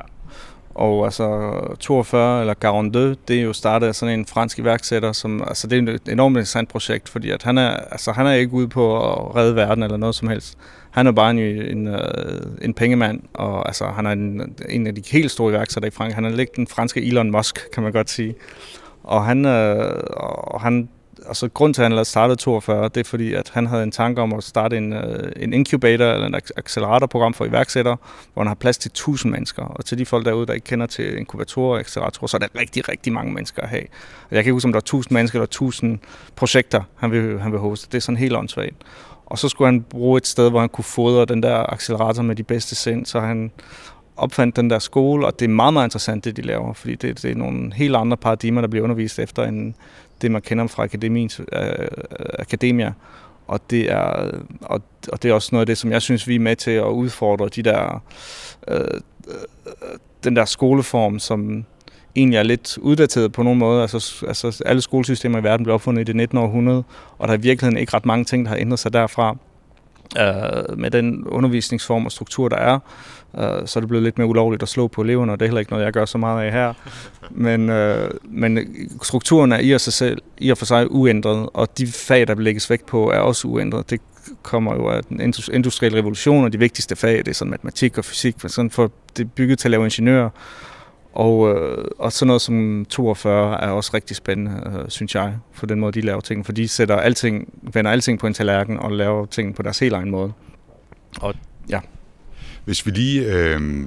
Og 0.76 1.06
altså 1.06 1.52
42 1.80 2.42
eller 2.42 2.54
42, 2.54 3.16
det 3.28 3.40
er 3.40 3.42
jo 3.42 3.54
startet 3.54 3.88
af 3.88 3.96
sådan 3.96 4.20
en 4.20 4.26
fransk 4.26 4.60
iværksætter, 4.60 5.12
som, 5.12 5.44
altså 5.48 5.68
det 5.68 5.90
er 5.90 5.94
et 5.94 6.10
enormt 6.10 6.34
interessant 6.34 6.70
projekt, 6.70 7.10
fordi 7.10 7.30
at 7.30 7.44
han 7.44 7.58
er, 7.58 7.70
altså 7.70 8.12
han 8.12 8.28
er 8.28 8.32
ikke 8.32 8.54
ude 8.54 8.68
på 8.68 9.12
at 9.12 9.36
redde 9.36 9.56
verden 9.56 9.84
eller 9.84 9.98
noget 9.98 10.16
som 10.16 10.28
helst. 10.28 10.58
Han 10.92 11.08
er 11.08 11.12
bare 11.12 11.32
en, 11.32 11.40
en, 11.40 11.88
øh, 11.88 12.42
en 12.62 12.74
pengemand, 12.74 13.22
og 13.34 13.68
altså 13.68 13.86
han 13.86 14.06
er 14.06 14.12
en, 14.12 14.56
en 14.70 14.88
af 14.88 14.96
de 14.96 15.02
helt 15.12 15.32
store 15.32 15.52
iværksættere 15.52 15.88
i 15.88 15.92
Frankrig. 15.92 16.16
Han 16.16 16.26
er 16.26 16.30
lidt 16.30 16.56
den 16.56 16.68
franske 16.68 17.08
Elon 17.08 17.32
Musk, 17.32 17.72
kan 17.74 17.84
man 17.84 17.92
godt 17.92 18.10
sige. 18.10 18.36
Og 19.04 19.26
han, 19.26 19.46
øh, 19.46 20.04
og 20.38 20.62
han 20.62 20.90
altså 21.28 21.50
grund 21.50 21.74
til, 21.74 21.82
at 21.82 21.92
han 21.92 22.06
startede 22.06 22.36
42, 22.36 22.90
det 22.90 22.98
er 22.98 23.04
fordi, 23.04 23.34
at 23.34 23.52
han 23.54 23.68
havde 23.68 23.84
en 23.84 23.92
tanke 23.92 24.22
om 24.22 24.34
at 24.34 24.44
starte 24.44 24.78
en, 24.78 24.94
øh, 24.94 25.32
en 25.36 25.54
incubator 25.54 26.06
eller 26.06 26.28
en 26.28 26.36
acceleratorprogram 26.58 27.34
for 27.34 27.46
iværksættere, 27.46 27.98
hvor 28.34 28.44
han 28.44 28.48
har 28.48 28.56
plads 28.56 28.78
til 28.78 28.90
1000 28.90 29.32
mennesker. 29.32 29.64
Og 29.64 29.86
til 29.86 29.98
de 29.98 30.06
folk 30.06 30.26
derude, 30.26 30.48
der 30.48 30.54
ikke 30.54 30.66
kender 30.66 30.86
til 30.86 31.18
inkubatorer 31.18 31.74
og 31.74 31.80
acceleratorer, 31.80 32.28
så 32.28 32.38
er 32.38 32.40
der 32.40 32.60
rigtig, 32.60 32.90
rigtig 32.90 33.14
mange 33.14 33.34
mennesker 33.34 33.62
at 33.62 33.70
have. 33.70 33.84
Og 34.30 34.36
jeg 34.36 34.44
kan 34.44 34.50
ikke 34.50 34.54
huske, 34.54 34.68
om 34.68 34.74
der 34.74 34.80
er 34.80 34.82
1000 34.82 35.14
mennesker 35.14 35.40
eller 35.40 35.48
1000 35.48 36.00
projekter, 36.36 36.84
han 36.96 37.12
vil, 37.12 37.40
han 37.40 37.52
vil 37.52 37.60
hoste. 37.60 37.88
Det 37.92 37.98
er 37.98 38.02
sådan 38.02 38.18
helt 38.18 38.36
åndssvagt. 38.36 38.76
Og 39.26 39.38
så 39.38 39.50
skulle 39.50 39.68
han 39.68 39.82
bruge 39.82 40.18
et 40.18 40.28
sted, 40.28 40.50
hvor 40.50 40.60
han 40.60 40.70
kunne 40.70 40.86
fodre 40.86 41.26
den 41.26 41.44
der 41.44 41.74
accelerator 41.74 42.24
med 42.24 42.36
de 42.36 42.44
bedste 42.44 42.76
sind, 42.76 43.06
så 43.06 43.20
han 43.20 43.52
opfandt 44.18 44.56
den 44.56 44.70
der 44.70 44.80
skole, 44.80 45.26
og 45.26 45.40
det 45.40 45.46
er 45.46 45.50
meget, 45.50 45.74
meget 45.74 45.86
interessant, 45.86 46.26
det 46.26 46.38
de 46.38 46.42
laver, 46.42 46.74
fordi 46.74 46.96
det, 46.96 47.22
det 47.22 47.32
er 47.32 47.36
nogle 47.36 47.74
helt 47.74 47.96
andre 47.96 48.18
paradigmer, 48.18 48.62
der 48.62 48.68
bliver 48.68 48.84
undervist 48.84 49.20
efter 49.20 49.44
en, 49.44 49.76
det, 50.22 50.32
man 50.32 50.42
kender 50.42 50.68
fra 50.68 50.84
akademiens, 50.84 51.42
øh, 51.54 51.88
akademia. 52.40 52.94
Og 53.48 53.60
det, 53.70 53.92
er, 53.92 54.32
og, 54.62 54.82
og 55.12 55.24
det 55.24 55.30
er 55.30 55.34
også 55.34 55.50
noget 55.52 55.62
af 55.62 55.66
det, 55.66 55.78
som 55.78 55.92
jeg 55.92 56.02
synes, 56.02 56.28
vi 56.28 56.36
er 56.36 56.40
med 56.40 56.56
til 56.56 56.72
at 56.72 56.86
udfordre 56.86 57.50
de 57.50 57.64
der, 57.64 58.04
øh, 58.68 58.80
øh 58.80 59.34
den 60.24 60.36
der 60.36 60.46
skoleform, 60.46 61.20
som 61.20 61.66
egentlig 62.16 62.38
er 62.38 62.44
lidt 62.44 62.78
uddateret 62.78 63.32
på 63.32 63.44
nogen 63.44 63.60
måde. 63.60 63.82
Altså, 63.82 64.26
altså 64.28 64.64
alle 64.66 64.82
skolesystemer 64.82 65.40
i 65.40 65.44
verden 65.44 65.64
blev 65.64 65.74
opfundet 65.74 66.02
i 66.02 66.04
det 66.04 66.16
19. 66.16 66.38
århundrede, 66.38 66.84
og 67.18 67.28
der 67.28 67.34
er 67.34 67.38
i 67.38 67.42
virkeligheden 67.42 67.78
ikke 67.78 67.94
ret 67.94 68.06
mange 68.06 68.26
ting, 68.26 68.46
der 68.46 68.50
har 68.50 68.58
ændret 68.58 68.80
sig 68.80 68.94
derfra 68.94 69.38
øh, 70.18 70.78
med 70.78 70.92
den 70.92 71.28
undervisningsform 71.28 72.06
og 72.06 72.12
struktur, 72.12 72.50
der 72.50 72.58
er. 72.58 72.80
Øh, 73.38 73.68
så 73.68 73.80
er 73.80 73.82
det 73.82 73.88
blevet 73.88 74.04
lidt 74.04 74.18
mere 74.18 74.28
ulovligt 74.28 74.64
at 74.64 74.70
slå 74.70 74.88
på 74.88 75.02
eleverne, 75.02 75.32
og 75.32 75.40
det 75.40 75.46
er 75.46 75.50
heller 75.50 75.60
ikke 75.60 75.72
noget, 75.72 75.86
jeg 75.86 75.94
gør 75.94 76.06
så 76.06 76.18
meget 76.18 76.46
af 76.46 76.52
her. 76.52 76.74
Men, 77.32 77.70
øh, 77.70 78.12
men 78.24 78.60
strukturen 79.02 79.52
er 79.52 79.60
i 79.60 79.72
og, 79.72 79.82
sig 79.82 79.94
selv, 79.94 80.18
i 80.38 80.50
og 80.50 80.58
for 80.58 80.66
sig 80.66 80.92
uændret, 80.92 81.50
og 81.54 81.78
de 81.78 81.88
fag, 81.88 82.28
der 82.28 82.36
lægges 82.36 82.70
vægt 82.70 82.86
på, 82.86 83.12
er 83.12 83.20
også 83.20 83.48
uændret. 83.48 83.90
Det 83.90 84.02
kommer 84.42 84.76
jo 84.76 84.90
af 84.90 85.04
den 85.04 85.34
industrielle 85.54 85.98
revolution, 85.98 86.46
og 86.46 86.54
de 86.54 86.60
vigtigste 86.60 86.96
fag, 86.96 87.18
det 87.18 87.28
er 87.28 87.34
sådan 87.34 87.52
matematik 87.52 87.98
og 87.98 88.06
fysik, 88.06 88.36
sådan 88.48 88.72
for 88.72 88.92
det 89.18 89.24
er 89.24 89.28
bygget 89.28 89.60
til 89.60 89.68
at 89.68 89.72
lave 89.72 89.84
ingeniører. 89.84 90.30
Og, 91.14 91.56
øh, 91.56 91.86
og 92.00 92.12
sådan 92.12 92.28
noget 92.28 92.42
som 92.42 92.86
42 92.90 93.62
er 93.62 93.70
også 93.70 93.92
rigtig 93.94 94.16
spændende, 94.16 94.52
øh, 94.66 94.90
synes 94.90 95.16
jeg, 95.16 95.34
for 95.54 95.66
den 95.66 95.80
måde, 95.80 95.92
de 95.92 96.02
laver 96.02 96.22
ting. 96.22 96.46
For 96.46 96.54
de 96.54 96.68
sætter 96.68 96.98
alting, 96.98 97.54
vender 97.74 97.92
alting 97.92 98.20
på 98.20 98.28
en 98.28 98.34
tallerken 98.34 98.80
og 98.80 98.92
laver 98.92 99.26
ting 99.26 99.56
på 99.56 99.62
deres 99.62 99.80
helt 99.80 99.94
egen 99.94 100.12
måde. 100.12 100.34
Og 101.22 101.34
ja. 101.70 101.80
Hvis 102.66 102.86
vi 102.86 102.92
lige 102.92 103.26
øh, 103.26 103.86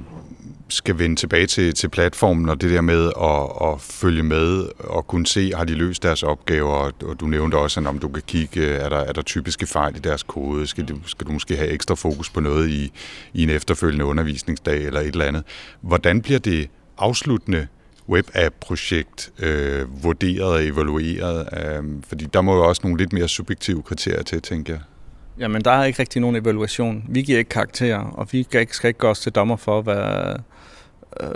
skal 0.69 0.99
vende 0.99 1.15
tilbage 1.15 1.47
til, 1.47 1.73
til 1.73 1.89
platformen 1.89 2.49
og 2.49 2.61
det 2.61 2.71
der 2.71 2.81
med 2.81 3.11
at, 3.21 3.67
at 3.67 3.81
følge 3.81 4.23
med 4.23 4.67
og 4.79 5.07
kunne 5.07 5.27
se, 5.27 5.51
har 5.55 5.63
de 5.63 5.73
løst 5.73 6.03
deres 6.03 6.23
opgaver, 6.23 6.91
og 7.03 7.19
du 7.19 7.25
nævnte 7.25 7.55
også, 7.55 7.79
at 7.79 7.87
om 7.87 7.99
du 7.99 8.07
kan 8.07 8.23
kigge, 8.27 8.65
er 8.65 8.89
der, 8.89 8.97
er 8.97 9.13
der 9.13 9.21
typiske 9.21 9.67
fejl 9.67 9.95
i 9.95 9.99
deres 9.99 10.23
kode, 10.23 10.67
skal 10.67 10.85
du, 10.85 10.97
skal 11.05 11.27
du 11.27 11.31
måske 11.31 11.55
have 11.55 11.69
ekstra 11.69 11.95
fokus 11.95 12.29
på 12.29 12.39
noget 12.39 12.69
i, 12.69 12.91
i 13.33 13.43
en 13.43 13.49
efterfølgende 13.49 14.05
undervisningsdag 14.05 14.83
eller 14.83 14.99
et 14.99 15.07
eller 15.07 15.25
andet. 15.25 15.43
Hvordan 15.81 16.21
bliver 16.21 16.39
det 16.39 16.69
afsluttende 16.97 17.67
webapp-projekt 18.09 19.31
øh, 19.39 20.03
vurderet 20.03 20.53
og 20.53 20.65
evalueret? 20.65 21.49
Øh, 21.53 21.83
fordi 22.07 22.25
der 22.33 22.41
må 22.41 22.55
jo 22.55 22.67
også 22.67 22.81
nogle 22.83 22.97
lidt 22.97 23.13
mere 23.13 23.27
subjektive 23.27 23.83
kriterier 23.83 24.23
til, 24.23 24.41
tænker 24.41 24.73
jeg. 24.73 24.81
Jamen, 25.39 25.61
der 25.61 25.71
er 25.71 25.83
ikke 25.83 25.99
rigtig 25.99 26.21
nogen 26.21 26.35
evaluation. 26.35 27.05
Vi 27.09 27.21
giver 27.21 27.37
ikke 27.37 27.49
karakterer, 27.49 27.99
og 27.99 28.27
vi 28.31 28.43
skal 28.43 28.87
ikke 28.87 28.99
gå 28.99 29.07
os 29.07 29.19
til 29.19 29.31
dommer 29.31 29.55
for, 29.55 29.81
hvad, 29.81 30.35
øh, 31.21 31.29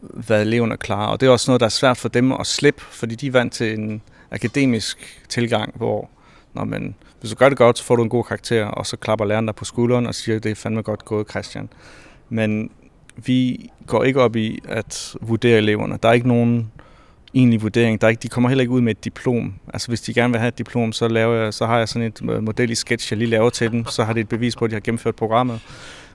hvad 0.00 0.42
eleverne 0.42 0.76
klarer. 0.76 1.06
Og 1.06 1.20
det 1.20 1.26
er 1.26 1.30
også 1.30 1.50
noget, 1.50 1.60
der 1.60 1.66
er 1.66 1.70
svært 1.70 1.96
for 1.96 2.08
dem 2.08 2.32
at 2.32 2.46
slippe, 2.46 2.82
fordi 2.82 3.14
de 3.14 3.26
er 3.26 3.30
vant 3.30 3.52
til 3.52 3.78
en 3.78 4.02
akademisk 4.30 5.22
tilgang, 5.28 5.72
hvor 5.76 6.10
når 6.54 6.64
man, 6.64 6.94
hvis 7.20 7.30
du 7.30 7.36
gør 7.36 7.48
det 7.48 7.58
godt, 7.58 7.78
så 7.78 7.84
får 7.84 7.96
du 7.96 8.02
en 8.02 8.08
god 8.08 8.24
karakter, 8.24 8.64
og 8.64 8.86
så 8.86 8.96
klapper 8.96 9.24
læreren 9.24 9.46
dig 9.46 9.54
på 9.54 9.64
skulderen 9.64 10.06
og 10.06 10.14
siger, 10.14 10.38
det 10.38 10.50
er 10.50 10.54
fandme 10.54 10.82
godt 10.82 11.04
gået, 11.04 11.30
Christian. 11.30 11.68
Men 12.28 12.70
vi 13.16 13.70
går 13.86 14.04
ikke 14.04 14.20
op 14.20 14.36
i 14.36 14.58
at 14.68 15.16
vurdere 15.20 15.58
eleverne. 15.58 15.98
Der 16.02 16.08
er 16.08 16.12
ikke 16.12 16.28
nogen 16.28 16.72
egentlig 17.34 17.62
vurdering. 17.62 18.00
Der 18.00 18.06
er 18.06 18.08
ikke, 18.08 18.22
de 18.22 18.28
kommer 18.28 18.48
heller 18.48 18.62
ikke 18.62 18.72
ud 18.72 18.80
med 18.80 18.90
et 18.90 19.04
diplom. 19.04 19.54
Altså 19.72 19.88
hvis 19.88 20.00
de 20.00 20.14
gerne 20.14 20.32
vil 20.32 20.40
have 20.40 20.48
et 20.48 20.58
diplom, 20.58 20.92
så, 20.92 21.08
laver 21.08 21.34
jeg, 21.34 21.54
så 21.54 21.66
har 21.66 21.78
jeg 21.78 21.88
sådan 21.88 22.08
et 22.08 22.20
øh, 22.30 22.42
model 22.42 22.70
i 22.70 22.74
sketch, 22.74 23.12
jeg 23.12 23.18
lige 23.18 23.30
laver 23.30 23.50
til 23.50 23.70
dem. 23.70 23.86
Så 23.86 24.04
har 24.04 24.12
det 24.12 24.20
et 24.20 24.28
bevis 24.28 24.56
på, 24.56 24.64
at 24.64 24.70
de 24.70 24.74
har 24.74 24.80
gennemført 24.80 25.14
programmet. 25.14 25.60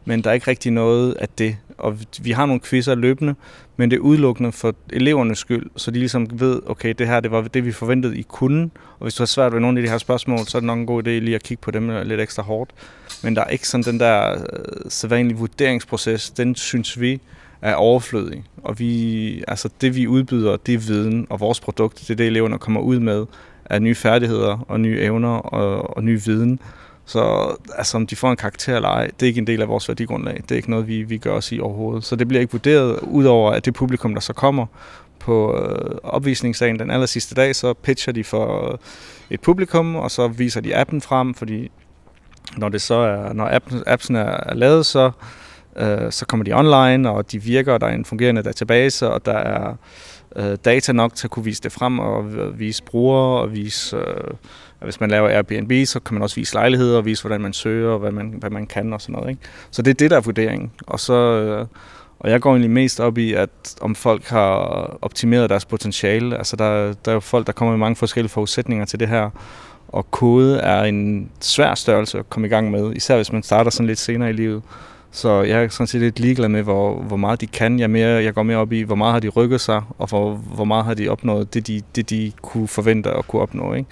Men 0.06 0.24
der 0.24 0.30
er 0.30 0.34
ikke 0.34 0.48
rigtig 0.48 0.72
noget 0.72 1.14
af 1.14 1.30
det. 1.30 1.58
Og 1.78 1.98
vi 2.22 2.32
har 2.32 2.46
nogle 2.46 2.62
quizzer 2.62 2.96
løbende, 2.96 3.36
men 3.78 3.92
det 3.92 3.98
er 3.98 4.02
udelukkende 4.02 4.52
for 4.52 4.76
elevernes 4.90 5.38
skyld, 5.38 5.66
så 5.76 5.92
de 5.92 6.00
ligesom 6.00 6.28
ved, 6.40 6.62
okay, 6.66 6.94
det 6.98 7.08
her 7.08 7.20
det 7.20 7.32
var 7.32 7.42
det, 7.42 7.66
vi 7.66 7.72
forventede, 7.72 8.18
I 8.18 8.22
kunne. 8.22 8.70
Og 9.00 9.04
hvis 9.04 9.14
du 9.14 9.24
har 9.24 9.26
svært 9.26 9.54
ved 9.54 9.60
nogle 9.60 9.80
af 9.80 9.84
de 9.86 9.90
her 9.90 9.98
spørgsmål, 9.98 10.40
så 10.40 10.58
er 10.58 10.60
det 10.60 10.68
nok 10.68 10.78
en 10.78 10.86
god 10.86 11.04
idé 11.04 11.10
lige 11.10 11.36
at 11.36 11.44
kigge 11.44 11.62
på 11.62 11.72
dem 11.72 11.90
øh, 11.90 12.06
lidt 12.06 12.22
ekstra 12.22 12.44
hårdt. 12.44 12.72
Men 13.24 13.36
der 13.36 13.42
er 13.42 13.48
ikke 13.48 13.68
sådan 13.68 13.84
den 13.84 14.00
der 14.00 14.32
øh, 14.32 14.38
sædvanlige 14.90 15.38
vurderingsproces, 15.38 16.30
den 16.30 16.56
synes 16.56 17.00
vi 17.00 17.22
er 17.64 17.76
overflødig. 17.76 18.44
Og 18.64 18.80
vi, 18.80 19.44
altså 19.48 19.70
det 19.82 19.96
vi 19.96 20.08
udbyder, 20.08 20.58
det 20.58 20.74
er 20.74 20.78
viden, 20.78 21.28
og 21.30 21.40
vores 21.40 21.60
produkt, 21.60 22.00
det 22.00 22.10
er 22.10 22.16
det 22.16 22.28
eleverne 22.28 22.58
kommer 22.58 22.82
ud 22.82 23.00
med, 23.00 23.26
af 23.66 23.82
nye 23.82 23.96
færdigheder 23.96 24.66
og 24.68 24.80
nye 24.80 25.00
evner 25.00 25.38
og, 25.38 25.98
og 25.98 26.04
ny 26.04 26.20
viden. 26.26 26.60
Så 27.06 27.52
altså, 27.76 27.98
om 27.98 28.08
de 28.08 28.16
får 28.16 28.32
en 28.32 28.38
karakter 28.38 28.76
eller 28.76 28.90
ej, 28.90 29.06
det 29.06 29.26
er 29.26 29.28
ikke 29.28 29.40
en 29.40 29.48
del 29.48 29.62
af 29.62 29.68
vores 29.68 29.90
værdigrundlag. 29.90 30.36
Det 30.36 30.52
er 30.52 30.56
ikke 30.56 30.70
noget, 30.70 30.88
vi, 30.88 31.04
vi 31.04 31.18
gør 31.18 31.32
os 31.32 31.52
i 31.52 31.60
overhovedet. 31.60 32.04
Så 32.04 32.16
det 32.16 32.28
bliver 32.28 32.42
ikke 32.42 32.52
vurderet, 32.52 33.00
udover 33.02 33.52
at 33.52 33.66
det 33.66 33.74
publikum, 33.74 34.14
der 34.14 34.22
så 34.22 34.34
kommer 34.34 34.66
på 35.20 35.58
øh, 35.58 35.96
opvisningsdagen 36.04 36.80
den 36.80 36.92
aller 36.92 37.06
sidste 37.06 37.36
dag, 37.36 37.56
så 37.56 37.74
pitcher 37.74 38.14
de 38.14 38.24
for 38.24 38.80
et 39.30 39.42
publikum, 39.42 39.96
og 39.96 40.12
så 40.12 40.28
viser 40.28 40.62
de 40.62 40.76
appen 40.76 41.02
frem, 41.02 41.34
fordi 41.34 41.72
når 42.58 42.70
det 42.70 42.82
så 42.82 42.96
er, 42.96 43.34
når 43.34 43.50
appen, 43.52 43.84
appsen 43.88 44.16
er 44.16 44.54
lavet, 44.54 44.86
så, 44.86 45.12
øh, 45.76 46.12
så 46.12 46.26
kommer 46.26 46.44
de 46.44 46.54
online, 46.54 47.10
og 47.10 47.32
de 47.32 47.42
virker, 47.42 47.74
og 47.74 47.82
der 47.82 47.88
er 47.88 47.94
en 47.94 48.06
fungerende 48.06 48.44
database, 48.44 49.10
og 49.10 49.26
der 49.26 49.38
er 49.38 49.76
øh, 50.36 50.58
data 50.66 50.92
nok 50.92 51.16
til 51.16 51.28
at 51.28 51.32
kunne 51.32 51.46
vise 51.46 51.64
det 51.64 51.72
frem, 51.72 52.00
og 52.00 52.26
vise 52.60 52.84
brugere, 52.84 53.42
og 53.42 53.54
vise... 53.54 53.98
Øh, 53.98 54.34
hvis 54.84 55.00
man 55.00 55.10
laver 55.10 55.30
Airbnb, 55.30 55.88
så 55.88 56.00
kan 56.00 56.14
man 56.14 56.24
også 56.24 56.36
vise 56.36 56.54
lejligheder 56.54 56.98
og 56.98 57.06
vise, 57.06 57.24
hvordan 57.24 57.42
man 57.42 57.54
søger 57.54 57.90
og 57.90 58.00
hvad 58.00 58.12
man, 58.12 58.36
hvad 58.40 58.50
man 58.50 58.68
kan 58.68 58.94
og 58.94 59.02
sådan 59.02 59.14
noget. 59.14 59.30
Ikke? 59.30 59.42
Så 59.72 59.82
det 59.82 59.92
er 59.92 59.96
det, 59.96 60.12
der 60.12 60.18
er 60.18 60.22
vurderingen. 60.22 60.72
Og, 60.88 61.00
så, 61.00 61.14
øh, 61.14 61.66
og 62.20 62.30
jeg 62.30 62.42
går 62.42 62.50
egentlig 62.50 62.72
mest 62.72 63.00
op 63.00 63.18
i, 63.18 63.34
at 63.34 63.50
om 63.82 63.96
folk 63.96 64.26
har 64.26 64.58
optimeret 65.02 65.50
deres 65.50 65.66
potentiale. 65.66 66.38
Altså 66.38 66.56
der, 66.56 66.94
der 67.06 67.12
er 67.12 67.14
jo 67.14 67.20
folk, 67.20 67.48
der 67.48 67.54
kommer 67.54 67.72
med 67.72 67.80
mange 67.80 67.96
forskellige 67.96 68.30
forudsætninger 68.30 68.86
til 68.86 69.00
det 69.00 69.08
her. 69.08 69.30
Og 69.88 70.12
kode 70.12 70.60
er 70.60 70.84
en 70.84 71.30
svær 71.40 71.76
størrelse 71.76 72.20
at 72.20 72.30
komme 72.30 72.48
i 72.48 72.50
gang 72.50 72.72
med, 72.72 72.96
især 72.96 73.16
hvis 73.16 73.32
man 73.32 73.44
starter 73.44 73.72
sådan 73.72 73.88
lidt 73.88 74.00
senere 74.00 74.30
i 74.30 74.34
livet. 74.34 74.62
Så 75.16 75.42
jeg 75.42 75.64
er 75.64 75.68
sådan 75.68 75.88
set 75.88 76.02
lidt 76.02 76.20
ligeglad 76.20 76.50
med, 76.50 76.64
hvor, 76.64 77.02
hvor 77.02 77.18
meget 77.18 77.42
de 77.42 77.48
kan. 77.48 77.80
Jeg, 77.80 77.90
mere, 77.90 78.24
jeg 78.24 78.34
går 78.34 78.44
mere 78.44 78.58
op 78.58 78.72
i, 78.72 78.82
hvor 78.82 78.96
meget 78.96 79.14
har 79.14 79.20
de 79.20 79.30
rykket 79.30 79.62
sig, 79.62 79.82
og 79.98 80.08
hvor, 80.08 80.36
hvor 80.36 80.66
meget 80.66 80.86
har 80.86 80.94
de 80.94 81.10
opnået 81.10 81.54
det, 81.54 81.68
de, 81.68 81.82
det, 81.96 82.10
de 82.10 82.32
kunne 82.42 82.68
forvente 82.68 83.12
at 83.12 83.28
kunne 83.28 83.42
opnå. 83.42 83.74
Ikke? 83.74 83.90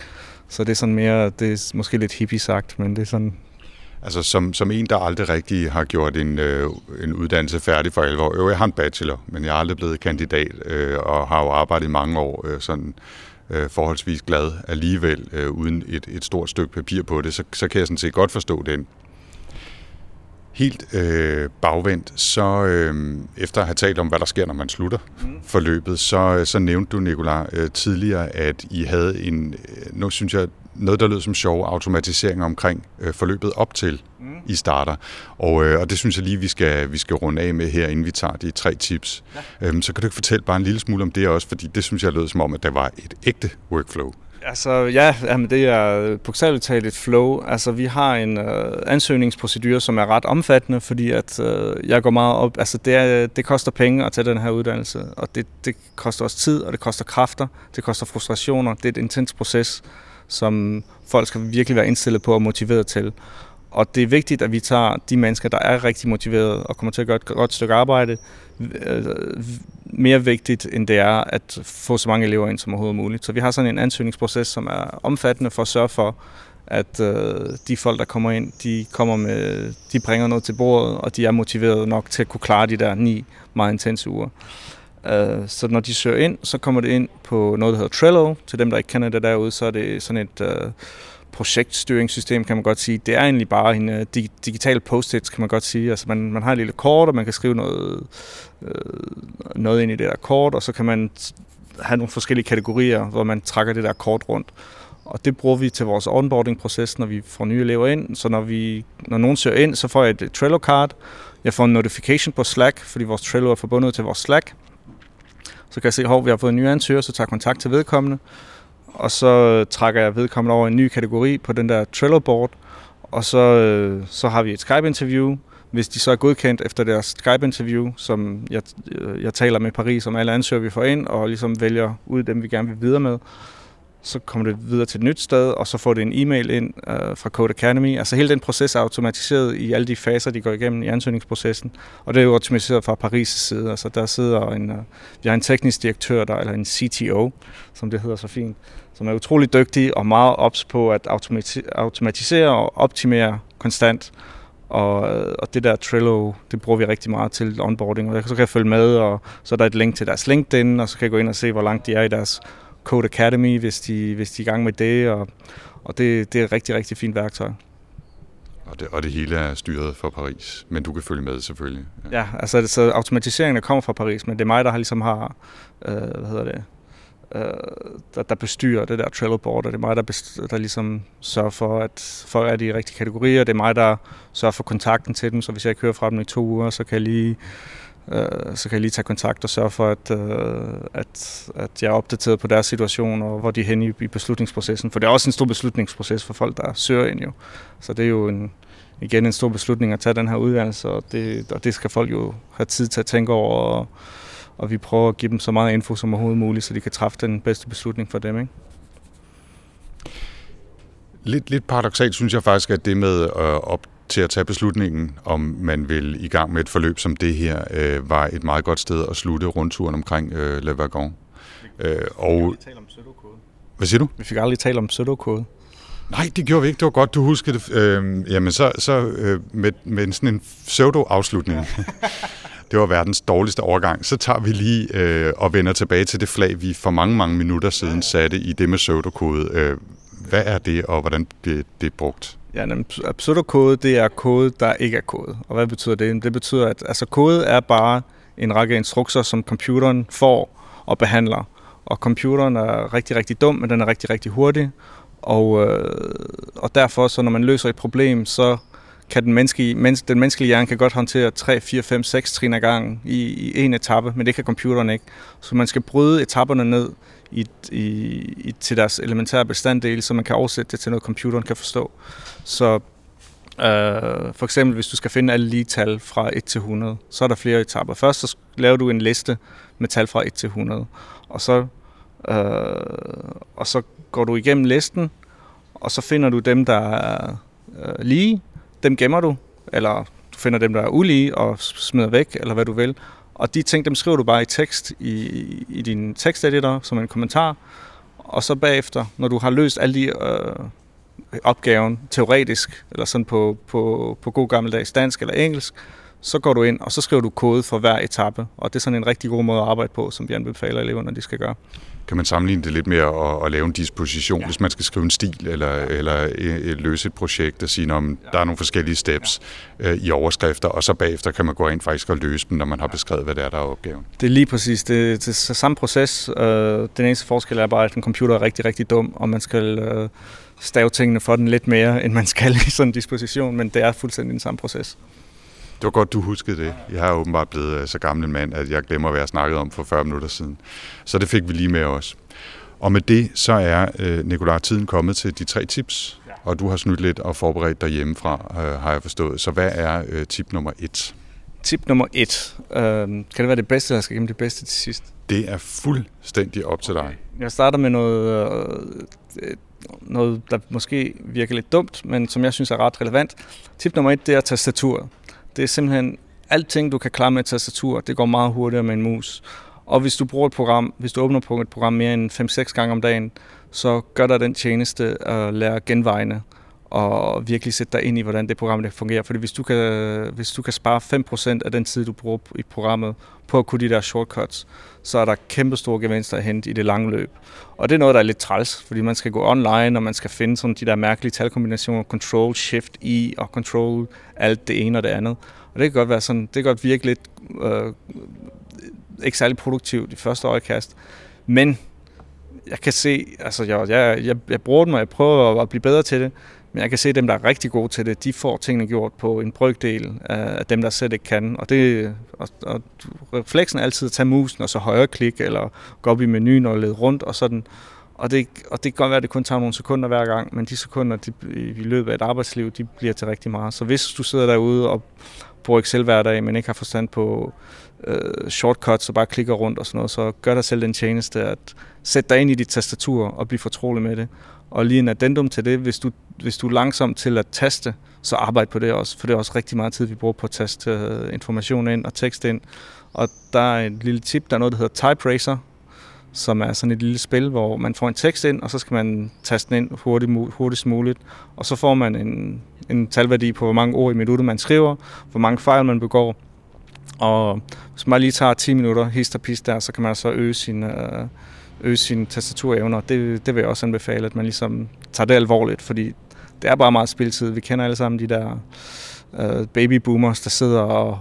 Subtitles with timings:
[0.49, 3.33] Så det er sådan mere, det er måske lidt hippie sagt, men det er sådan...
[4.03, 6.69] Altså som, som en, der aldrig rigtig har gjort en, øh,
[7.03, 8.37] en uddannelse færdig for alvor.
[8.37, 11.49] Jo, jeg har en bachelor, men jeg er aldrig blevet kandidat, øh, og har jo
[11.49, 12.93] arbejdet i mange år øh, sådan
[13.49, 17.67] øh, forholdsvis glad alligevel, øh, uden et, et stort stykke papir på det, så, så
[17.67, 18.87] kan jeg sådan set godt forstå den
[20.53, 24.69] helt øh, bagvendt, så øh, efter at have talt om, hvad der sker, når man
[24.69, 25.27] slutter mm.
[25.43, 30.33] forløbet, så, så nævnte du, Nicolai, øh, tidligere, at I havde en, øh, nu synes
[30.33, 34.25] jeg, noget, der lød som sjov automatisering omkring øh, forløbet op til mm.
[34.47, 34.95] I starter.
[35.37, 37.87] Og, øh, og det synes jeg lige, vi skal, vi skal runde af med her,
[37.87, 39.23] inden vi tager de tre tips.
[39.61, 39.67] Ja.
[39.67, 41.83] Øhm, så kan du ikke fortælle bare en lille smule om det også, fordi det
[41.83, 44.13] synes jeg lød som om, at der var et ægte workflow.
[44.45, 47.43] Altså ja, jamen, det er bogstaveligt talt et flow.
[47.47, 52.09] Altså vi har en øh, ansøgningsprocedure, som er ret omfattende, fordi at øh, jeg går
[52.09, 55.47] meget op, altså det, er, det koster penge at tage den her uddannelse, og det,
[55.65, 59.33] det koster også tid, og det koster kræfter, det koster frustrationer, det er et intens
[59.33, 59.83] proces,
[60.27, 63.13] som folk skal virkelig være indstillet på og motiveret til.
[63.71, 66.91] Og det er vigtigt, at vi tager de mennesker, der er rigtig motiverede og kommer
[66.91, 68.17] til at gøre et godt stykke arbejde,
[68.59, 69.05] øh,
[69.85, 73.25] mere vigtigt, end det er at få så mange elever ind som overhovedet muligt.
[73.25, 76.15] Så vi har sådan en ansøgningsproces, som er omfattende for at sørge for,
[76.67, 80.97] at øh, de folk, der kommer ind, de kommer med, de bringer noget til bordet,
[80.97, 84.29] og de er motiveret nok til at kunne klare de der ni meget intense uger.
[85.05, 88.35] Øh, så når de søger ind, så kommer det ind på noget, der hedder Trello.
[88.47, 90.71] Til dem, der ikke kender det derude, så er det sådan et øh,
[91.31, 92.97] projektstyringssystem, kan man godt sige.
[93.05, 94.01] Det er egentlig bare en uh,
[94.45, 95.89] digital post-it, kan man godt sige.
[95.89, 98.07] Altså man, man har et lille kort, og man kan skrive noget,
[98.61, 98.73] øh,
[99.55, 101.11] noget ind i det der kort, og så kan man
[101.79, 104.47] have nogle forskellige kategorier, hvor man trækker det der kort rundt.
[105.05, 108.15] Og det bruger vi til vores onboarding-proces, når vi får nye elever ind.
[108.15, 110.91] Så når, vi, når nogen søger ind, så får jeg et Trello-card.
[111.43, 114.53] Jeg får en notification på Slack, fordi vores Trello er forbundet til vores Slack.
[115.69, 117.71] Så kan jeg se, at vi har fået en ny ansøger, så tager kontakt til
[117.71, 118.17] vedkommende
[118.93, 122.49] og så øh, trækker jeg vedkommende over en ny kategori på den der Trello-board,
[123.03, 125.37] og så, øh, så har vi et Skype-interview.
[125.71, 128.61] Hvis de så er godkendt efter deres Skype-interview, som jeg,
[128.91, 132.23] øh, jeg taler med Paris om alle ansøgere, vi får ind, og ligesom vælger ud
[132.23, 133.17] dem, vi gerne vil videre med,
[134.03, 136.73] så kommer det videre til et nyt sted, og så får det en e-mail ind
[136.87, 137.97] øh, fra Code Academy.
[137.97, 141.71] Altså hele den proces er automatiseret i alle de faser, de går igennem i ansøgningsprocessen.
[142.05, 143.69] Og det er jo automatiseret fra Paris' side.
[143.69, 144.77] Altså der sidder en, øh,
[145.23, 147.31] vi har en teknisk direktør, der, eller en CTO,
[147.73, 148.57] som det hedder så fint,
[148.93, 151.07] som er utrolig dygtig og meget ops på at
[151.75, 154.11] automatisere og optimere konstant.
[154.69, 158.29] Og, øh, og det der Trello, det bruger vi rigtig meget til onboarding, og så
[158.29, 160.97] kan jeg følge med, og så er der et link til deres LinkedIn, og så
[160.97, 162.41] kan jeg gå ind og se, hvor langt de er i deres
[162.83, 165.27] Code Academy, hvis de, hvis de er i gang med det, og,
[165.83, 167.51] og det, det er et rigtig, rigtig fint værktøj.
[168.65, 171.85] Og det, og det hele er styret fra Paris, men du kan følge med selvfølgelig.
[172.11, 175.01] Ja, ja altså så automatiseringen kommer fra Paris, men det er mig, der har ligesom
[175.01, 175.35] har,
[175.85, 176.63] øh, hvad hedder det,
[177.35, 177.43] øh,
[178.15, 181.49] der, der bestyrer det der Trello-board, og det er mig, der, bestyrer, der ligesom sørger
[181.49, 183.95] for, at folk er de rigtige kategorier, det er mig, der
[184.33, 186.69] sørger for kontakten til dem, så hvis jeg ikke hører fra dem i to uger,
[186.69, 187.37] så kan jeg lige
[188.07, 191.87] øh, så kan jeg lige tage kontakt og sørge for, at, øh, at, at jeg
[191.87, 194.91] er opdateret på deres situation, og hvor de er henne i, i beslutningsprocessen.
[194.91, 197.31] For det er også en stor beslutningsproces for folk, der søger ind jo.
[197.79, 198.51] Så det er jo en,
[199.01, 202.11] igen en stor beslutning at tage den her uddannelse, og det, og det skal folk
[202.11, 203.87] jo have tid til at tænke over, og,
[204.57, 206.91] og vi prøver at give dem så meget info som overhovedet muligt, så de kan
[206.91, 208.39] træffe den bedste beslutning for dem.
[208.39, 208.51] Ikke?
[211.23, 215.11] Lidt, lidt paradoxalt synes jeg faktisk, at det med at op, til at tage beslutningen,
[215.25, 218.65] om man vil i gang med et forløb som det her, øh, var et meget
[218.65, 221.13] godt sted at slutte rundturen omkring øh, Le Wagon.
[221.79, 222.55] Øh, og...
[223.77, 224.07] Hvad siger du?
[224.17, 225.45] Vi fik aldrig talt om pseudokode.
[226.11, 226.77] Nej, det gjorde vi ikke.
[226.77, 227.71] Det var godt, du huskede det.
[227.75, 231.59] Øh, jamen, så, så øh, med, med sådan en pseudo-afslutning.
[231.59, 231.83] Ja.
[232.71, 234.05] det var verdens dårligste overgang.
[234.05, 237.35] Så tager vi lige øh, og vender tilbage til det flag, vi for mange, mange
[237.35, 239.49] minutter siden satte i det med pseudokode.
[239.53, 239.77] Øh,
[240.31, 242.37] hvad er det, og hvordan bliver det brugt?
[242.53, 242.85] Ja, en
[243.17, 245.37] pseudokode, det er kode, der ikke er kode.
[245.47, 246.23] Og hvad betyder det?
[246.23, 248.01] Det betyder, at altså, kode er bare
[248.37, 251.49] en række instrukser, som computeren får og behandler.
[251.85, 254.69] Og computeren er rigtig, rigtig dum, men den er rigtig, rigtig hurtig.
[255.21, 255.89] Og, øh,
[256.55, 258.57] og derfor, så når man løser et problem, så
[259.09, 262.53] kan den menneskelige, mens, den menneskelige hjerne kan godt håndtere 3, 4, 5, 6 trin
[262.53, 265.05] ad gangen i, i en etape, men det kan computeren ikke.
[265.41, 266.89] Så man skal bryde etapperne ned
[267.31, 267.83] i, i,
[268.37, 271.91] i, til deres elementære bestanddele, så man kan oversætte det til noget, computeren kan forstå.
[272.43, 272.75] Så
[273.59, 277.23] øh, for eksempel, hvis du skal finde alle lige tal fra 1 til 100, så
[277.23, 277.93] er der flere etaper.
[277.93, 279.37] Først så laver du en liste
[279.79, 280.85] med tal fra 1 til 100,
[281.29, 281.65] og så,
[282.27, 282.35] øh,
[283.55, 285.11] og så går du igennem listen,
[285.73, 287.35] og så finder du dem, der er
[287.79, 288.41] øh, lige,
[288.83, 289.35] dem gemmer du,
[289.73, 290.03] eller
[290.33, 292.95] du finder dem, der er ulige og smider væk, eller hvad du vil.
[293.41, 295.15] Og de ting, dem skriver du bare i tekst i,
[295.69, 297.55] i din teksteditor som en kommentar.
[298.17, 300.65] Og så bagefter, når du har løst alle de øh,
[301.43, 305.73] opgaven teoretisk, eller sådan på, på, på god gammeldags dansk eller engelsk,
[306.21, 308.45] så går du ind, og så skriver du kode for hver etape.
[308.57, 311.15] Og det er sådan en rigtig god måde at arbejde på, som vi anbefaler eleverne,
[311.15, 311.55] de skal gøre.
[312.07, 314.45] Kan man sammenligne det lidt med at, at lave en disposition, ja.
[314.45, 315.85] hvis man skal skrive en stil eller, ja.
[315.85, 319.39] eller et, løse et projekt og sige, om der er nogle forskellige steps
[319.79, 319.91] ja.
[319.91, 322.65] øh, i overskrifter, og så bagefter kan man gå ind faktisk og løse dem, når
[322.65, 324.05] man har beskrevet, hvad det er, der er opgaven.
[324.21, 324.83] Det er lige præcis.
[324.83, 326.29] Det, det er samme proces.
[326.37, 326.43] Øh,
[326.97, 329.79] den eneste forskel er bare, at en computer er rigtig, rigtig dum, og man skal
[329.79, 330.09] øh,
[330.59, 333.83] stave tingene for den lidt mere, end man skal i sådan en disposition, men det
[333.83, 334.97] er fuldstændig den samme proces.
[335.81, 336.75] Det var godt, du huskede det.
[336.91, 339.59] Jeg har åbenbart blevet øh, så gammel en mand, at jeg glemmer, hvad jeg snakkede
[339.59, 340.57] om for 40 minutter siden.
[341.05, 342.15] Så det fik vi lige med os.
[342.79, 346.69] Og med det, så er øh, Nikolaj tiden kommet til de tre tips, og du
[346.69, 349.41] har snydt lidt og forberedt dig hjemmefra, øh, har jeg forstået.
[349.41, 351.15] Så hvad er øh, tip nummer et?
[351.63, 352.55] Tip nummer et.
[352.71, 355.03] Øh, kan det være det bedste, eller skal jeg gemme det bedste til sidst?
[355.29, 357.17] Det er fuldstændig op til dig.
[357.39, 358.51] Jeg starter med noget,
[359.41, 359.57] øh,
[360.01, 363.35] noget, der måske virker lidt dumt, men som jeg synes er ret relevant.
[363.77, 365.09] Tip nummer et, det er tastaturet.
[365.55, 366.17] Det er simpelthen
[366.49, 367.99] alting, du kan klare med et tastatur.
[367.99, 369.43] Det går meget hurtigere med en mus.
[369.85, 372.73] Og hvis du bruger et program, hvis du åbner på et program mere end 5-6
[372.73, 373.31] gange om dagen,
[373.71, 376.41] så gør dig den tjeneste at lære genvejene
[376.91, 379.23] og virkelig sætte dig ind i, hvordan det program det fungerer.
[379.23, 379.77] Fordi hvis du kan,
[380.33, 381.01] hvis du kan spare
[381.57, 383.15] 5% af den tid, du bruger i programmet
[383.47, 384.67] på at kunne de der shortcuts,
[385.03, 387.31] så er der kæmpe store gevinster at hente i det lange løb.
[387.77, 390.13] Og det er noget, der er lidt træls, fordi man skal gå online, og man
[390.13, 394.97] skal finde sådan de der mærkelige talkombinationer, Control, Shift, I og Control, alt det ene
[394.97, 395.35] og det andet.
[395.73, 397.19] Og det kan godt være sådan, det kan godt virke lidt
[397.61, 397.93] øh,
[399.23, 400.95] ikke særlig produktivt i første øjekast.
[401.45, 401.77] Men
[402.67, 405.81] jeg kan se, altså jeg, jeg, jeg, jeg bruger den, og jeg prøver at blive
[405.81, 406.31] bedre til det,
[406.73, 408.87] men jeg kan se, at dem, der er rigtig gode til det, de får tingene
[408.87, 411.55] gjort på en brygdel af dem, der slet ikke kan.
[411.59, 412.81] Og, det, og, og
[413.33, 415.69] refleksen er altid at tage musen og så højre klik, eller
[416.01, 417.63] gå op i menuen og lede rundt og sådan.
[418.15, 420.55] Og det, og det kan godt være, at det kun tager nogle sekunder hver gang,
[420.55, 423.73] men de sekunder de, i løbet af et arbejdsliv, de bliver til rigtig meget.
[423.73, 425.03] Så hvis du sidder derude og
[425.63, 427.53] bruger Excel hver dag, men ikke har forstand på
[428.07, 431.43] øh, shortcuts og bare klikker rundt og sådan noget, så gør dig selv den tjeneste
[431.43, 431.59] at
[432.03, 434.27] sætte dig ind i dit tastatur og blive fortrolig med det.
[434.71, 437.93] Og lige en addendum til det, hvis du, hvis du er langsom til at taste,
[438.21, 440.47] så arbejd på det også, for det er også rigtig meget tid, vi bruger på
[440.47, 442.61] at taste øh, information ind og tekst ind.
[443.13, 445.57] Og der er et lille tip, der er noget, der hedder Type Racer,
[446.33, 448.93] som er sådan et lille spil, hvor man får en tekst ind, og så skal
[448.93, 451.19] man taste den ind hurtigt, hurtigst muligt.
[451.55, 454.95] Og så får man en, en talværdi på, hvor mange ord i minuttet man skriver,
[455.31, 456.35] hvor mange fejl man begår.
[457.21, 457.61] Og
[457.93, 460.53] hvis man lige tager 10 minutter hist og pist der, så kan man så øge
[460.53, 461.27] sin, øh,
[461.81, 463.01] øge sine tastaturevner.
[463.01, 466.13] Det, det vil jeg også anbefale, at man ligesom tager det alvorligt, fordi
[466.61, 467.49] det er bare meget spiltid.
[467.49, 468.59] Vi kender alle sammen de der
[469.39, 471.19] øh, baby boomers, der sidder og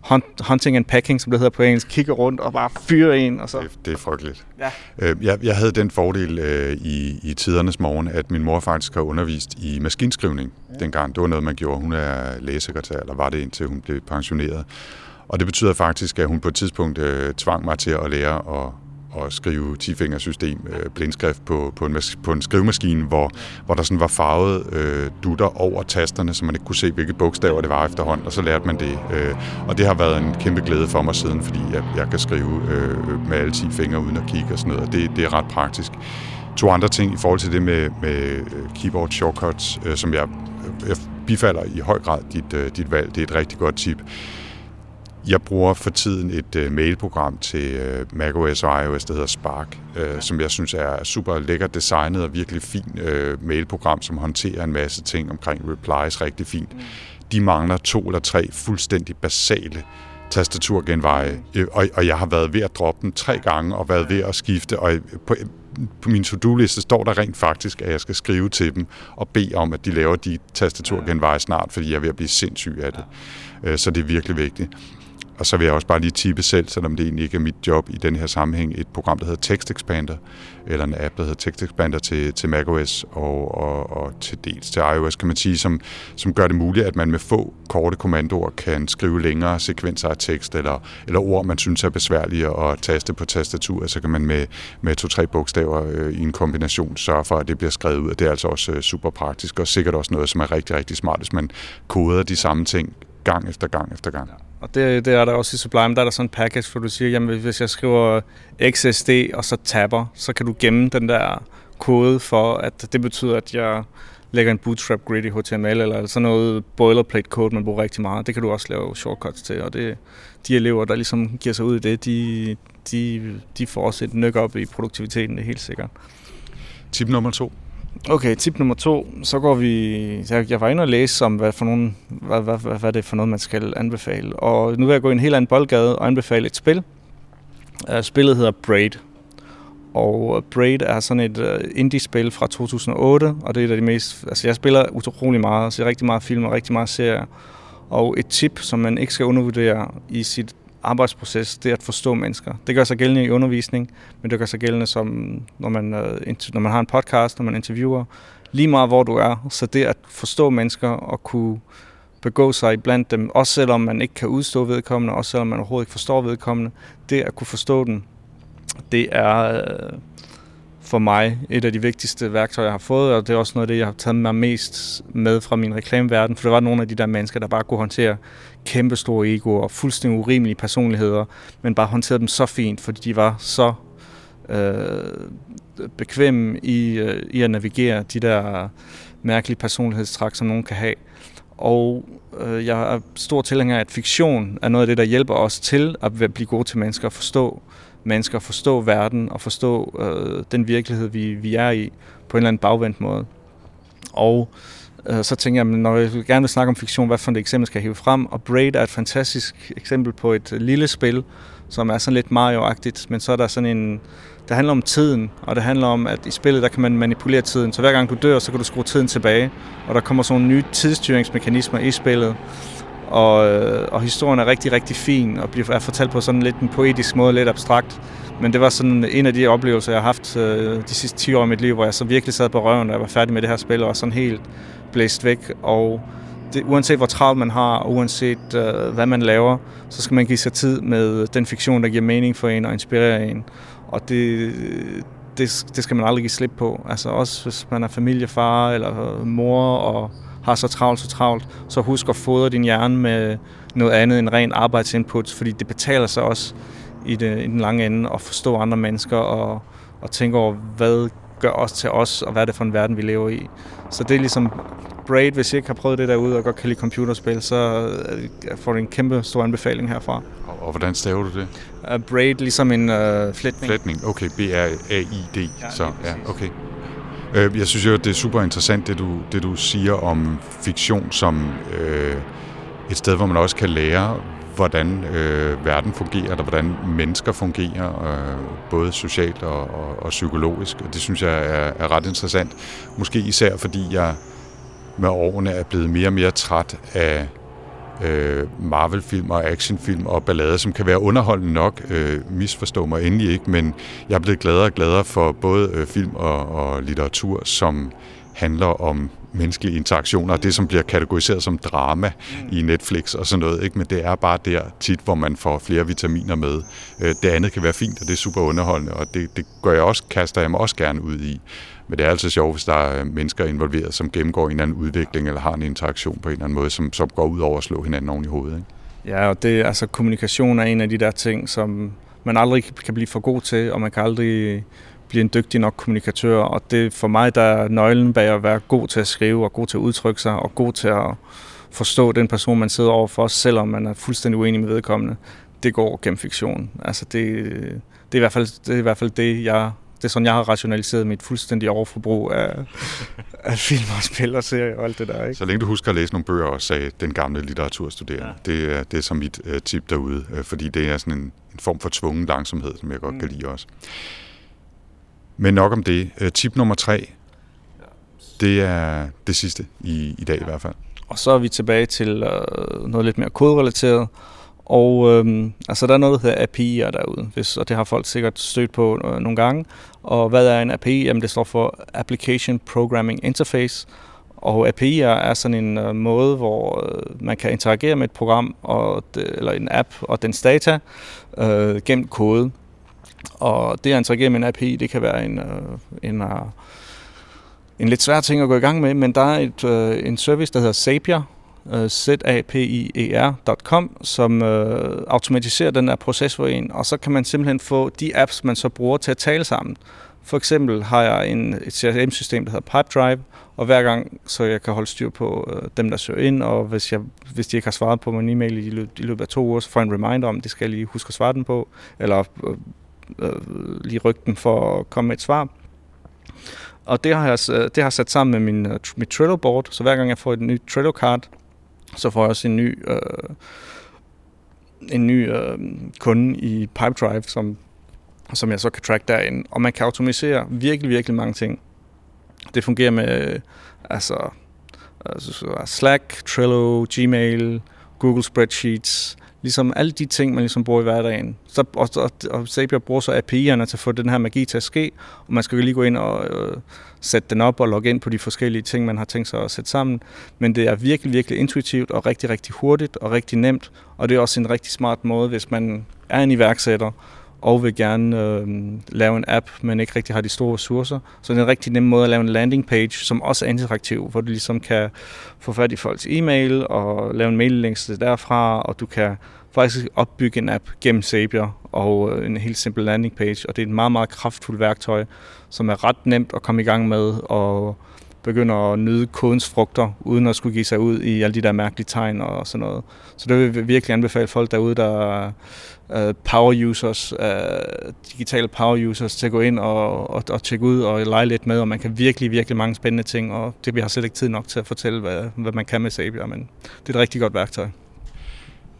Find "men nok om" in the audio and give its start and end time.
365.42-365.82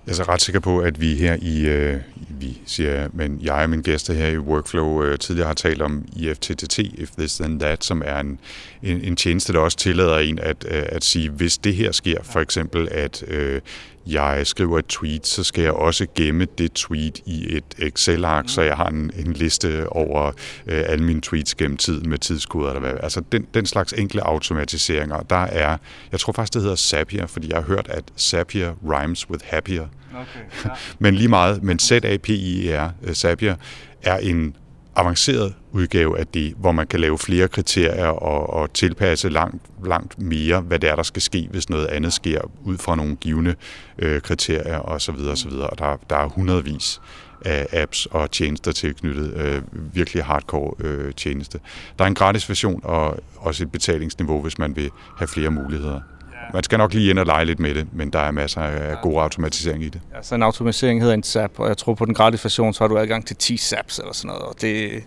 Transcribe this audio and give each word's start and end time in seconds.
Jeg 0.07 0.19
er 0.19 0.29
ret 0.29 0.43
sikker 0.43 0.61
på, 0.61 0.79
at 0.79 1.01
vi 1.01 1.15
her 1.15 1.37
i, 1.43 1.69
øh, 1.69 1.97
vi 2.29 2.61
siger, 2.67 3.09
men 3.13 3.41
jeg 3.43 3.55
og 3.55 3.71
mine 3.71 3.83
gæster 3.83 4.15
her 4.15 4.27
i 4.27 4.39
Workflow 4.39 5.03
øh, 5.03 5.19
tidligere 5.19 5.47
har 5.47 5.55
talt 5.55 5.83
om 5.83 6.05
IFTTT, 6.17 6.79
If 6.79 7.11
This 7.19 7.37
Then 7.37 7.61
That, 7.61 7.85
som 7.85 8.03
er 8.05 8.21
en, 8.21 8.39
en, 8.83 9.01
en 9.01 9.17
tjeneste, 9.17 9.53
der 9.53 9.59
også 9.59 9.77
tillader 9.77 10.19
en 10.19 10.39
at, 10.39 10.67
øh, 10.69 10.83
at 10.87 11.05
sige, 11.05 11.31
hvis 11.31 11.59
det 11.59 11.75
her 11.75 11.93
sker, 11.93 12.23
for 12.23 12.41
eksempel 12.41 12.89
at 12.91 13.25
øh, 13.29 13.61
jeg 14.07 14.47
skriver 14.47 14.79
et 14.79 14.87
tweet, 14.87 15.27
så 15.27 15.45
skal 15.45 15.63
jeg 15.63 15.73
også 15.73 16.07
gemme 16.15 16.47
det 16.59 16.73
tweet 16.73 17.21
i 17.27 17.57
et 17.57 17.65
Excel-ark, 17.79 18.45
så 18.49 18.63
jeg 18.63 18.77
har 18.77 18.87
en, 18.87 19.11
en 19.17 19.33
liste 19.33 19.89
over 19.89 20.33
øh, 20.67 20.83
alle 20.87 21.05
mine 21.05 21.21
tweets 21.21 21.55
gennem 21.55 21.77
tiden 21.77 22.11
med 22.11 22.19
tidskoder. 22.19 22.69
Eller 22.69 22.81
hvad. 22.81 22.95
Altså 23.03 23.23
den, 23.33 23.47
den 23.55 23.67
slags 23.67 23.93
enkle 23.93 24.27
automatiseringer, 24.27 25.21
der 25.21 25.37
er, 25.37 25.77
jeg 26.13 26.21
tror 26.21 26.33
faktisk, 26.33 26.55
det 26.55 26.63
hedder 26.63 26.77
Zapier, 26.77 27.27
fordi 27.27 27.49
jeg 27.49 27.57
har 27.57 27.65
hørt, 27.65 27.89
at 27.89 28.05
Zapier 28.19 28.73
rhymes 28.85 29.31
with 29.31 29.45
happier. 29.47 29.87
Okay, 30.15 30.25
ja. 30.65 30.71
men 30.99 31.15
lige 31.15 31.29
meget, 31.29 31.63
men 31.63 31.79
Z-A-P-I-E-R, 31.79 32.91
øh, 33.03 33.15
Zapier, 33.15 33.57
er 34.03 34.17
en 34.17 34.57
avanceret 34.97 35.55
udgave 35.73 36.19
af 36.19 36.27
det, 36.27 36.55
hvor 36.57 36.73
man 36.73 36.87
kan 36.87 37.01
lave 37.01 37.19
flere 37.19 37.49
kriterier 37.49 38.07
og, 38.07 38.51
og 38.51 38.73
tilpasse 38.73 39.29
langt, 39.29 39.63
langt 39.85 40.19
mere, 40.19 40.61
hvad 40.61 40.79
det 40.79 40.91
er, 40.91 40.97
der 40.97 41.03
skal 41.03 41.23
ske, 41.23 41.49
hvis 41.51 41.71
noget 41.71 41.87
andet 41.87 42.13
sker, 42.13 42.41
ud 42.65 42.79
fra 42.79 42.97
nogle 42.97 43.17
givende 43.17 43.55
øh, 43.99 44.21
kriterier 44.21 44.79
osv. 44.79 45.15
osv. 45.33 45.53
Og 45.53 45.79
der, 45.79 45.97
der 46.11 46.17
er 46.17 46.29
hundredvis 46.29 47.01
af 47.45 47.67
apps 47.73 48.07
og 48.07 48.31
tjenester 48.31 48.73
tilknyttet, 48.73 49.35
øh, 49.35 49.63
virkelig 49.95 50.25
hardcore 50.25 50.75
øh, 50.79 51.15
tjeneste. 51.15 51.61
Der 51.99 52.05
er 52.05 52.09
en 52.09 52.15
gratis 52.15 52.49
version 52.49 52.81
og 52.85 53.19
også 53.37 53.65
et 53.65 53.73
betalingsniveau, 53.73 54.43
hvis 54.43 54.59
man 54.59 54.77
vil 54.77 54.91
have 55.19 55.29
flere 55.29 55.51
muligheder. 55.51 56.01
Man 56.53 56.63
skal 56.63 56.79
nok 56.79 56.95
lige 56.95 57.11
ind 57.11 57.19
og 57.19 57.27
lege 57.27 57.45
lidt 57.45 57.61
med 57.61 57.75
det, 57.75 57.87
men 57.93 58.11
der 58.11 58.19
er 58.19 58.31
masser 58.31 58.61
af 58.61 58.97
god 59.03 59.23
automatisering 59.23 59.85
i 59.85 59.89
det. 59.89 60.01
Ja, 60.15 60.23
så 60.23 60.35
en 60.35 60.43
automatisering 60.43 61.01
hedder 61.01 61.15
en 61.15 61.23
SAP, 61.23 61.61
og 61.61 61.69
jeg 61.69 61.77
tror 61.77 61.95
på 61.95 62.05
den 62.05 62.15
gratis 62.15 62.45
version, 62.45 62.75
så 62.75 62.85
har 62.85 62.89
du 62.89 62.99
adgang 62.99 63.27
til 63.27 63.37
10 63.37 63.57
SAPs 63.57 63.99
eller 63.99 64.13
sådan 64.13 64.29
noget, 64.29 64.43
og 64.43 64.55
det 64.61 65.03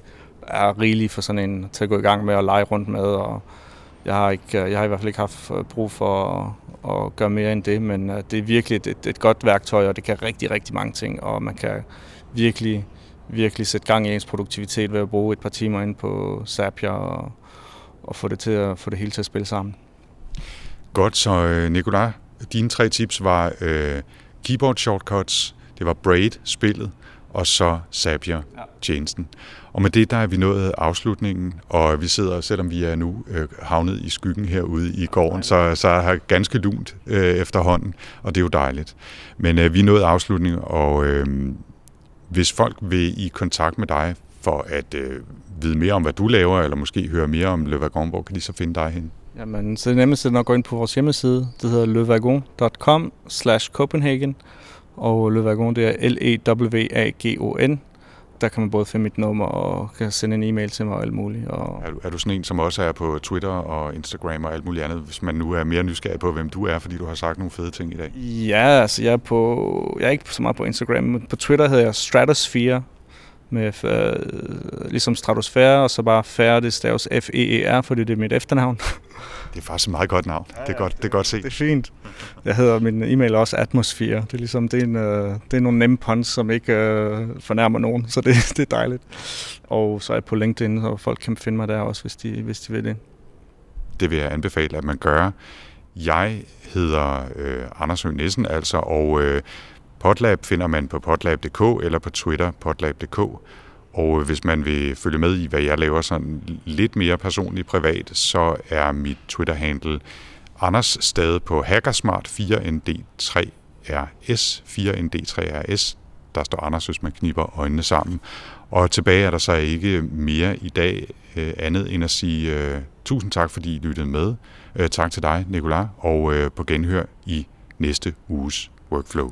er 0.48 0.80
rigeligt 0.80 1.12
for 1.12 1.22
sådan 1.22 1.50
en 1.50 1.70
til 1.72 1.84
at 1.84 1.90
gå 1.90 2.00
i 2.00 2.02
gang 2.02 2.26
med 2.26 2.34
at 2.34 2.44
lege 2.44 2.64
rundt 2.64 2.88
med, 2.88 3.02
og 3.02 3.42
jeg 4.06 4.14
har, 4.14 4.30
ikke, 4.30 4.58
jeg 4.58 4.78
har 4.78 4.86
i 4.86 4.88
hvert 4.88 5.00
fald 5.00 5.08
ikke 5.08 5.20
haft 5.20 5.52
brug 5.70 5.92
for 5.92 6.26
at, 6.86 6.92
at 6.92 7.16
gøre 7.16 7.30
mere 7.30 7.52
end 7.52 7.64
det, 7.64 7.82
men 7.82 8.10
øh, 8.10 8.24
det 8.32 8.40
er 8.40 8.44
virkelig 8.44 8.76
et, 8.76 9.08
et, 9.08 9.20
godt 9.20 9.46
værktøj, 9.46 9.88
og 9.88 9.96
det 9.96 10.04
kan 10.04 10.22
rigtig, 10.22 10.52
rigtig 10.52 10.76
mange 10.76 10.94
ting, 10.94 11.24
og 11.24 11.44
man 11.44 11.56
kan 11.56 11.84
virkelig, 12.34 12.86
virkelig 13.28 13.68
sætte 13.68 13.88
gang 13.88 14.08
i 14.08 14.14
ens 14.14 14.26
produktivitet 14.26 14.94
ved 14.94 15.00
at 15.00 15.10
bruge 15.10 15.34
et 15.34 15.40
par 15.40 15.50
timer 15.50 15.82
ind 15.82 15.96
på 15.96 16.44
Zapier 16.48 16.92
og, 16.92 17.32
og 18.04 18.16
få 18.16 18.28
det 18.28 18.40
til 18.40 18.52
at 18.52 18.80
få 18.80 18.90
det 18.90 19.00
hele 19.00 19.12
til 19.12 19.22
at 19.22 19.26
spille 19.26 19.46
sammen. 19.46 19.76
Godt, 20.94 21.18
så 21.18 21.32
øh, 21.32 21.72
Nikolaj, 21.72 22.12
dine 22.54 22.70
tre 22.70 22.90
tips 22.90 23.24
var 23.24 23.54
øh, 23.62 24.02
keyboard 24.46 24.76
shortcuts, 24.78 25.56
det 25.78 25.86
var 25.86 25.94
Braid, 25.94 26.32
spillet, 26.44 26.92
og 27.30 27.48
så 27.48 27.80
Zapier, 27.92 28.42
tjenesten. 28.82 29.28
Og 29.74 29.82
med 29.82 29.90
det, 29.90 30.12
der 30.12 30.18
er 30.18 30.28
vi 30.28 30.38
nået 30.38 30.72
afslutningen, 30.78 31.54
og 31.70 32.02
vi 32.02 32.08
sidder, 32.08 32.42
selvom 32.42 32.70
vi 32.70 32.84
er 32.84 32.96
nu 32.96 33.24
øh, 33.28 33.48
havnet 33.62 34.02
i 34.02 34.10
skyggen 34.10 34.46
herude 34.46 34.94
i 34.94 35.06
gården, 35.06 35.44
så, 35.44 35.76
så 35.76 35.88
er 35.88 36.12
det 36.12 36.28
ganske 36.28 36.58
lunt 36.58 36.96
øh, 37.08 37.36
efterhånden, 37.36 37.94
og 38.24 38.36
det 38.36 38.42
er 38.42 38.44
jo 38.44 38.48
dejligt. 38.48 38.96
Men 39.38 39.60
øh, 39.60 39.74
vi 39.74 39.80
er 39.80 39.84
nået 39.84 40.02
afslutningen, 40.02 40.60
og 40.64 41.06
øh, 41.06 41.26
hvis 42.30 42.52
folk 42.52 42.76
vil 42.82 43.26
i 43.26 43.28
kontakt 43.28 43.78
med 43.78 43.88
dig 43.88 44.16
for 44.42 44.66
at 44.70 44.94
øh, 44.94 45.20
vide 45.62 45.78
mere 45.78 45.94
om, 45.94 46.02
hvad 46.02 46.14
du 46.14 46.28
laver, 46.28 46.62
eller 46.62 46.78
måske 46.78 47.08
høre 47.08 47.28
mere 47.28 47.48
om 47.48 47.66
Le 47.66 47.80
Wagon, 47.80 48.10
hvor 48.10 48.22
kan 48.22 48.36
de 48.36 48.42
så 48.42 48.54
finde 48.54 48.74
dig 48.74 48.90
hen? 48.90 49.12
Jamen, 49.38 49.78
så 49.78 49.90
det 49.90 50.26
er 50.26 50.40
at 50.40 50.46
gå 50.46 50.54
ind 50.54 50.64
på 50.64 50.76
vores 50.76 50.94
hjemmeside. 50.94 51.48
Det 51.62 51.70
hedder 51.70 51.86
levagon.com 51.86 53.14
slash 53.28 53.72
Copenhagen. 53.72 54.36
Og 54.96 55.30
Levagon, 55.30 55.76
det 55.76 55.88
er 55.88 56.10
L-E-W-A-G-O-N. 56.10 57.82
Der 58.44 58.50
kan 58.50 58.62
man 58.62 58.70
både 58.70 58.86
finde 58.86 59.04
mit 59.04 59.18
nummer 59.18 59.46
og 59.46 59.90
kan 59.98 60.12
sende 60.12 60.36
en 60.36 60.44
e-mail 60.44 60.70
til 60.70 60.86
mig 60.86 60.96
og 60.96 61.02
alt 61.02 61.14
muligt. 61.14 61.48
Og... 61.48 61.82
Er, 61.86 61.92
du, 61.92 62.00
er 62.04 62.10
du 62.10 62.18
sådan 62.18 62.38
en, 62.38 62.44
som 62.44 62.60
også 62.60 62.84
er 62.84 62.92
på 62.92 63.20
Twitter 63.24 63.50
og 63.50 63.96
Instagram 63.96 64.46
og 64.46 64.54
alt 64.54 64.66
muligt 64.66 64.86
andet, 64.86 65.00
hvis 65.00 65.22
man 65.22 65.36
nu 65.36 65.52
er 65.52 65.64
mere 65.64 65.84
nysgerrig 65.84 66.20
på, 66.20 66.32
hvem 66.32 66.50
du 66.50 66.66
er, 66.66 66.80
fordi 66.80 66.98
du 66.98 67.06
har 67.06 67.16
sagt 67.16 67.38
nogle 67.38 67.52
fede 67.52 67.72
ting 67.72 67.94
i 67.94 67.98
dag? 67.98 68.12
Ja, 68.48 68.82
altså 68.82 69.04
jeg 69.04 69.14
er, 69.14 69.18
på, 69.18 69.98
jeg 70.00 70.08
er 70.08 70.12
ikke 70.12 70.24
så 70.28 70.42
meget 70.42 70.56
på 70.56 70.64
Instagram, 70.64 71.04
men 71.04 71.26
på 71.30 71.36
Twitter 71.36 71.68
hedder 71.68 71.84
jeg 71.84 71.96
Stratosphere, 71.96 72.84
med 73.54 73.84
øh, 73.84 74.92
ligesom 74.92 75.16
stratosfære, 75.16 75.84
og 75.84 75.90
så 75.90 76.02
bare 76.02 76.24
færre, 76.24 76.62
det 76.62 76.74
staves 76.74 77.08
F-E-E-R, 77.12 77.82
fordi 77.82 78.04
det 78.04 78.14
er 78.14 78.18
mit 78.18 78.34
efternavn. 78.34 78.80
Det 79.54 79.60
er 79.60 79.64
faktisk 79.64 79.88
et 79.88 79.92
meget 79.92 80.10
godt 80.10 80.26
navn. 80.26 80.46
Ja, 80.50 80.60
ja, 80.60 80.66
det 80.66 80.74
er 80.74 80.78
godt, 80.78 80.98
det 80.98 81.06
er 81.06 81.10
godt 81.10 81.28
set. 81.28 81.44
Det 81.44 81.50
er 81.50 81.54
fint. 81.54 81.94
Jeg 82.46 82.56
hedder 82.56 82.80
min 82.80 83.04
e-mail 83.04 83.36
også 83.36 83.58
Atmosfære. 83.58 84.22
Det 84.22 84.34
er 84.34 84.38
ligesom, 84.38 84.68
det 84.68 84.80
er, 84.80 84.84
en, 84.84 84.96
øh, 84.96 85.36
det 85.52 85.58
er 85.58 85.62
nogle 85.62 85.80
nemme 85.80 85.98
puns, 85.98 86.28
som 86.28 86.52
ikke 86.52 86.74
øh, 86.74 87.28
fornærmer 87.40 87.80
nogen, 87.80 88.10
så 88.10 88.22
det, 88.22 88.36
det 88.58 88.60
er 88.60 88.78
dejligt. 88.78 89.04
Og 89.64 90.02
så 90.02 90.14
er 90.14 90.16
jeg 90.16 90.26
på 90.26 90.36
LinkedIn, 90.36 90.82
så 90.82 90.98
folk 90.98 91.20
kan 91.22 91.38
finde 91.38 91.56
mig 91.56 91.68
der 91.68 91.80
også, 91.80 92.02
hvis 92.02 92.16
de, 92.16 92.42
hvis 92.42 92.60
de 92.60 92.74
vil 92.74 92.84
det. 92.84 92.96
Det 94.00 94.12
vil 94.12 94.18
jeg 94.18 94.32
anbefale, 94.32 94.78
at 94.78 94.84
man 94.84 94.98
gør. 94.98 95.32
Jeg 95.96 96.42
hedder 96.74 97.26
øh, 97.36 97.64
Anders 97.80 98.02
Høgh 98.02 98.16
Nissen, 98.16 98.46
altså, 98.46 98.78
og 98.78 99.22
øh, 99.22 99.42
Podlab 100.04 100.46
finder 100.46 100.68
man 100.68 100.88
på 100.88 101.00
podlab.dk 101.00 101.86
eller 101.86 102.00
på 102.00 102.10
Twitter 102.10 102.52
podlab.dk. 102.52 103.20
Og 103.94 104.20
øh, 104.20 104.26
hvis 104.26 104.44
man 104.44 104.66
vil 104.66 104.96
følge 104.96 105.18
med 105.18 105.38
i, 105.38 105.48
hvad 105.48 105.62
jeg 105.62 105.80
laver 105.80 106.02
sådan 106.02 106.60
lidt 106.66 106.96
mere 106.96 107.18
personligt 107.18 107.68
privat, 107.68 108.10
så 108.14 108.56
er 108.70 108.92
mit 108.92 109.18
Twitter-handle 109.28 110.00
Anders 110.62 110.98
Stade 111.00 111.40
på 111.40 111.62
Hackersmart 111.62 112.28
4ND3RS. 112.28 114.62
4ND3RS. 114.68 115.96
Der 116.36 116.44
står 116.44 116.64
Anders, 116.64 116.86
hvis 116.86 117.04
man 117.04 117.12
kniber 117.12 117.60
øjnene 117.60 117.84
sammen. 117.84 118.20
Og 118.72 118.92
tilbage 118.92 119.26
er 119.26 119.32
der 119.32 119.38
så 119.38 119.54
ikke 119.54 120.02
mere 120.02 120.58
i 120.58 120.70
dag 120.70 121.14
øh, 121.36 121.54
andet 121.58 121.94
end 121.94 122.04
at 122.04 122.12
sige 122.12 122.56
øh, 122.56 122.82
tusind 123.06 123.32
tak, 123.32 123.52
fordi 123.52 123.76
I 123.76 123.80
lyttede 123.80 124.08
med. 124.08 124.36
Øh, 124.76 124.90
tak 124.90 125.12
til 125.12 125.24
dig, 125.24 125.46
Nicolai, 125.50 125.86
og 125.98 126.34
øh, 126.34 126.52
på 126.52 126.64
genhør 126.64 127.04
i 127.26 127.48
næste 127.80 128.14
uges 128.30 128.72
Workflow. 128.92 129.32